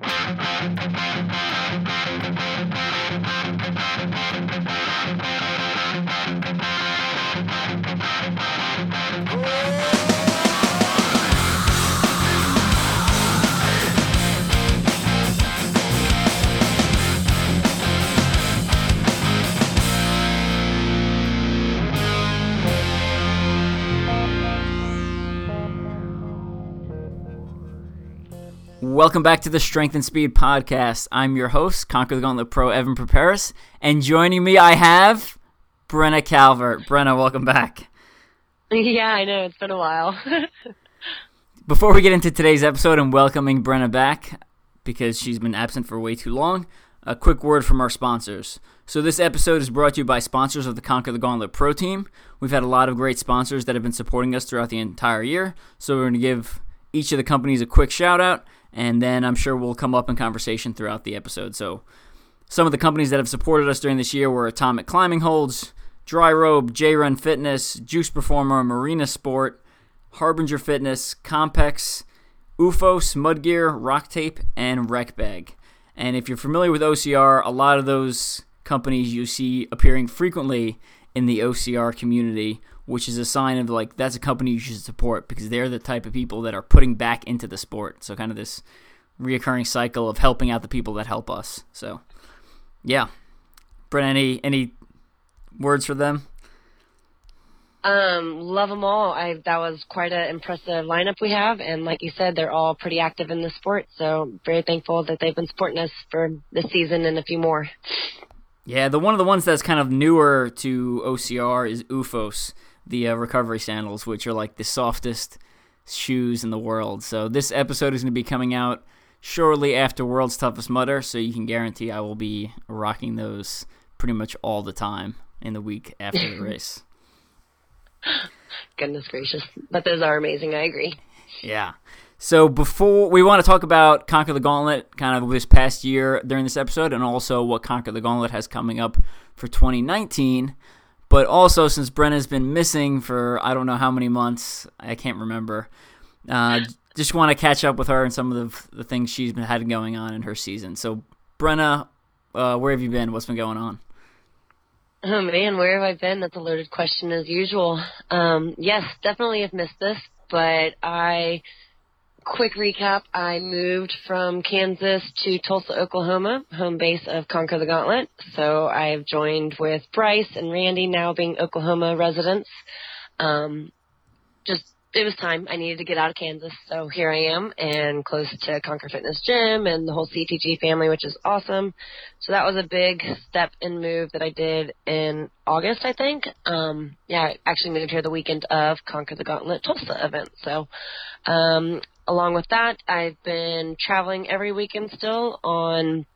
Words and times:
Thank 0.00 0.80
you. 2.40 2.61
Welcome 28.92 29.22
back 29.22 29.40
to 29.40 29.48
the 29.48 29.58
Strength 29.58 29.94
and 29.94 30.04
Speed 30.04 30.34
Podcast. 30.34 31.08
I'm 31.10 31.34
your 31.34 31.48
host, 31.48 31.88
Conquer 31.88 32.14
the 32.14 32.20
Gauntlet 32.20 32.50
Pro 32.50 32.68
Evan 32.68 32.94
Perperis, 32.94 33.54
and 33.80 34.02
joining 34.02 34.44
me 34.44 34.58
I 34.58 34.74
have 34.74 35.38
Brenna 35.88 36.22
Calvert. 36.22 36.82
Brenna, 36.82 37.16
welcome 37.16 37.46
back. 37.46 37.88
Yeah, 38.70 39.14
I 39.14 39.24
know 39.24 39.46
it's 39.46 39.56
been 39.56 39.70
a 39.70 39.78
while. 39.78 40.14
Before 41.66 41.94
we 41.94 42.02
get 42.02 42.12
into 42.12 42.30
today's 42.30 42.62
episode 42.62 42.98
and 42.98 43.14
welcoming 43.14 43.64
Brenna 43.64 43.90
back, 43.90 44.42
because 44.84 45.18
she's 45.18 45.38
been 45.38 45.54
absent 45.54 45.86
for 45.86 45.98
way 45.98 46.14
too 46.14 46.34
long, 46.34 46.66
a 47.02 47.16
quick 47.16 47.42
word 47.42 47.64
from 47.64 47.80
our 47.80 47.88
sponsors. 47.88 48.60
So, 48.84 49.00
this 49.00 49.18
episode 49.18 49.62
is 49.62 49.70
brought 49.70 49.94
to 49.94 50.02
you 50.02 50.04
by 50.04 50.18
sponsors 50.18 50.66
of 50.66 50.76
the 50.76 50.82
Conquer 50.82 51.12
the 51.12 51.18
Gauntlet 51.18 51.54
Pro 51.54 51.72
team. 51.72 52.08
We've 52.40 52.50
had 52.50 52.62
a 52.62 52.66
lot 52.66 52.90
of 52.90 52.96
great 52.96 53.18
sponsors 53.18 53.64
that 53.64 53.74
have 53.74 53.82
been 53.82 53.92
supporting 53.92 54.34
us 54.34 54.44
throughout 54.44 54.68
the 54.68 54.80
entire 54.80 55.22
year, 55.22 55.54
so 55.78 55.96
we're 55.96 56.02
going 56.02 56.12
to 56.12 56.18
give 56.18 56.60
each 56.92 57.10
of 57.10 57.16
the 57.16 57.24
companies 57.24 57.62
a 57.62 57.66
quick 57.66 57.90
shout 57.90 58.20
out, 58.20 58.44
and 58.72 59.02
then 59.02 59.24
I'm 59.24 59.34
sure 59.34 59.56
we'll 59.56 59.74
come 59.74 59.94
up 59.94 60.08
in 60.08 60.16
conversation 60.16 60.74
throughout 60.74 61.04
the 61.04 61.14
episode. 61.14 61.54
So, 61.54 61.82
some 62.48 62.66
of 62.66 62.72
the 62.72 62.78
companies 62.78 63.10
that 63.10 63.16
have 63.18 63.28
supported 63.28 63.68
us 63.68 63.80
during 63.80 63.96
this 63.96 64.12
year 64.12 64.30
were 64.30 64.46
Atomic 64.46 64.86
Climbing 64.86 65.20
Holds, 65.20 65.72
Dry 66.04 66.32
Robe, 66.32 66.74
J 66.74 66.96
Run 66.96 67.16
Fitness, 67.16 67.74
Juice 67.74 68.10
Performer, 68.10 68.62
Marina 68.62 69.06
Sport, 69.06 69.62
Harbinger 70.12 70.58
Fitness, 70.58 71.14
Compex, 71.14 72.04
OOFOS, 72.58 73.16
Mudgear, 73.16 73.74
Rock 73.74 74.08
Tape, 74.08 74.40
and 74.56 74.88
WreckBag. 74.88 75.50
And 75.96 76.16
if 76.16 76.28
you're 76.28 76.36
familiar 76.36 76.70
with 76.70 76.82
OCR, 76.82 77.42
a 77.44 77.50
lot 77.50 77.78
of 77.78 77.86
those 77.86 78.42
companies 78.64 79.14
you 79.14 79.26
see 79.26 79.68
appearing 79.72 80.06
frequently 80.06 80.78
in 81.14 81.26
the 81.26 81.40
OCR 81.40 81.96
community, 81.96 82.60
which 82.86 83.08
is 83.08 83.18
a 83.18 83.24
sign 83.24 83.58
of 83.58 83.70
like 83.70 83.96
that's 83.96 84.16
a 84.16 84.20
company 84.20 84.52
you 84.52 84.58
should 84.58 84.80
support 84.80 85.28
because 85.28 85.48
they're 85.48 85.68
the 85.68 85.78
type 85.78 86.06
of 86.06 86.12
people 86.12 86.42
that 86.42 86.54
are 86.54 86.62
putting 86.62 86.94
back 86.94 87.24
into 87.24 87.46
the 87.46 87.56
sport. 87.56 88.02
So 88.04 88.16
kind 88.16 88.30
of 88.30 88.36
this 88.36 88.62
reoccurring 89.20 89.66
cycle 89.66 90.08
of 90.08 90.18
helping 90.18 90.50
out 90.50 90.62
the 90.62 90.68
people 90.68 90.94
that 90.94 91.06
help 91.06 91.30
us. 91.30 91.64
So 91.72 92.00
yeah. 92.84 93.08
Brent, 93.90 94.08
any 94.08 94.40
any 94.42 94.72
words 95.58 95.86
for 95.86 95.94
them? 95.94 96.26
Um, 97.84 98.40
love 98.40 98.68
them 98.68 98.84
all. 98.84 99.12
I 99.12 99.34
that 99.44 99.58
was 99.58 99.84
quite 99.88 100.12
an 100.12 100.30
impressive 100.30 100.84
lineup 100.86 101.16
we 101.20 101.32
have, 101.32 101.60
and 101.60 101.84
like 101.84 102.00
you 102.00 102.12
said, 102.16 102.36
they're 102.36 102.50
all 102.50 102.76
pretty 102.76 103.00
active 103.00 103.30
in 103.30 103.42
the 103.42 103.50
sport. 103.50 103.86
So 103.96 104.32
very 104.44 104.62
thankful 104.62 105.04
that 105.04 105.18
they've 105.20 105.34
been 105.34 105.48
supporting 105.48 105.78
us 105.78 105.90
for 106.10 106.30
this 106.52 106.66
season 106.70 107.04
and 107.04 107.18
a 107.18 107.24
few 107.24 107.38
more. 107.38 107.68
Yeah, 108.64 108.88
the 108.88 109.00
one 109.00 109.14
of 109.14 109.18
the 109.18 109.24
ones 109.24 109.44
that's 109.44 109.62
kind 109.62 109.80
of 109.80 109.90
newer 109.90 110.48
to 110.56 111.02
OCR 111.04 111.68
is 111.68 111.82
OOFOS, 111.84 112.52
the 112.86 113.08
uh, 113.08 113.14
recovery 113.14 113.58
sandals, 113.58 114.06
which 114.06 114.26
are 114.26 114.32
like 114.32 114.56
the 114.56 114.64
softest 114.64 115.38
shoes 115.86 116.44
in 116.44 116.50
the 116.50 116.58
world. 116.58 117.02
So 117.02 117.28
this 117.28 117.52
episode 117.52 117.94
is 117.94 118.02
going 118.02 118.12
to 118.12 118.14
be 118.14 118.22
coming 118.24 118.54
out 118.54 118.84
shortly 119.20 119.74
after 119.74 120.04
World's 120.04 120.36
Toughest 120.36 120.68
Mudder, 120.68 121.02
so 121.02 121.18
you 121.18 121.32
can 121.32 121.46
guarantee 121.46 121.90
I 121.90 122.00
will 122.00 122.14
be 122.14 122.52
rocking 122.68 123.16
those 123.16 123.66
pretty 123.98 124.14
much 124.14 124.36
all 124.42 124.62
the 124.62 124.72
time 124.72 125.14
in 125.40 125.54
the 125.54 125.60
week 125.60 125.94
after 126.00 126.36
the 126.36 126.40
race. 126.42 126.82
Goodness 128.76 129.06
gracious. 129.08 129.42
But 129.70 129.84
those 129.84 130.02
are 130.02 130.16
amazing, 130.16 130.54
I 130.54 130.64
agree. 130.64 130.94
Yeah. 131.40 131.74
So 132.18 132.48
before 132.48 133.10
we 133.10 133.22
want 133.22 133.44
to 133.44 133.46
talk 133.48 133.62
about 133.62 134.06
Conquer 134.06 134.32
the 134.32 134.40
Gauntlet 134.40 134.96
kind 134.96 135.22
of 135.22 135.28
this 135.30 135.44
past 135.44 135.82
year 135.82 136.22
during 136.24 136.44
this 136.44 136.56
episode 136.56 136.92
and 136.92 137.02
also 137.02 137.42
what 137.42 137.62
Conquer 137.62 137.90
the 137.90 138.00
Gauntlet 138.00 138.30
has 138.30 138.46
coming 138.46 138.78
up 138.78 138.96
for 139.34 139.48
2019. 139.48 140.54
But 141.12 141.26
also 141.26 141.68
since 141.68 141.90
Brenna's 141.90 142.26
been 142.26 142.54
missing 142.54 143.02
for 143.02 143.38
I 143.44 143.52
don't 143.52 143.66
know 143.66 143.76
how 143.76 143.90
many 143.90 144.08
months, 144.08 144.66
I 144.80 144.94
can't 144.94 145.18
remember. 145.18 145.68
Uh, 146.26 146.60
just 146.96 147.12
want 147.12 147.30
to 147.30 147.34
catch 147.34 147.64
up 147.64 147.76
with 147.76 147.88
her 147.88 148.02
and 148.02 148.10
some 148.10 148.32
of 148.32 148.50
the, 148.50 148.76
the 148.78 148.82
things 148.82 149.10
she's 149.10 149.34
been 149.34 149.44
had 149.44 149.68
going 149.68 149.94
on 149.94 150.14
in 150.14 150.22
her 150.22 150.34
season. 150.34 150.74
So 150.74 151.02
Brenna, 151.38 151.88
uh, 152.34 152.56
where 152.56 152.72
have 152.72 152.80
you 152.80 152.88
been? 152.88 153.12
What's 153.12 153.26
been 153.26 153.36
going 153.36 153.58
on? 153.58 153.78
Oh 155.04 155.20
man, 155.20 155.58
where 155.58 155.78
have 155.78 155.82
I 155.82 155.98
been? 156.00 156.20
That's 156.20 156.34
a 156.34 156.40
loaded 156.40 156.70
question 156.70 157.12
as 157.12 157.28
usual. 157.28 157.84
Um, 158.10 158.54
yes, 158.56 158.82
definitely 159.02 159.42
have 159.42 159.52
missed 159.52 159.78
this, 159.80 159.98
but 160.30 160.76
I 160.82 161.42
quick 162.24 162.54
recap, 162.54 163.02
I 163.12 163.38
moved 163.38 163.92
from 164.06 164.42
Kansas 164.42 165.02
to 165.24 165.38
Tulsa, 165.38 165.78
Oklahoma, 165.78 166.44
home 166.52 166.78
base 166.78 167.02
of 167.06 167.28
Conquer 167.28 167.58
the 167.58 167.66
Gauntlet. 167.66 168.08
So 168.34 168.66
I've 168.66 169.04
joined 169.04 169.56
with 169.58 169.82
Bryce 169.92 170.30
and 170.34 170.50
Randy 170.50 170.86
now 170.86 171.12
being 171.12 171.38
Oklahoma 171.38 171.96
residents. 171.96 172.48
Um, 173.18 173.72
just 174.46 174.64
it 174.94 175.04
was 175.04 175.16
time. 175.16 175.46
I 175.50 175.56
needed 175.56 175.78
to 175.78 175.84
get 175.84 175.96
out 175.96 176.10
of 176.10 176.16
Kansas, 176.16 176.52
so 176.68 176.88
here 176.88 177.10
I 177.10 177.34
am 177.34 177.52
and 177.56 178.04
close 178.04 178.28
to 178.42 178.60
Conquer 178.60 178.90
Fitness 178.90 179.22
Gym 179.24 179.66
and 179.66 179.88
the 179.88 179.92
whole 179.92 180.06
CTG 180.06 180.58
family, 180.60 180.90
which 180.90 181.04
is 181.04 181.16
awesome. 181.24 181.72
So 182.20 182.32
that 182.32 182.44
was 182.44 182.56
a 182.56 182.68
big 182.68 183.02
step 183.28 183.52
and 183.62 183.80
move 183.80 184.10
that 184.12 184.20
I 184.20 184.30
did 184.30 184.74
in 184.86 185.30
August, 185.46 185.80
I 185.84 185.94
think. 185.94 186.24
Um, 186.44 186.96
yeah, 187.08 187.22
I 187.22 187.38
actually 187.46 187.70
moved 187.70 187.90
here 187.90 188.02
the 188.02 188.10
weekend 188.10 188.44
of 188.50 188.78
Conquer 188.86 189.14
the 189.14 189.24
Gauntlet 189.24 189.62
Tulsa 189.64 190.04
event. 190.04 190.28
So, 190.42 190.68
um, 191.26 191.80
along 192.06 192.34
with 192.34 192.46
that, 192.50 192.76
I've 192.88 193.22
been 193.24 193.76
traveling 193.78 194.28
every 194.30 194.52
weekend 194.52 194.90
still 194.92 195.38
on 195.44 196.06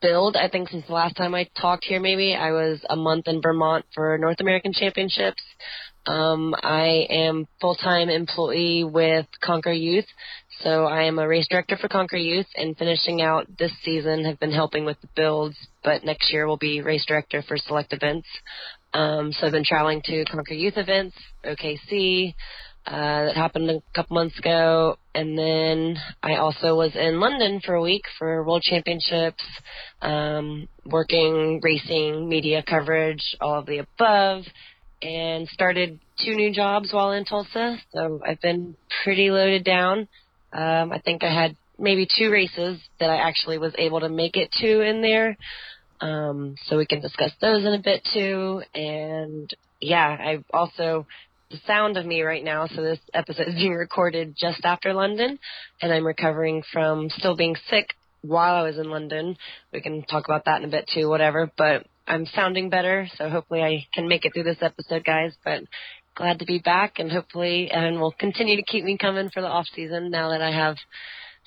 build. 0.00 0.36
I 0.36 0.48
think 0.48 0.68
since 0.68 0.86
the 0.86 0.92
last 0.92 1.16
time 1.16 1.34
I 1.34 1.48
talked 1.60 1.84
here, 1.84 2.00
maybe 2.00 2.34
I 2.34 2.52
was 2.52 2.80
a 2.88 2.96
month 2.96 3.28
in 3.28 3.40
Vermont 3.40 3.84
for 3.94 4.16
North 4.18 4.40
American 4.40 4.72
Championships. 4.72 5.42
Um, 6.06 6.54
I 6.62 7.06
am 7.10 7.48
full-time 7.60 8.08
employee 8.08 8.84
with 8.84 9.26
Conquer 9.42 9.72
Youth, 9.72 10.04
so 10.62 10.84
I 10.84 11.02
am 11.02 11.18
a 11.18 11.26
race 11.26 11.48
director 11.50 11.76
for 11.76 11.88
Conquer 11.88 12.16
Youth, 12.16 12.46
and 12.54 12.76
finishing 12.76 13.22
out 13.22 13.46
this 13.58 13.72
season 13.84 14.24
have 14.24 14.38
been 14.38 14.52
helping 14.52 14.84
with 14.84 15.00
the 15.00 15.08
builds. 15.16 15.56
But 15.82 16.04
next 16.04 16.32
year 16.32 16.46
will 16.46 16.58
be 16.58 16.80
race 16.80 17.04
director 17.06 17.42
for 17.42 17.56
select 17.56 17.92
events. 17.92 18.28
Um, 18.94 19.32
so 19.32 19.46
I've 19.46 19.52
been 19.52 19.64
traveling 19.64 20.00
to 20.04 20.24
Conquer 20.26 20.54
Youth 20.54 20.76
events, 20.76 21.16
OKC. 21.44 22.34
Uh, 22.86 23.24
that 23.24 23.36
happened 23.36 23.68
a 23.68 23.82
couple 23.94 24.14
months 24.14 24.38
ago, 24.38 24.96
and 25.12 25.36
then 25.36 25.96
I 26.22 26.36
also 26.36 26.76
was 26.76 26.94
in 26.94 27.18
London 27.18 27.60
for 27.64 27.74
a 27.74 27.82
week 27.82 28.02
for 28.16 28.44
World 28.44 28.62
Championships, 28.62 29.42
um, 30.02 30.68
working, 30.84 31.60
racing, 31.64 32.28
media 32.28 32.62
coverage, 32.62 33.36
all 33.40 33.58
of 33.58 33.66
the 33.66 33.78
above 33.78 34.44
and 35.02 35.48
started 35.48 35.98
two 36.24 36.34
new 36.34 36.52
jobs 36.52 36.92
while 36.92 37.12
in 37.12 37.24
Tulsa. 37.24 37.76
So 37.92 38.20
I've 38.26 38.40
been 38.40 38.76
pretty 39.04 39.30
loaded 39.30 39.64
down. 39.64 40.08
Um, 40.52 40.92
I 40.92 41.00
think 41.04 41.22
I 41.22 41.32
had 41.32 41.56
maybe 41.78 42.08
two 42.18 42.30
races 42.30 42.80
that 42.98 43.10
I 43.10 43.16
actually 43.16 43.58
was 43.58 43.74
able 43.76 44.00
to 44.00 44.08
make 44.08 44.36
it 44.36 44.50
to 44.60 44.80
in 44.80 45.02
there. 45.02 45.36
Um, 46.00 46.56
so 46.66 46.76
we 46.76 46.86
can 46.86 47.00
discuss 47.00 47.32
those 47.40 47.64
in 47.64 47.74
a 47.74 47.82
bit 47.82 48.06
too. 48.12 48.62
And 48.74 49.50
yeah, 49.80 50.16
I 50.18 50.44
also 50.52 51.06
the 51.50 51.58
sound 51.66 51.96
of 51.96 52.06
me 52.06 52.22
right 52.22 52.42
now. 52.44 52.66
So 52.66 52.82
this 52.82 52.98
episode 53.14 53.48
is 53.48 53.54
being 53.54 53.74
recorded 53.74 54.34
just 54.38 54.64
after 54.64 54.92
London, 54.92 55.38
and 55.80 55.92
I'm 55.92 56.06
recovering 56.06 56.62
from 56.72 57.08
still 57.10 57.36
being 57.36 57.56
sick 57.68 57.94
while 58.22 58.54
I 58.54 58.62
was 58.62 58.78
in 58.78 58.90
London. 58.90 59.36
We 59.72 59.80
can 59.80 60.02
talk 60.02 60.24
about 60.24 60.44
that 60.46 60.62
in 60.62 60.68
a 60.68 60.70
bit 60.70 60.88
too, 60.92 61.08
whatever. 61.08 61.50
But 61.56 61.86
I'm 62.06 62.26
sounding 62.26 62.70
better, 62.70 63.08
so 63.16 63.28
hopefully 63.28 63.62
I 63.62 63.86
can 63.94 64.08
make 64.08 64.24
it 64.24 64.32
through 64.34 64.44
this 64.44 64.62
episode, 64.62 65.04
guys. 65.04 65.34
But 65.44 65.62
glad 66.16 66.40
to 66.40 66.46
be 66.46 66.58
back, 66.58 66.98
and 66.98 67.10
hopefully 67.10 67.70
Evan 67.70 68.00
will 68.00 68.12
continue 68.12 68.56
to 68.56 68.64
keep 68.64 68.84
me 68.84 68.96
coming 68.98 69.30
for 69.30 69.40
the 69.40 69.48
off 69.48 69.66
season 69.74 70.10
now 70.10 70.30
that 70.30 70.42
I 70.42 70.50
have 70.50 70.76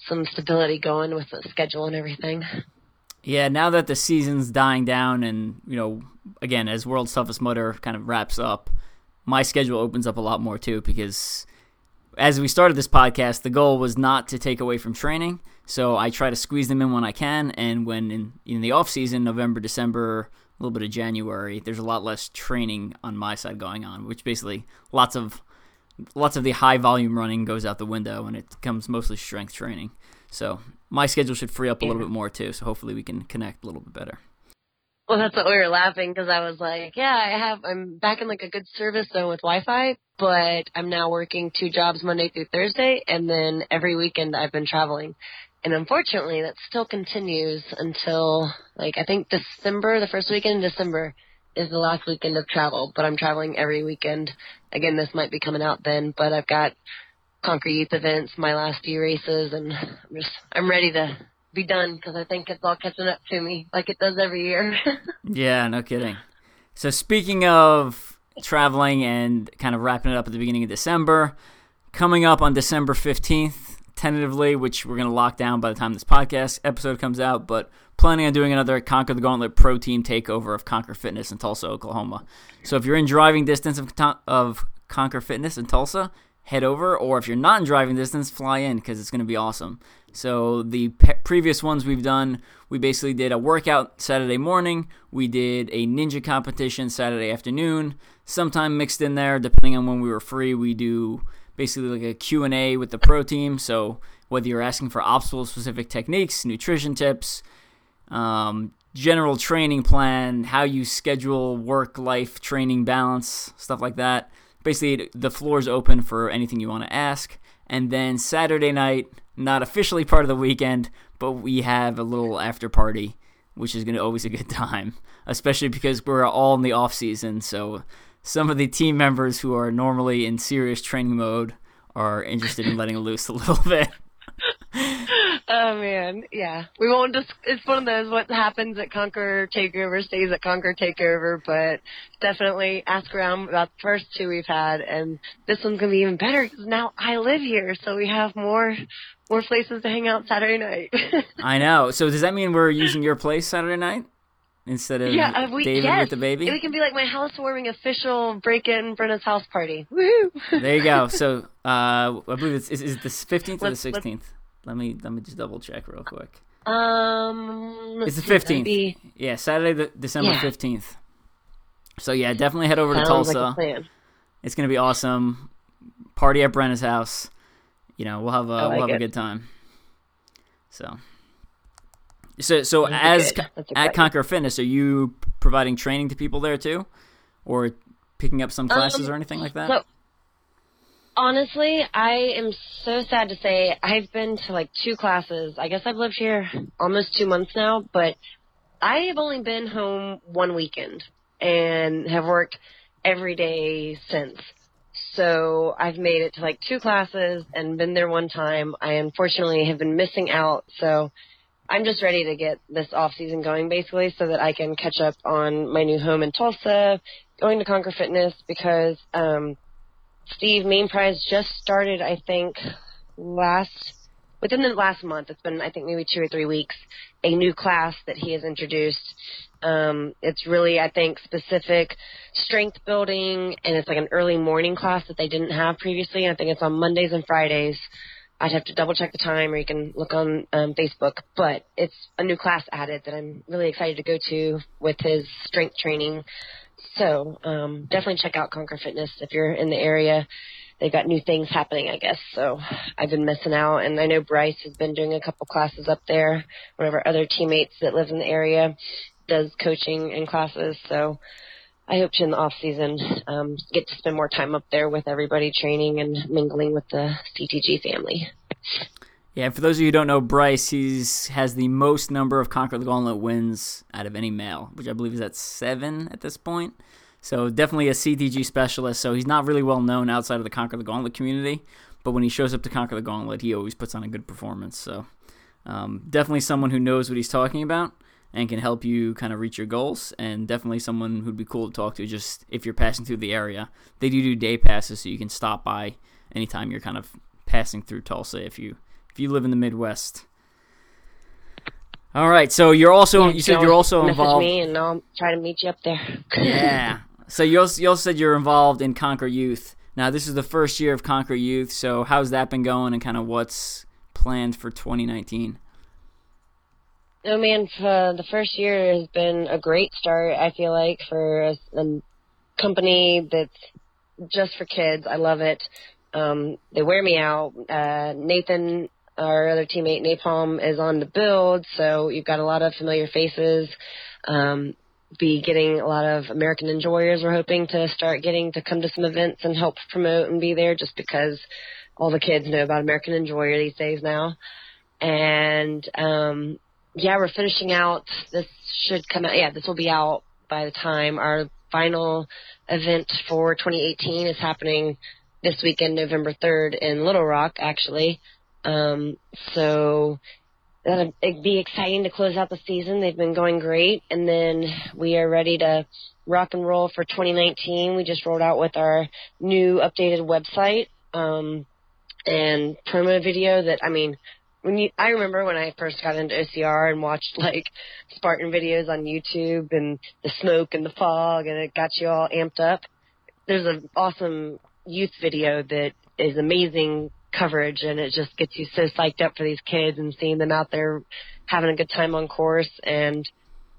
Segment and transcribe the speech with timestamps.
[0.07, 2.44] some stability going with the schedule and everything.
[3.22, 6.04] Yeah, now that the season's dying down, and you know,
[6.42, 8.69] again, as World's Toughest Mudder kind of wraps up,
[9.30, 11.46] my schedule opens up a lot more too because
[12.18, 15.40] as we started this podcast, the goal was not to take away from training.
[15.66, 18.72] So I try to squeeze them in when I can, and when in, in the
[18.72, 20.30] off season, November, December,
[20.60, 24.08] a little bit of January, there's a lot less training on my side going on,
[24.08, 25.42] which basically lots of
[26.16, 29.54] lots of the high volume running goes out the window, and it becomes mostly strength
[29.54, 29.92] training.
[30.31, 30.60] So
[30.90, 32.52] my schedule should free up a little bit more too.
[32.52, 34.20] So hopefully we can connect a little bit better.
[35.09, 38.21] Well, that's what we were laughing because I was like, yeah, I have, I'm back
[38.21, 42.29] in like a good service zone with Wi-Fi, but I'm now working two jobs Monday
[42.29, 45.15] through Thursday, and then every weekend I've been traveling.
[45.63, 51.15] And unfortunately, that still continues until like I think December, the first weekend in December
[51.56, 52.94] is the last weekend of travel.
[52.95, 54.29] But I'm traveling every weekend.
[54.71, 56.73] Again, this might be coming out then, but I've got
[57.44, 61.17] Conquer Youth events, my last few races, and I'm just I'm ready to
[61.54, 64.48] be done because I think it's all catching up to me like it does every
[64.48, 64.78] year.
[65.24, 66.18] yeah, no kidding.
[66.75, 71.36] So speaking of traveling and kind of wrapping it up at the beginning of December,
[71.92, 75.94] coming up on December 15th, tentatively, which we're going to lock down by the time
[75.94, 80.04] this podcast episode comes out, but planning on doing another Conquer the Gauntlet Pro Team
[80.04, 82.24] takeover of Conquer Fitness in Tulsa, Oklahoma.
[82.63, 83.94] So if you're in driving distance of,
[84.25, 86.12] of Conquer Fitness in Tulsa,
[86.50, 89.25] head over, or if you're not in driving distance, fly in because it's going to
[89.25, 89.80] be awesome.
[90.12, 95.28] So the pe- previous ones we've done, we basically did a workout Saturday morning, we
[95.28, 97.94] did a ninja competition Saturday afternoon.
[98.25, 101.22] Sometime mixed in there, depending on when we were free, we do
[101.56, 103.60] basically like a Q&A with the pro team.
[103.60, 104.00] So
[104.30, 107.44] whether you're asking for obstacle specific techniques, nutrition tips,
[108.07, 114.31] um, general training plan, how you schedule work life training balance, stuff like that.
[114.63, 117.38] Basically, the floor is open for anything you want to ask.
[117.67, 119.07] And then Saturday night,
[119.38, 123.15] not officially part of the weekend, but we have a little after party,
[123.53, 124.95] which is going to always a good time,
[125.25, 127.41] especially because we're all in the off season.
[127.41, 127.83] So
[128.21, 131.53] some of the team members who are normally in serious training mode
[131.95, 133.89] are interested in letting loose a little bit.
[135.50, 136.66] Oh man, yeah.
[136.80, 137.34] We won't just.
[137.44, 138.12] It's one of those.
[138.12, 141.42] What happens at Conquer Takeover stays at Conquer Takeover.
[141.46, 141.81] But
[142.22, 146.18] definitely ask around about the first two we've had, and this one's gonna be even
[146.18, 148.75] better because now I live here, so we have more
[149.30, 150.94] more places to hang out Saturday night.
[151.44, 151.92] I know.
[151.92, 154.06] So does that mean we're using your place Saturday night?
[154.69, 156.02] instead of yeah, uh, we, David yes.
[156.02, 156.50] with the baby.
[156.50, 159.88] We can be like my housewarming official break-in Brenna's house party.
[159.90, 160.31] Woo!
[160.52, 161.07] there you go.
[161.19, 164.24] So uh, I believe it's is, is the fifteenth or the sixteenth.
[164.65, 166.41] Let me let me just double check real quick.
[166.65, 168.65] Um, it's the fifteenth.
[168.65, 168.97] Be...
[169.15, 170.91] Yeah, Saturday, the December fifteenth.
[170.91, 172.01] Yeah.
[172.01, 173.56] So yeah, definitely head over Sounds to Tulsa.
[173.57, 173.85] Like.
[174.44, 175.50] It's gonna be awesome.
[176.15, 177.29] Party at Brenna's house.
[177.97, 178.95] You know, we'll have a like we'll have it.
[178.95, 179.47] a good time.
[180.69, 180.97] So
[182.39, 183.33] so, so as
[183.75, 186.85] at Conquer Fitness, are you providing training to people there too,
[187.45, 187.71] or
[188.17, 189.67] picking up some classes um, or anything like that?
[189.69, 189.83] So,
[191.19, 192.51] honestly, I am
[192.86, 195.56] so sad to say I've been to like two classes.
[195.57, 196.50] I guess I've lived here
[196.80, 198.16] almost two months now, but
[198.81, 201.04] I have only been home one weekend
[201.42, 202.57] and have worked
[203.04, 204.39] every day since.
[205.13, 208.75] So I've made it to like two classes and been there one time.
[208.80, 210.63] I unfortunately have been missing out.
[210.77, 211.12] So
[211.69, 215.01] I'm just ready to get this off season going basically so that I can catch
[215.01, 217.01] up on my new home in Tulsa,
[217.42, 219.57] going to Conquer Fitness because um
[220.36, 222.56] Steve Main Prize just started I think
[223.18, 223.94] last
[224.42, 225.30] within the last month.
[225.30, 226.76] It's been I think maybe 2 or 3 weeks
[227.24, 229.16] a new class that he has introduced.
[229.62, 231.96] Um it's really I think specific
[232.34, 236.28] strength building and it's like an early morning class that they didn't have previously.
[236.28, 237.80] I think it's on Mondays and Fridays.
[238.42, 241.18] I'd have to double check the time, or you can look on um, Facebook.
[241.36, 245.28] But it's a new class added that I'm really excited to go to with his
[245.44, 246.24] strength training.
[246.95, 250.28] So um, definitely check out Conquer Fitness if you're in the area.
[250.80, 252.18] They've got new things happening, I guess.
[252.33, 252.59] So
[252.98, 256.02] I've been missing out, and I know Bryce has been doing a couple classes up
[256.07, 256.45] there.
[256.78, 258.78] One of our other teammates that lives in the area
[259.28, 260.78] does coaching and classes.
[260.88, 261.19] So
[261.88, 264.90] I hope to in the off season um, get to spend more time up there
[264.90, 268.30] with everybody training and mingling with the CTG family.
[269.36, 272.50] Yeah, for those of you who don't know, Bryce he's has the most number of
[272.50, 276.21] Conquer the Gauntlet wins out of any male, which I believe is at seven at
[276.21, 276.74] this point.
[277.21, 279.00] So definitely a CTG specialist.
[279.02, 281.64] So he's not really well known outside of the Conquer the Gauntlet community,
[282.04, 284.26] but when he shows up to Conquer the Gauntlet, he always puts on a good
[284.26, 284.78] performance.
[284.78, 285.06] So
[285.66, 287.94] um, definitely someone who knows what he's talking about
[288.33, 290.14] and can help you kind of reach your goals.
[290.18, 293.33] And definitely someone who'd be cool to talk to just if you're passing through the
[293.33, 293.69] area.
[294.00, 295.95] They do do day passes, so you can stop by
[296.33, 297.12] anytime you're kind of
[297.45, 298.78] passing through Tulsa if you
[299.19, 300.26] if you live in the Midwest.
[302.16, 304.45] All right, so you're also yeah, you said you're also involved.
[304.45, 305.99] me, and I'll try to meet you up there.
[306.38, 306.99] yeah.
[307.28, 309.76] So you also, you also said you're involved in Conquer Youth.
[309.97, 311.69] Now this is the first year of Conquer Youth.
[311.73, 315.59] So how's that been going, and kind of what's planned for 2019?
[317.26, 320.38] Oh man, uh, the first year has been a great start.
[320.38, 322.02] I feel like for a, a
[322.57, 325.06] company that's just for kids.
[325.06, 325.61] I love it.
[326.14, 327.54] Um, they wear me out.
[327.69, 332.61] Uh, Nathan, our other teammate, Napalm, is on the build, so you've got a lot
[332.61, 333.69] of familiar faces.
[334.28, 334.76] Um,
[335.18, 337.21] be getting a lot of American Ninja Warriors.
[337.23, 340.54] We're hoping to start getting to come to some events and help promote and be
[340.54, 341.40] there just because
[341.97, 344.35] all the kids know about American Ninja Warrior these days now.
[345.02, 346.59] And um
[346.95, 348.45] yeah, we're finishing out this
[348.83, 352.28] should come out yeah, this will be out by the time our final
[352.68, 354.97] event for 2018 is happening
[355.42, 358.19] this weekend, November 3rd in Little Rock actually.
[358.63, 359.18] Um
[359.54, 360.19] so
[360.85, 361.13] that'd
[361.44, 363.01] be exciting to close out the season.
[363.01, 365.85] They've been going great, and then we are ready to
[366.25, 367.95] rock and roll for 2019.
[367.95, 369.07] We just rolled out with our
[369.39, 371.66] new updated website um,
[372.25, 373.63] and promo video.
[373.63, 374.18] That I mean,
[374.61, 377.66] when you I remember when I first got into OCR and watched like
[378.16, 382.30] Spartan videos on YouTube and the smoke and the fog, and it got you all
[382.33, 382.81] amped up.
[383.47, 388.83] There's an awesome youth video that is amazing coverage and it just gets you so
[388.98, 391.02] psyched up for these kids and seeing them out there
[391.45, 392.69] having a good time on course.
[392.83, 393.28] And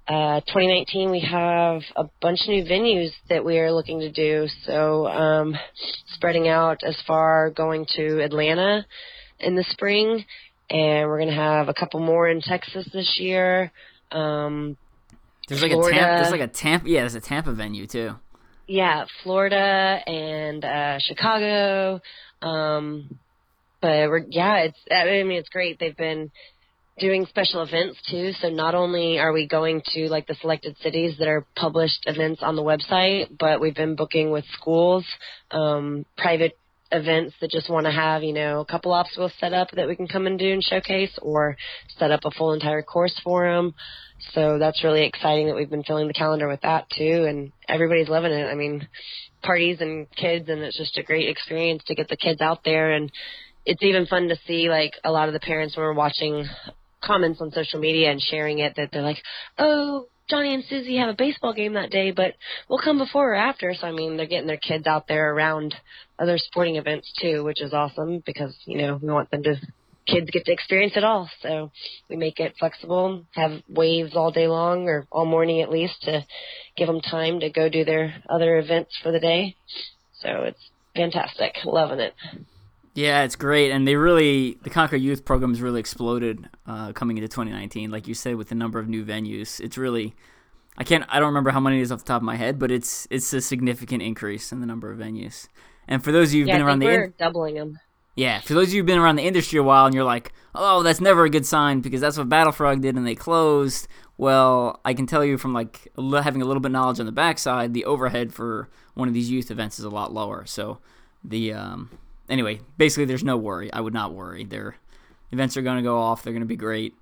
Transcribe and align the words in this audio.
uh 0.08 0.40
2019 0.40 1.10
we 1.10 1.20
have 1.20 1.82
a 1.94 2.04
bunch 2.20 2.40
of 2.42 2.48
new 2.48 2.64
venues 2.64 3.10
that 3.28 3.44
we 3.44 3.58
are 3.58 3.72
looking 3.72 4.00
to 4.00 4.10
do. 4.10 4.46
So 4.64 5.06
um 5.06 5.54
spreading 6.14 6.48
out 6.48 6.82
as 6.84 6.96
far 7.06 7.50
going 7.50 7.86
to 7.96 8.22
Atlanta 8.22 8.86
in 9.38 9.56
the 9.56 9.64
spring 9.70 10.24
and 10.68 11.08
we're 11.08 11.18
going 11.18 11.30
to 11.30 11.34
have 11.34 11.68
a 11.68 11.74
couple 11.74 11.98
more 12.00 12.28
in 12.28 12.40
Texas 12.40 12.88
this 12.92 13.18
year. 13.18 13.72
Um 14.10 14.76
there's 15.48 15.62
like 15.62 15.72
Florida. 15.72 15.96
a 15.96 16.00
Tampa, 16.00 16.22
there's 16.22 16.40
like 16.40 16.48
a 16.48 16.52
Tampa 16.52 16.88
yeah 16.88 17.00
there's 17.00 17.14
a 17.14 17.20
Tampa 17.20 17.52
venue 17.52 17.86
too. 17.86 18.14
Yeah 18.66 19.04
Florida 19.22 20.00
and 20.06 20.64
uh 20.64 20.98
Chicago. 20.98 22.00
Um 22.42 23.18
but 23.80 24.08
we're 24.08 24.24
yeah, 24.28 24.58
it's 24.58 24.78
I 24.90 25.04
mean 25.24 25.38
it's 25.38 25.48
great. 25.48 25.78
They've 25.78 25.96
been 25.96 26.30
doing 26.98 27.26
special 27.26 27.62
events 27.62 27.98
too. 28.10 28.32
So 28.40 28.50
not 28.50 28.74
only 28.74 29.18
are 29.18 29.32
we 29.32 29.46
going 29.46 29.82
to 29.94 30.08
like 30.08 30.26
the 30.26 30.34
selected 30.34 30.76
cities 30.82 31.16
that 31.18 31.28
are 31.28 31.46
published 31.56 32.04
events 32.06 32.42
on 32.42 32.56
the 32.56 32.62
website, 32.62 33.36
but 33.38 33.60
we've 33.60 33.74
been 33.74 33.96
booking 33.96 34.30
with 34.30 34.44
schools, 34.52 35.04
um, 35.50 36.04
private 36.16 36.56
events 36.92 37.34
that 37.40 37.50
just 37.50 37.70
want 37.70 37.86
to 37.86 37.92
have, 37.92 38.22
you 38.22 38.32
know, 38.32 38.60
a 38.60 38.64
couple 38.64 38.92
obstacles 38.92 39.32
set 39.38 39.52
up 39.52 39.70
that 39.72 39.88
we 39.88 39.96
can 39.96 40.08
come 40.08 40.26
and 40.26 40.38
do 40.38 40.52
and 40.52 40.62
showcase 40.62 41.16
or 41.22 41.56
set 41.98 42.10
up 42.10 42.20
a 42.24 42.30
full 42.30 42.52
entire 42.52 42.82
course 42.82 43.18
for 43.22 43.48
them. 43.48 43.74
So 44.34 44.58
that's 44.58 44.84
really 44.84 45.06
exciting 45.06 45.46
that 45.46 45.56
we've 45.56 45.70
been 45.70 45.84
filling 45.84 46.08
the 46.08 46.14
calendar 46.14 46.48
with 46.48 46.60
that 46.62 46.86
too. 46.90 47.26
And 47.28 47.52
everybody's 47.68 48.08
loving 48.08 48.32
it. 48.32 48.44
I 48.44 48.54
mean, 48.54 48.88
parties 49.42 49.80
and 49.80 50.10
kids 50.10 50.48
and 50.48 50.60
it's 50.62 50.76
just 50.76 50.98
a 50.98 51.02
great 51.02 51.28
experience 51.28 51.82
to 51.86 51.94
get 51.94 52.08
the 52.08 52.16
kids 52.16 52.40
out 52.40 52.64
there 52.64 52.90
and 52.90 53.10
it's 53.64 53.82
even 53.82 54.06
fun 54.06 54.28
to 54.28 54.36
see 54.46 54.68
like 54.68 54.92
a 55.04 55.10
lot 55.10 55.28
of 55.28 55.34
the 55.34 55.40
parents 55.40 55.76
we're 55.76 55.92
watching 55.92 56.46
comments 57.02 57.40
on 57.40 57.50
social 57.50 57.80
media 57.80 58.10
and 58.10 58.20
sharing 58.20 58.58
it 58.58 58.74
that 58.76 58.90
they're 58.92 59.02
like, 59.02 59.22
oh, 59.58 60.06
Johnny 60.28 60.54
and 60.54 60.64
Susie 60.68 60.96
have 60.96 61.08
a 61.08 61.14
baseball 61.14 61.52
game 61.52 61.74
that 61.74 61.90
day, 61.90 62.12
but 62.12 62.34
we'll 62.68 62.78
come 62.78 62.98
before 62.98 63.32
or 63.32 63.34
after. 63.34 63.74
So 63.74 63.86
I 63.86 63.92
mean, 63.92 64.16
they're 64.16 64.26
getting 64.26 64.46
their 64.46 64.56
kids 64.56 64.86
out 64.86 65.08
there 65.08 65.34
around 65.34 65.74
other 66.18 66.38
sporting 66.38 66.76
events 66.76 67.12
too, 67.20 67.42
which 67.42 67.60
is 67.60 67.72
awesome 67.72 68.22
because 68.24 68.56
you 68.64 68.78
know 68.78 68.98
we 69.02 69.08
want 69.08 69.30
them 69.30 69.42
to 69.42 69.56
kids 70.06 70.30
get 70.30 70.44
to 70.44 70.52
experience 70.52 70.94
it 70.96 71.04
all. 71.04 71.28
So 71.42 71.70
we 72.08 72.16
make 72.16 72.38
it 72.40 72.54
flexible, 72.58 73.24
have 73.32 73.60
waves 73.68 74.12
all 74.14 74.30
day 74.30 74.46
long 74.46 74.88
or 74.88 75.06
all 75.10 75.24
morning 75.24 75.62
at 75.62 75.70
least 75.70 76.02
to 76.02 76.24
give 76.76 76.86
them 76.86 77.00
time 77.00 77.40
to 77.40 77.50
go 77.50 77.68
do 77.68 77.84
their 77.84 78.14
other 78.28 78.58
events 78.58 78.96
for 79.02 79.12
the 79.12 79.20
day. 79.20 79.56
So 80.20 80.28
it's 80.42 80.70
fantastic, 80.94 81.56
loving 81.64 82.00
it. 82.00 82.14
Yeah, 82.94 83.22
it's 83.22 83.36
great, 83.36 83.70
and 83.70 83.86
they 83.86 83.94
really 83.94 84.58
the 84.62 84.70
Conquer 84.70 84.96
Youth 84.96 85.24
program 85.24 85.50
has 85.50 85.60
really 85.60 85.80
exploded 85.80 86.48
uh, 86.66 86.92
coming 86.92 87.18
into 87.18 87.28
2019. 87.28 87.90
Like 87.90 88.08
you 88.08 88.14
said, 88.14 88.36
with 88.36 88.48
the 88.48 88.56
number 88.56 88.78
of 88.78 88.88
new 88.88 89.04
venues, 89.04 89.60
it's 89.60 89.78
really 89.78 90.14
I 90.76 90.84
can't 90.84 91.04
I 91.08 91.20
don't 91.20 91.28
remember 91.28 91.50
how 91.50 91.60
many 91.60 91.78
it 91.78 91.82
is 91.82 91.92
off 91.92 92.00
the 92.00 92.06
top 92.06 92.22
of 92.22 92.24
my 92.24 92.36
head, 92.36 92.58
but 92.58 92.70
it's 92.70 93.06
it's 93.10 93.32
a 93.32 93.40
significant 93.40 94.02
increase 94.02 94.50
in 94.50 94.60
the 94.60 94.66
number 94.66 94.90
of 94.90 94.98
venues. 94.98 95.46
And 95.86 96.02
for 96.02 96.10
those 96.10 96.30
of 96.30 96.34
you 96.34 96.40
who've 96.40 96.48
yeah, 96.48 96.56
been 96.56 96.66
around 96.66 96.78
the 96.80 96.86
we're 96.86 97.04
in- 97.04 97.14
doubling 97.18 97.54
them. 97.54 97.78
Yeah, 98.16 98.40
for 98.40 98.54
those 98.54 98.68
of 98.68 98.74
you 98.74 98.80
who've 98.80 98.86
been 98.86 98.98
around 98.98 99.16
the 99.16 99.22
industry 99.22 99.58
a 99.58 99.62
while 99.62 99.86
and 99.86 99.94
you're 99.94 100.04
like, 100.04 100.32
oh, 100.54 100.82
that's 100.82 101.00
never 101.00 101.24
a 101.24 101.30
good 101.30 101.46
sign 101.46 101.80
because 101.80 102.00
that's 102.00 102.18
what 102.18 102.28
Battlefrog 102.28 102.80
did 102.82 102.96
and 102.96 103.06
they 103.06 103.14
closed. 103.14 103.88
Well, 104.18 104.80
I 104.84 104.94
can 104.94 105.06
tell 105.06 105.24
you 105.24 105.38
from 105.38 105.54
like 105.54 105.88
having 105.96 106.42
a 106.42 106.44
little 106.44 106.60
bit 106.60 106.68
of 106.68 106.72
knowledge 106.72 107.00
on 107.00 107.06
the 107.06 107.12
backside, 107.12 107.72
the 107.72 107.84
overhead 107.84 108.34
for 108.34 108.68
one 108.94 109.06
of 109.08 109.14
these 109.14 109.30
youth 109.30 109.50
events 109.50 109.78
is 109.78 109.84
a 109.84 109.90
lot 109.90 110.12
lower. 110.12 110.44
So 110.44 110.78
the 111.22 111.52
um, 111.52 111.90
anyway, 112.30 112.60
basically, 112.78 113.04
there's 113.04 113.24
no 113.24 113.36
worry. 113.36 113.72
I 113.72 113.80
would 113.80 113.94
not 113.94 114.14
worry. 114.14 114.44
Their 114.44 114.76
events 115.32 115.56
are 115.56 115.62
going 115.62 115.76
to 115.76 115.82
go 115.82 115.98
off. 115.98 116.22
They're 116.22 116.32
going 116.32 116.42
to 116.42 116.46
be 116.46 116.56
great. 116.56 116.94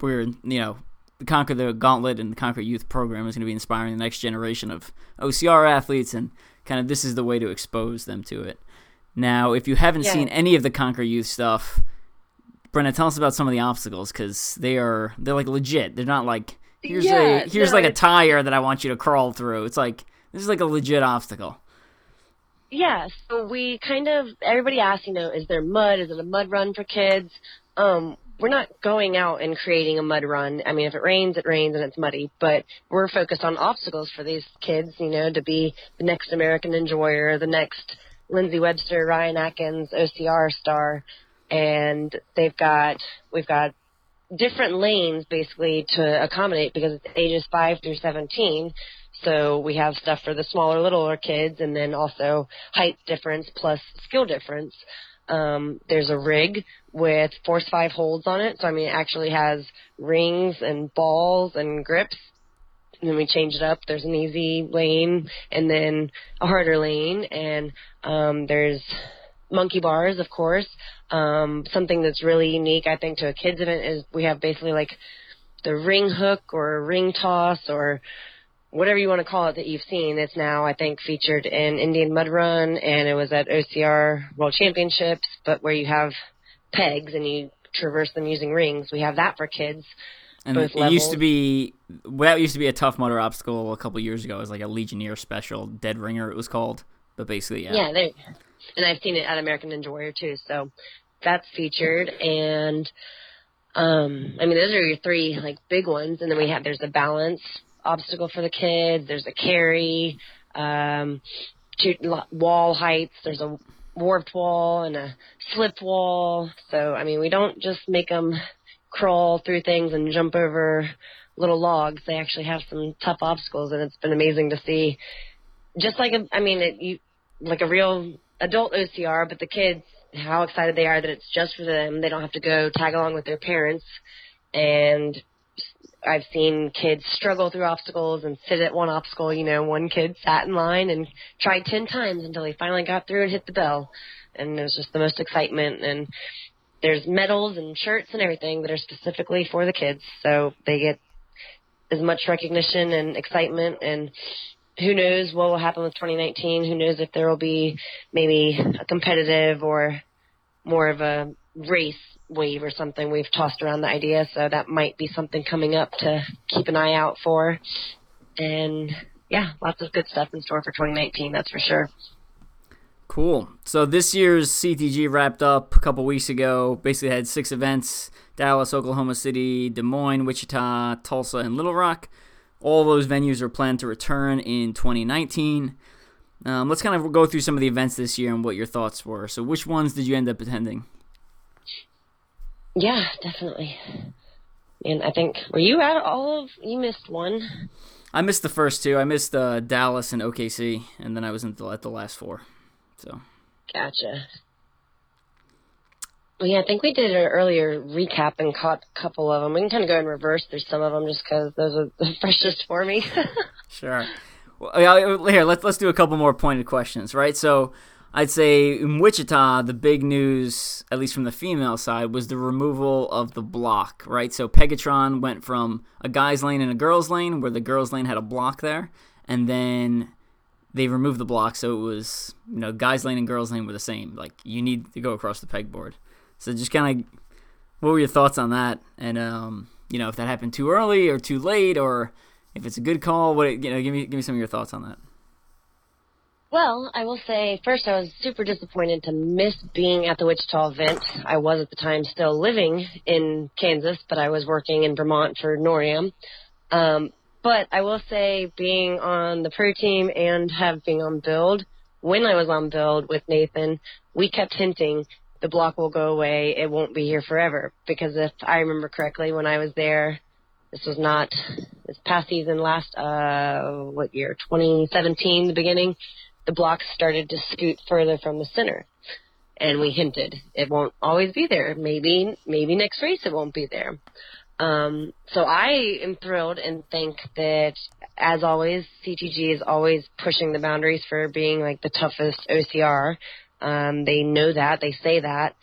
We're 0.00 0.22
you 0.22 0.60
know 0.60 0.78
conquer 1.26 1.54
the 1.54 1.72
gauntlet 1.72 2.20
and 2.20 2.32
the 2.32 2.36
conquer 2.36 2.60
youth 2.60 2.88
program 2.88 3.26
is 3.26 3.34
going 3.34 3.40
to 3.40 3.46
be 3.46 3.52
inspiring 3.52 3.96
the 3.96 4.02
next 4.02 4.18
generation 4.18 4.70
of 4.70 4.92
OCR 5.18 5.68
athletes 5.68 6.12
and 6.12 6.30
kind 6.66 6.78
of 6.78 6.88
this 6.88 7.04
is 7.04 7.14
the 7.14 7.24
way 7.24 7.38
to 7.38 7.48
expose 7.48 8.04
them 8.04 8.22
to 8.24 8.42
it. 8.42 8.58
Now, 9.14 9.52
if 9.52 9.66
you 9.66 9.76
haven't 9.76 10.04
yeah. 10.04 10.12
seen 10.12 10.28
any 10.28 10.54
of 10.56 10.62
the 10.62 10.70
conquer 10.70 11.02
youth 11.02 11.26
stuff, 11.26 11.80
Brenna, 12.72 12.94
tell 12.94 13.06
us 13.06 13.16
about 13.16 13.34
some 13.34 13.48
of 13.48 13.52
the 13.52 13.60
obstacles 13.60 14.12
because 14.12 14.56
they 14.56 14.76
are 14.76 15.14
they're 15.16 15.34
like 15.34 15.48
legit. 15.48 15.96
They're 15.96 16.04
not 16.04 16.26
like 16.26 16.58
here's 16.82 17.04
yeah, 17.04 17.44
a 17.44 17.48
here's 17.48 17.70
no, 17.70 17.76
like 17.78 17.86
a 17.86 17.92
tire 17.92 18.42
that 18.42 18.52
I 18.52 18.60
want 18.60 18.84
you 18.84 18.90
to 18.90 18.96
crawl 18.96 19.32
through. 19.32 19.64
It's 19.64 19.78
like 19.78 20.04
this 20.32 20.42
is 20.42 20.48
like 20.48 20.60
a 20.60 20.66
legit 20.66 21.02
obstacle. 21.02 21.56
Yeah, 22.76 23.08
so 23.30 23.46
we 23.46 23.78
kind 23.78 24.06
of 24.06 24.26
everybody 24.42 24.80
asks, 24.80 25.06
you 25.06 25.14
know, 25.14 25.30
is 25.30 25.48
there 25.48 25.62
mud? 25.62 25.98
Is 25.98 26.10
it 26.10 26.20
a 26.20 26.22
mud 26.22 26.50
run 26.50 26.74
for 26.74 26.84
kids? 26.84 27.30
Um, 27.74 28.18
we're 28.38 28.50
not 28.50 28.68
going 28.84 29.16
out 29.16 29.40
and 29.40 29.56
creating 29.56 29.98
a 29.98 30.02
mud 30.02 30.24
run. 30.24 30.60
I 30.66 30.74
mean, 30.74 30.86
if 30.86 30.94
it 30.94 31.00
rains, 31.02 31.38
it 31.38 31.46
rains 31.46 31.74
and 31.74 31.82
it's 31.82 31.96
muddy, 31.96 32.30
but 32.38 32.66
we're 32.90 33.08
focused 33.08 33.44
on 33.44 33.56
obstacles 33.56 34.12
for 34.14 34.24
these 34.24 34.44
kids, 34.60 34.90
you 34.98 35.08
know, 35.08 35.32
to 35.32 35.40
be 35.40 35.72
the 35.96 36.04
next 36.04 36.34
American 36.34 36.72
Ninja 36.72 36.98
Warrior, 36.98 37.38
the 37.38 37.46
next 37.46 37.96
Lindsay 38.28 38.60
Webster, 38.60 39.06
Ryan 39.06 39.38
Atkins, 39.38 39.88
OCR 39.94 40.50
star, 40.50 41.02
and 41.50 42.14
they've 42.36 42.56
got 42.58 42.98
we've 43.32 43.46
got 43.46 43.74
different 44.36 44.74
lanes 44.74 45.24
basically 45.30 45.86
to 45.94 46.22
accommodate 46.22 46.74
because 46.74 46.92
it's 46.92 47.06
ages 47.16 47.46
five 47.50 47.78
through 47.82 47.96
seventeen. 47.96 48.74
So 49.22 49.58
we 49.58 49.76
have 49.76 49.94
stuff 49.94 50.20
for 50.24 50.34
the 50.34 50.44
smaller, 50.44 50.80
littler 50.80 51.16
kids, 51.16 51.60
and 51.60 51.74
then 51.74 51.94
also 51.94 52.48
height 52.72 52.96
difference 53.06 53.50
plus 53.56 53.80
skill 54.04 54.24
difference. 54.24 54.74
Um, 55.28 55.80
there's 55.88 56.10
a 56.10 56.18
rig 56.18 56.64
with 56.92 57.32
force 57.44 57.66
five 57.70 57.90
holds 57.90 58.26
on 58.26 58.40
it. 58.40 58.58
So 58.60 58.68
I 58.68 58.70
mean, 58.70 58.88
it 58.88 58.94
actually 58.94 59.30
has 59.30 59.66
rings 59.98 60.56
and 60.60 60.92
balls 60.94 61.52
and 61.56 61.84
grips. 61.84 62.16
And 63.00 63.10
then 63.10 63.16
we 63.16 63.26
change 63.26 63.54
it 63.54 63.62
up. 63.62 63.80
There's 63.86 64.04
an 64.04 64.14
easy 64.14 64.66
lane 64.70 65.28
and 65.52 65.68
then 65.68 66.10
a 66.40 66.46
harder 66.46 66.78
lane, 66.78 67.24
and 67.24 67.72
um, 68.04 68.46
there's 68.46 68.82
monkey 69.50 69.80
bars, 69.80 70.18
of 70.18 70.30
course. 70.30 70.66
Um, 71.10 71.64
something 71.72 72.02
that's 72.02 72.24
really 72.24 72.48
unique, 72.48 72.86
I 72.86 72.96
think, 72.96 73.18
to 73.18 73.28
a 73.28 73.34
kids 73.34 73.60
event 73.60 73.84
is 73.84 74.04
we 74.14 74.24
have 74.24 74.40
basically 74.40 74.72
like 74.72 74.90
the 75.64 75.74
ring 75.74 76.08
hook 76.08 76.42
or 76.52 76.84
ring 76.84 77.12
toss 77.12 77.58
or 77.68 78.00
whatever 78.76 78.98
you 78.98 79.08
want 79.08 79.20
to 79.20 79.24
call 79.24 79.48
it 79.48 79.56
that 79.56 79.66
you've 79.66 79.82
seen. 79.88 80.18
It's 80.18 80.36
now, 80.36 80.64
I 80.64 80.74
think, 80.74 81.00
featured 81.00 81.46
in 81.46 81.78
Indian 81.78 82.12
Mud 82.12 82.28
Run, 82.28 82.76
and 82.76 83.08
it 83.08 83.14
was 83.14 83.32
at 83.32 83.48
OCR 83.48 84.36
World 84.36 84.54
Championships, 84.56 85.26
but 85.44 85.62
where 85.62 85.72
you 85.72 85.86
have 85.86 86.12
pegs 86.72 87.14
and 87.14 87.26
you 87.26 87.50
traverse 87.74 88.10
them 88.14 88.26
using 88.26 88.52
rings. 88.52 88.90
We 88.92 89.00
have 89.00 89.16
that 89.16 89.36
for 89.36 89.46
kids. 89.46 89.84
And 90.44 90.56
it 90.56 90.76
levels. 90.76 90.92
used 90.92 91.10
to 91.10 91.16
be 91.16 91.74
well, 92.04 92.34
that 92.34 92.40
used 92.40 92.52
to 92.52 92.60
be 92.60 92.68
a 92.68 92.72
Tough 92.72 92.98
Mudder 92.98 93.18
obstacle 93.18 93.72
a 93.72 93.76
couple 93.76 93.98
years 93.98 94.24
ago. 94.24 94.36
It 94.36 94.40
was 94.40 94.50
like 94.50 94.60
a 94.60 94.68
Legionnaire 94.68 95.16
special, 95.16 95.66
Dead 95.66 95.98
Ringer, 95.98 96.30
it 96.30 96.36
was 96.36 96.46
called. 96.46 96.84
But 97.16 97.26
basically, 97.26 97.64
yeah. 97.64 97.72
Yeah, 97.72 97.92
they, 97.92 98.14
and 98.76 98.86
I've 98.86 98.98
seen 99.02 99.16
it 99.16 99.26
at 99.26 99.38
American 99.38 99.70
Ninja 99.70 99.88
Warrior 99.88 100.12
too. 100.12 100.36
So 100.46 100.70
that's 101.24 101.46
featured, 101.56 102.08
and 102.08 102.88
um, 103.74 104.36
I 104.40 104.46
mean 104.46 104.56
those 104.56 104.72
are 104.72 104.82
your 104.82 104.98
three 104.98 105.38
like 105.42 105.56
big 105.68 105.88
ones, 105.88 106.20
and 106.20 106.30
then 106.30 106.38
we 106.38 106.50
have 106.50 106.62
there's 106.62 106.80
a 106.82 106.88
balance 106.88 107.40
obstacle 107.86 108.30
for 108.32 108.42
the 108.42 108.50
kids. 108.50 109.06
There's 109.06 109.26
a 109.26 109.32
carry, 109.32 110.18
um, 110.54 111.20
wall 112.30 112.74
heights. 112.74 113.14
There's 113.24 113.40
a 113.40 113.58
warped 113.94 114.34
wall 114.34 114.84
and 114.84 114.96
a 114.96 115.16
slip 115.52 115.80
wall. 115.80 116.50
So 116.70 116.94
I 116.94 117.04
mean, 117.04 117.20
we 117.20 117.28
don't 117.28 117.60
just 117.60 117.80
make 117.88 118.08
them 118.08 118.32
crawl 118.90 119.40
through 119.44 119.62
things 119.62 119.92
and 119.92 120.12
jump 120.12 120.34
over 120.34 120.88
little 121.36 121.60
logs. 121.60 122.02
They 122.06 122.18
actually 122.18 122.44
have 122.44 122.62
some 122.68 122.94
tough 123.04 123.18
obstacles, 123.20 123.72
and 123.72 123.82
it's 123.82 123.96
been 123.96 124.12
amazing 124.12 124.50
to 124.50 124.60
see. 124.64 124.98
Just 125.78 125.98
like 125.98 126.12
a, 126.12 126.26
I 126.32 126.40
mean, 126.40 126.60
it, 126.60 126.80
you 126.80 126.98
like 127.40 127.60
a 127.60 127.68
real 127.68 128.14
adult 128.40 128.72
OCR, 128.72 129.28
but 129.28 129.38
the 129.38 129.46
kids 129.46 129.82
how 130.16 130.42
excited 130.42 130.76
they 130.76 130.86
are 130.86 131.00
that 131.00 131.10
it's 131.10 131.28
just 131.32 131.56
for 131.56 131.64
them. 131.64 132.00
They 132.00 132.08
don't 132.08 132.22
have 132.22 132.32
to 132.32 132.40
go 132.40 132.70
tag 132.74 132.94
along 132.94 133.14
with 133.14 133.24
their 133.24 133.36
parents. 133.36 133.84
And 134.54 135.16
I've 136.06 136.24
seen 136.32 136.70
kids 136.70 137.04
struggle 137.14 137.50
through 137.50 137.64
obstacles 137.64 138.24
and 138.24 138.38
sit 138.48 138.60
at 138.60 138.74
one 138.74 138.88
obstacle. 138.88 139.32
You 139.32 139.44
know, 139.44 139.62
one 139.62 139.88
kid 139.88 140.16
sat 140.22 140.46
in 140.46 140.54
line 140.54 140.90
and 140.90 141.06
tried 141.40 141.64
10 141.64 141.86
times 141.86 142.24
until 142.24 142.44
he 142.44 142.52
finally 142.52 142.84
got 142.84 143.06
through 143.06 143.24
and 143.24 143.30
hit 143.30 143.46
the 143.46 143.52
bell. 143.52 143.90
And 144.34 144.58
it 144.58 144.62
was 144.62 144.76
just 144.76 144.92
the 144.92 144.98
most 144.98 145.18
excitement. 145.18 145.82
And 145.82 146.06
there's 146.82 147.06
medals 147.06 147.56
and 147.56 147.76
shirts 147.76 148.10
and 148.12 148.22
everything 148.22 148.62
that 148.62 148.70
are 148.70 148.76
specifically 148.76 149.48
for 149.50 149.66
the 149.66 149.72
kids. 149.72 150.02
So 150.22 150.54
they 150.66 150.78
get 150.78 151.00
as 151.90 152.00
much 152.00 152.20
recognition 152.28 152.92
and 152.92 153.16
excitement 153.16 153.78
and 153.82 154.10
who 154.78 154.94
knows 154.94 155.32
what 155.32 155.48
will 155.48 155.58
happen 155.58 155.82
with 155.82 155.94
2019? 155.94 156.64
Who 156.64 156.76
knows 156.76 157.00
if 157.00 157.10
there 157.12 157.28
will 157.28 157.38
be 157.38 157.78
maybe 158.12 158.58
a 158.78 158.84
competitive 158.84 159.62
or 159.62 160.02
more 160.64 160.88
of 160.88 161.00
a 161.00 161.32
race 161.56 161.94
wave 162.28 162.62
or 162.62 162.70
something. 162.70 163.10
We've 163.10 163.30
tossed 163.30 163.62
around 163.62 163.80
the 163.80 163.88
idea, 163.88 164.28
so 164.34 164.48
that 164.48 164.68
might 164.68 164.96
be 164.96 165.06
something 165.06 165.44
coming 165.44 165.74
up 165.74 165.92
to 165.98 166.22
keep 166.48 166.68
an 166.68 166.76
eye 166.76 166.94
out 166.94 167.16
for. 167.22 167.58
And 168.38 168.90
yeah, 169.28 169.52
lots 169.62 169.82
of 169.82 169.92
good 169.92 170.06
stuff 170.08 170.28
in 170.32 170.42
store 170.42 170.62
for 170.62 170.72
2019, 170.72 171.32
that's 171.32 171.50
for 171.50 171.58
sure. 171.58 171.88
Cool. 173.08 173.48
So 173.64 173.86
this 173.86 174.14
year's 174.14 174.50
CTG 174.50 175.10
wrapped 175.10 175.42
up 175.42 175.74
a 175.76 175.80
couple 175.80 176.04
weeks 176.04 176.28
ago. 176.28 176.76
Basically 176.82 177.14
had 177.14 177.26
six 177.28 177.52
events: 177.52 178.10
Dallas, 178.34 178.74
Oklahoma 178.74 179.14
City, 179.14 179.70
Des 179.70 179.82
Moines, 179.82 180.26
Wichita, 180.26 180.96
Tulsa, 181.02 181.38
and 181.38 181.56
Little 181.56 181.74
Rock. 181.74 182.08
All 182.60 182.84
those 182.84 183.06
venues 183.06 183.40
are 183.40 183.48
planned 183.48 183.78
to 183.80 183.86
return 183.86 184.40
in 184.40 184.72
2019. 184.72 185.76
Um, 186.44 186.68
let's 186.68 186.82
kind 186.82 186.94
of 186.94 187.12
go 187.12 187.26
through 187.26 187.40
some 187.40 187.54
of 187.54 187.60
the 187.60 187.66
events 187.66 187.96
this 187.96 188.18
year 188.18 188.34
and 188.34 188.44
what 188.44 188.56
your 188.56 188.66
thoughts 188.66 189.06
were. 189.06 189.28
So, 189.28 189.42
which 189.42 189.66
ones 189.66 189.94
did 189.94 190.06
you 190.06 190.16
end 190.16 190.28
up 190.28 190.40
attending? 190.40 190.84
Yeah, 192.76 193.06
definitely. 193.22 193.76
And 194.84 195.02
I 195.02 195.10
think 195.10 195.38
were 195.50 195.58
you 195.58 195.80
at 195.80 195.96
all 195.96 196.44
of? 196.44 196.50
You 196.62 196.78
missed 196.78 197.08
one. 197.08 197.70
I 198.12 198.20
missed 198.22 198.42
the 198.42 198.48
first 198.48 198.82
two. 198.82 198.98
I 198.98 199.04
missed 199.04 199.34
uh, 199.34 199.60
Dallas 199.60 200.12
and 200.12 200.22
OKC, 200.22 200.84
and 200.98 201.16
then 201.16 201.24
I 201.24 201.30
was 201.30 201.42
in 201.42 201.54
the, 201.54 201.68
at 201.70 201.82
the 201.82 201.90
last 201.90 202.16
four. 202.16 202.42
So. 202.98 203.20
Gotcha. 203.72 204.26
Well, 206.38 206.50
yeah, 206.50 206.60
I 206.60 206.64
think 206.66 206.82
we 206.82 206.92
did 206.92 207.10
an 207.10 207.26
earlier 207.26 207.80
recap 207.80 208.34
and 208.38 208.54
caught 208.54 208.84
a 208.94 209.00
couple 209.00 209.32
of 209.32 209.42
them. 209.42 209.54
We 209.54 209.60
can 209.60 209.70
kind 209.70 209.82
of 209.82 209.88
go 209.88 209.98
in 209.98 210.04
reverse 210.04 210.46
through 210.50 210.60
some 210.60 210.82
of 210.82 210.92
them 210.92 211.06
just 211.06 211.24
because 211.24 211.52
those 211.56 211.74
are 211.74 211.90
the 211.98 212.14
freshest 212.20 212.64
for 212.68 212.84
me. 212.84 213.04
sure. 213.68 214.06
Well, 214.58 215.26
here, 215.28 215.44
let's 215.44 215.64
let's 215.64 215.78
do 215.78 215.88
a 215.88 215.94
couple 215.94 216.16
more 216.18 216.34
pointed 216.34 216.66
questions, 216.66 217.14
right? 217.14 217.36
So, 217.36 217.72
I'd 218.14 218.30
say 218.30 218.78
in 218.78 218.98
Wichita, 218.98 219.62
the 219.62 219.74
big 219.74 220.02
news, 220.02 220.84
at 220.90 220.98
least 220.98 221.12
from 221.12 221.24
the 221.24 221.32
female 221.32 221.76
side, 221.76 222.14
was 222.14 222.28
the 222.28 222.38
removal 222.38 223.10
of 223.10 223.34
the 223.34 223.42
block, 223.42 224.04
right? 224.06 224.32
So 224.32 224.48
Pegatron 224.48 225.20
went 225.20 225.44
from 225.44 225.84
a 226.00 226.08
guy's 226.08 226.42
lane 226.42 226.62
and 226.62 226.70
a 226.70 226.74
girl's 226.74 227.10
lane, 227.10 227.40
where 227.40 227.50
the 227.50 227.60
girl's 227.60 227.92
lane 227.92 228.06
had 228.06 228.16
a 228.16 228.22
block 228.22 228.62
there, 228.62 228.90
and 229.26 229.48
then 229.48 230.12
they 230.76 230.88
removed 230.88 231.18
the 231.18 231.24
block, 231.24 231.56
so 231.56 231.74
it 231.74 231.80
was 231.80 232.34
you 232.50 232.58
know 232.58 232.70
guys 232.70 233.04
lane 233.04 233.18
and 233.18 233.26
girls 233.26 233.50
lane 233.50 233.66
were 233.66 233.72
the 233.72 233.78
same. 233.78 234.14
Like 234.14 234.32
you 234.44 234.60
need 234.60 234.92
to 234.92 235.00
go 235.00 235.12
across 235.12 235.40
the 235.40 235.46
pegboard. 235.46 235.94
So 236.38 236.52
just 236.52 236.70
kind 236.70 237.00
of, 237.00 237.20
what 237.80 237.90
were 237.90 237.98
your 237.98 238.08
thoughts 238.08 238.36
on 238.36 238.50
that? 238.50 238.80
And 238.98 239.16
um, 239.16 239.68
you 239.90 239.98
know, 239.98 240.08
if 240.08 240.16
that 240.16 240.26
happened 240.26 240.52
too 240.52 240.70
early 240.70 241.08
or 241.08 241.18
too 241.18 241.38
late, 241.38 241.78
or 241.78 242.12
if 242.54 242.66
it's 242.66 242.76
a 242.76 242.82
good 242.82 243.00
call, 243.00 243.34
what 243.34 243.64
you 243.64 243.70
know, 243.70 243.80
give 243.80 243.92
me 243.92 244.06
give 244.06 244.18
me 244.18 244.22
some 244.22 244.34
of 244.34 244.38
your 244.38 244.46
thoughts 244.46 244.74
on 244.74 244.82
that. 244.82 244.98
Well, 246.50 246.90
I 246.94 247.04
will 247.04 247.18
say 247.26 247.60
first 247.64 247.88
I 247.88 248.00
was 248.00 248.12
super 248.20 248.44
disappointed 248.44 249.02
to 249.04 249.12
miss 249.12 249.56
being 249.74 250.06
at 250.06 250.16
the 250.16 250.26
Wichita 250.26 250.70
event. 250.70 251.04
I 251.24 251.38
was 251.38 251.60
at 251.60 251.70
the 251.70 251.76
time 251.76 252.04
still 252.04 252.40
living 252.40 252.86
in 253.04 253.50
Kansas, 253.58 253.98
but 254.08 254.18
I 254.18 254.28
was 254.28 254.46
working 254.46 254.84
in 254.84 254.94
Vermont 254.94 255.38
for 255.40 255.56
NORAM. 255.56 256.12
Um, 256.70 257.10
but 257.42 257.66
I 257.72 257.82
will 257.82 258.00
say 258.08 258.52
being 258.56 259.00
on 259.00 259.42
the 259.42 259.50
pro 259.50 259.72
team 259.72 260.10
and 260.14 260.50
having 260.50 261.02
on 261.02 261.20
build, 261.20 261.64
when 262.00 262.24
I 262.24 262.36
was 262.36 262.48
on 262.48 262.70
build 262.70 263.08
with 263.08 263.22
Nathan, 263.28 263.80
we 264.14 264.30
kept 264.30 264.54
hinting 264.54 265.04
the 265.42 265.48
block 265.48 265.76
will 265.76 265.90
go 265.90 266.12
away. 266.12 266.54
It 266.56 266.70
won't 266.70 266.94
be 266.94 267.06
here 267.06 267.22
forever. 267.22 267.72
Because 267.86 268.16
if 268.16 268.32
I 268.42 268.58
remember 268.58 268.88
correctly, 268.88 269.32
when 269.32 269.46
I 269.46 269.58
was 269.58 269.72
there, 269.74 270.20
this 270.72 270.84
was 270.86 270.98
not 270.98 271.28
this 271.86 271.98
past 272.04 272.28
season, 272.28 272.58
last 272.58 272.94
uh, 272.96 273.84
what 273.84 274.14
year? 274.14 274.36
2017, 274.48 275.48
the 275.48 275.54
beginning. 275.54 275.96
The 276.46 276.52
blocks 276.52 276.84
started 276.94 277.28
to 277.30 277.38
scoot 277.50 277.78
further 277.88 278.18
from 278.18 278.38
the 278.38 278.44
center, 278.44 278.86
and 279.56 279.80
we 279.80 279.90
hinted 279.90 280.36
it 280.54 280.70
won't 280.70 280.94
always 281.02 281.32
be 281.32 281.46
there. 281.48 281.74
Maybe, 281.76 282.36
maybe 282.46 282.76
next 282.76 283.02
race 283.02 283.20
it 283.24 283.32
won't 283.32 283.54
be 283.54 283.66
there. 283.70 283.98
Um, 284.58 285.12
so 285.32 285.42
I 285.42 285.98
am 286.02 286.16
thrilled 286.16 286.58
and 286.58 286.82
think 286.90 287.16
that, 287.36 287.74
as 288.16 288.42
always, 288.42 288.86
CTG 289.04 289.54
is 289.54 289.62
always 289.66 290.06
pushing 290.22 290.52
the 290.52 290.58
boundaries 290.58 291.04
for 291.08 291.28
being 291.28 291.60
like 291.60 291.82
the 291.82 291.90
toughest 291.90 292.46
OCR. 292.48 293.16
Um, 293.60 294.04
they 294.04 294.22
know 294.22 294.52
that, 294.52 294.80
they 294.80 294.92
say 294.92 295.20
that. 295.20 295.54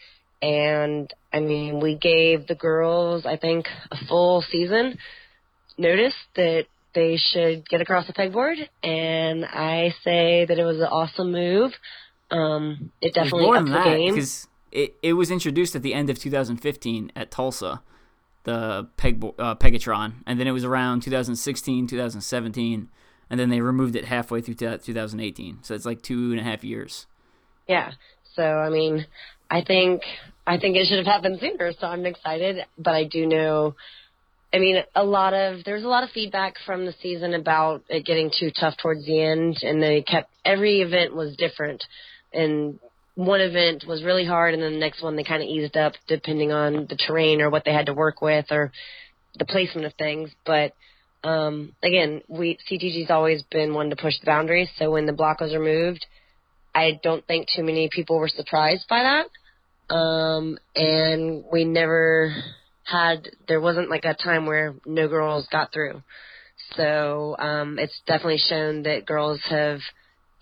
And 0.41 1.11
I 1.31 1.39
mean, 1.39 1.79
we 1.79 1.95
gave 1.95 2.47
the 2.47 2.55
girls, 2.55 3.25
I 3.25 3.37
think, 3.37 3.65
a 3.91 3.97
full 4.07 4.43
season 4.51 4.97
notice 5.77 6.15
that 6.35 6.65
they 6.93 7.17
should 7.17 7.67
get 7.67 7.81
across 7.81 8.07
the 8.07 8.13
pegboard. 8.13 8.55
And 8.83 9.45
I 9.45 9.93
say 10.03 10.45
that 10.45 10.57
it 10.57 10.63
was 10.63 10.77
an 10.77 10.83
awesome 10.83 11.31
move. 11.31 11.71
Um, 12.31 12.91
it 13.01 13.13
definitely 13.13 13.57
upped 13.57 13.65
the 13.67 13.71
that, 13.73 13.83
game. 13.85 14.13
Because 14.13 14.47
it, 14.71 14.95
it 15.01 15.13
was 15.13 15.31
introduced 15.31 15.75
at 15.75 15.83
the 15.83 15.93
end 15.93 16.09
of 16.09 16.19
2015 16.19 17.11
at 17.15 17.31
Tulsa, 17.31 17.81
the 18.43 18.87
peg, 18.97 19.23
uh, 19.39 19.55
Pegatron. 19.55 20.13
And 20.25 20.39
then 20.39 20.47
it 20.47 20.51
was 20.51 20.63
around 20.63 21.01
2016, 21.01 21.87
2017. 21.87 22.89
And 23.29 23.39
then 23.39 23.49
they 23.49 23.61
removed 23.61 23.95
it 23.95 24.05
halfway 24.05 24.41
through 24.41 24.55
2018. 24.55 25.59
So 25.63 25.73
it's 25.73 25.85
like 25.85 26.01
two 26.01 26.31
and 26.31 26.39
a 26.39 26.43
half 26.43 26.63
years. 26.63 27.07
Yeah. 27.67 27.91
So 28.35 28.43
I 28.43 28.69
mean, 28.69 29.05
I 29.49 29.63
think 29.63 30.01
I 30.45 30.57
think 30.57 30.75
it 30.75 30.87
should 30.87 30.97
have 30.97 31.07
happened 31.07 31.39
sooner. 31.39 31.71
So 31.79 31.87
I'm 31.87 32.05
excited, 32.05 32.65
but 32.77 32.93
I 32.93 33.05
do 33.05 33.25
know. 33.25 33.75
I 34.53 34.59
mean, 34.59 34.83
a 34.95 35.03
lot 35.03 35.33
of 35.33 35.63
there's 35.65 35.83
a 35.83 35.87
lot 35.87 36.03
of 36.03 36.11
feedback 36.11 36.55
from 36.65 36.85
the 36.85 36.93
season 37.01 37.33
about 37.33 37.83
it 37.89 38.05
getting 38.05 38.31
too 38.37 38.51
tough 38.57 38.75
towards 38.77 39.05
the 39.05 39.19
end, 39.19 39.57
and 39.63 39.81
they 39.81 40.03
kept 40.03 40.29
every 40.45 40.81
event 40.81 41.15
was 41.15 41.35
different, 41.35 41.83
and 42.31 42.79
one 43.15 43.41
event 43.41 43.83
was 43.87 44.03
really 44.03 44.25
hard, 44.25 44.53
and 44.53 44.61
then 44.61 44.73
the 44.73 44.79
next 44.79 45.01
one 45.01 45.15
they 45.15 45.23
kind 45.23 45.41
of 45.41 45.49
eased 45.49 45.75
up 45.75 45.93
depending 46.07 46.51
on 46.51 46.85
the 46.87 46.95
terrain 46.95 47.41
or 47.41 47.49
what 47.49 47.65
they 47.65 47.73
had 47.73 47.87
to 47.87 47.93
work 47.93 48.21
with 48.21 48.45
or 48.51 48.71
the 49.39 49.45
placement 49.45 49.87
of 49.87 49.93
things. 49.95 50.29
But 50.45 50.73
um, 51.23 51.73
again, 51.83 52.21
we 52.27 52.59
CTG's 52.69 53.09
always 53.09 53.41
been 53.51 53.73
one 53.73 53.89
to 53.89 53.95
push 53.95 54.19
the 54.19 54.25
boundaries. 54.25 54.69
So 54.77 54.91
when 54.91 55.07
the 55.07 55.13
block 55.13 55.39
was 55.39 55.53
removed, 55.53 56.05
I 56.75 56.99
don't 57.01 57.25
think 57.25 57.47
too 57.55 57.63
many 57.63 57.89
people 57.91 58.19
were 58.19 58.29
surprised 58.29 58.85
by 58.87 59.03
that. 59.03 59.93
Um, 59.93 60.57
and 60.75 61.43
we 61.51 61.65
never 61.65 62.33
had, 62.83 63.29
there 63.47 63.61
wasn't 63.61 63.89
like 63.89 64.05
a 64.05 64.13
time 64.13 64.45
where 64.45 64.75
no 64.85 65.07
girls 65.07 65.47
got 65.51 65.73
through. 65.73 66.01
So, 66.75 67.35
um, 67.39 67.79
it's 67.79 67.99
definitely 68.05 68.37
shown 68.37 68.83
that 68.83 69.05
girls 69.05 69.39
have, 69.49 69.79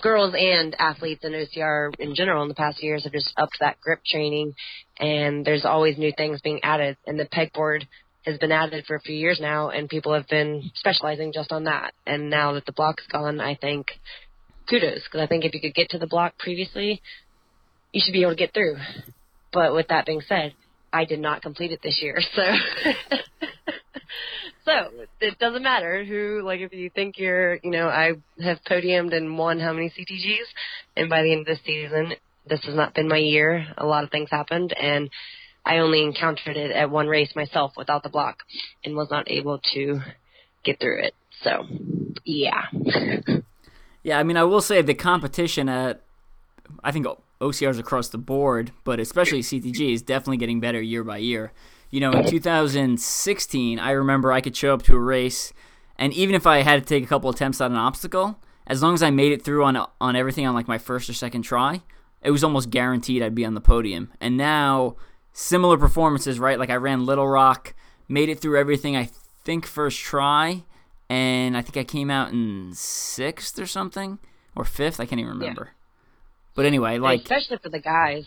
girls 0.02 0.34
and 0.38 0.76
athletes 0.80 1.24
in 1.24 1.32
OCR 1.32 1.92
in 2.00 2.16
general 2.16 2.42
in 2.42 2.50
the 2.50 2.56
past 2.56 2.82
years 2.82 3.04
have 3.04 3.14
just 3.14 3.32
upped 3.38 3.58
that 3.60 3.80
grip 3.82 4.00
training 4.04 4.54
and 5.00 5.46
there's 5.46 5.64
always 5.64 5.98
new 5.98 6.12
things 6.18 6.42
being 6.42 6.60
added 6.64 6.98
and 7.06 7.20
the 7.20 7.26
pegboard 7.26 7.84
has 8.26 8.38
been 8.38 8.52
added 8.52 8.86
for 8.86 8.96
a 8.96 9.02
few 9.02 9.16
years 9.16 9.40
now 9.42 9.70
and 9.70 9.90
people 9.90 10.14
have 10.14 10.28
been 10.28 10.72
specializing 10.76 11.34
just 11.34 11.52
on 11.52 11.64
that. 11.66 11.94
And 12.06 12.30
now 12.30 12.54
that 12.54 12.66
the 12.66 12.72
block's 12.72 13.06
gone, 13.12 13.40
I 13.40 13.56
think 13.56 13.88
kudos 14.70 15.04
because 15.04 15.22
I 15.22 15.28
think 15.28 15.44
if 15.44 15.54
you 15.54 15.62
could 15.62 15.74
get 15.74 15.90
to 15.90 15.98
the 15.98 16.08
block 16.08 16.38
previously, 16.38 17.02
you 17.92 18.02
should 18.04 18.14
be 18.14 18.22
able 18.22 18.32
to 18.32 18.38
get 18.38 18.54
through. 18.54 18.78
But 19.52 19.74
with 19.74 19.88
that 19.88 20.06
being 20.06 20.22
said, 20.28 20.54
I 20.94 21.06
did 21.06 21.20
not 21.20 21.42
complete 21.42 21.72
it 21.72 21.82
this 21.82 22.00
year, 22.02 22.20
so 22.36 22.42
so 24.66 24.72
it 25.20 25.40
doesn't 25.40 25.64
matter 25.64 26.04
who. 26.04 26.42
Like 26.44 26.60
if 26.62 26.74
you 26.74 26.90
think 26.90 27.18
you're, 27.18 27.56
you 27.64 27.72
know, 27.72 27.88
I 27.88 28.14
have 28.42 28.60
podiumed 28.70 29.16
and 29.16 29.38
won 29.38 29.60
how 29.60 29.74
many 29.74 29.90
CTGs, 29.90 30.48
and 30.98 31.10
by 31.10 31.24
the 31.24 31.32
end 31.32 31.42
of 31.42 31.48
the 31.48 31.60
season, 31.66 32.14
this 32.48 32.64
has 32.66 32.76
not 32.76 32.94
been 32.94 33.08
my 33.08 33.18
year. 33.18 33.68
A 33.78 33.86
lot 33.86 34.04
of 34.04 34.12
things 34.12 34.30
happened, 34.30 34.74
and 34.74 35.10
I 35.66 35.78
only 35.78 36.04
encountered 36.04 36.58
it 36.58 36.72
at 36.72 36.90
one 36.90 37.08
race 37.08 37.36
myself 37.36 37.74
without 37.78 38.04
the 38.04 38.10
block, 38.10 38.38
and 38.84 38.96
was 38.96 39.10
not 39.12 39.30
able 39.30 39.60
to 39.74 40.00
get 40.64 40.80
through 40.80 41.04
it. 41.04 41.14
So, 41.44 41.66
yeah. 42.26 42.66
Yeah, 44.04 44.18
I 44.18 44.24
mean, 44.24 44.38
I 44.38 44.44
will 44.44 44.62
say 44.62 44.82
the 44.82 44.96
competition 44.96 45.70
at, 45.70 46.02
I 46.84 46.92
think 46.92 47.06
OCRs 47.42 47.80
across 47.80 48.10
the 48.10 48.18
board, 48.18 48.72
but 48.84 49.00
especially 49.00 49.42
CTG 49.42 49.94
is 49.94 50.02
definitely 50.02 50.38
getting 50.38 50.60
better 50.60 50.82
year 50.82 51.04
by 51.04 51.18
year. 51.18 51.52
You 51.90 52.00
know, 52.00 52.12
in 52.12 52.26
2016, 52.26 53.80
I 53.80 53.92
remember 53.92 54.32
I 54.32 54.40
could 54.40 54.56
show 54.56 54.74
up 54.74 54.84
to 54.84 54.96
a 54.96 55.00
race, 55.00 55.52
and 55.98 56.14
even 56.14 56.36
if 56.36 56.48
I 56.48 56.62
had 56.62 56.82
to 56.82 56.88
take 56.88 57.04
a 57.04 57.08
couple 57.08 57.30
attempts 57.30 57.60
at 57.60 57.72
an 57.72 57.78
obstacle, 57.78 58.40
as 58.68 58.82
long 58.82 58.94
as 58.94 59.04
I 59.04 59.10
made 59.10 59.34
it 59.34 59.44
through 59.44 59.66
on 59.66 59.76
on 60.00 60.16
everything 60.16 60.48
on 60.48 60.56
like 60.56 60.68
my 60.68 60.78
first 60.78 61.10
or 61.10 61.14
second 61.14 61.42
try, 61.42 61.82
it 62.22 62.32
was 62.32 62.44
almost 62.44 62.70
guaranteed 62.70 63.22
I'd 63.22 63.36
be 63.36 63.46
on 63.46 63.56
the 63.56 63.62
podium. 63.62 64.14
And 64.22 64.38
now 64.38 64.96
similar 65.34 65.78
performances, 65.78 66.40
right? 66.40 66.60
Like 66.60 66.70
I 66.70 66.76
ran 66.76 67.06
Little 67.06 67.28
Rock, 67.28 67.74
made 68.08 68.30
it 68.30 68.40
through 68.40 68.60
everything 68.60 68.96
I 68.96 69.10
think 69.44 69.66
first 69.66 70.00
try, 70.00 70.64
and 71.10 71.58
I 71.58 71.62
think 71.62 71.78
I 71.78 71.84
came 71.84 72.10
out 72.10 72.32
in 72.32 72.72
sixth 72.74 73.60
or 73.60 73.66
something 73.66 74.20
or 74.56 74.64
fifth. 74.64 75.00
I 75.00 75.06
can't 75.06 75.20
even 75.20 75.34
remember. 75.34 75.72
Yeah. 75.72 75.81
But 76.56 76.66
anyway, 76.66 76.98
like 76.98 77.22
especially 77.22 77.58
for 77.58 77.70
the 77.70 77.80
guys. 77.80 78.26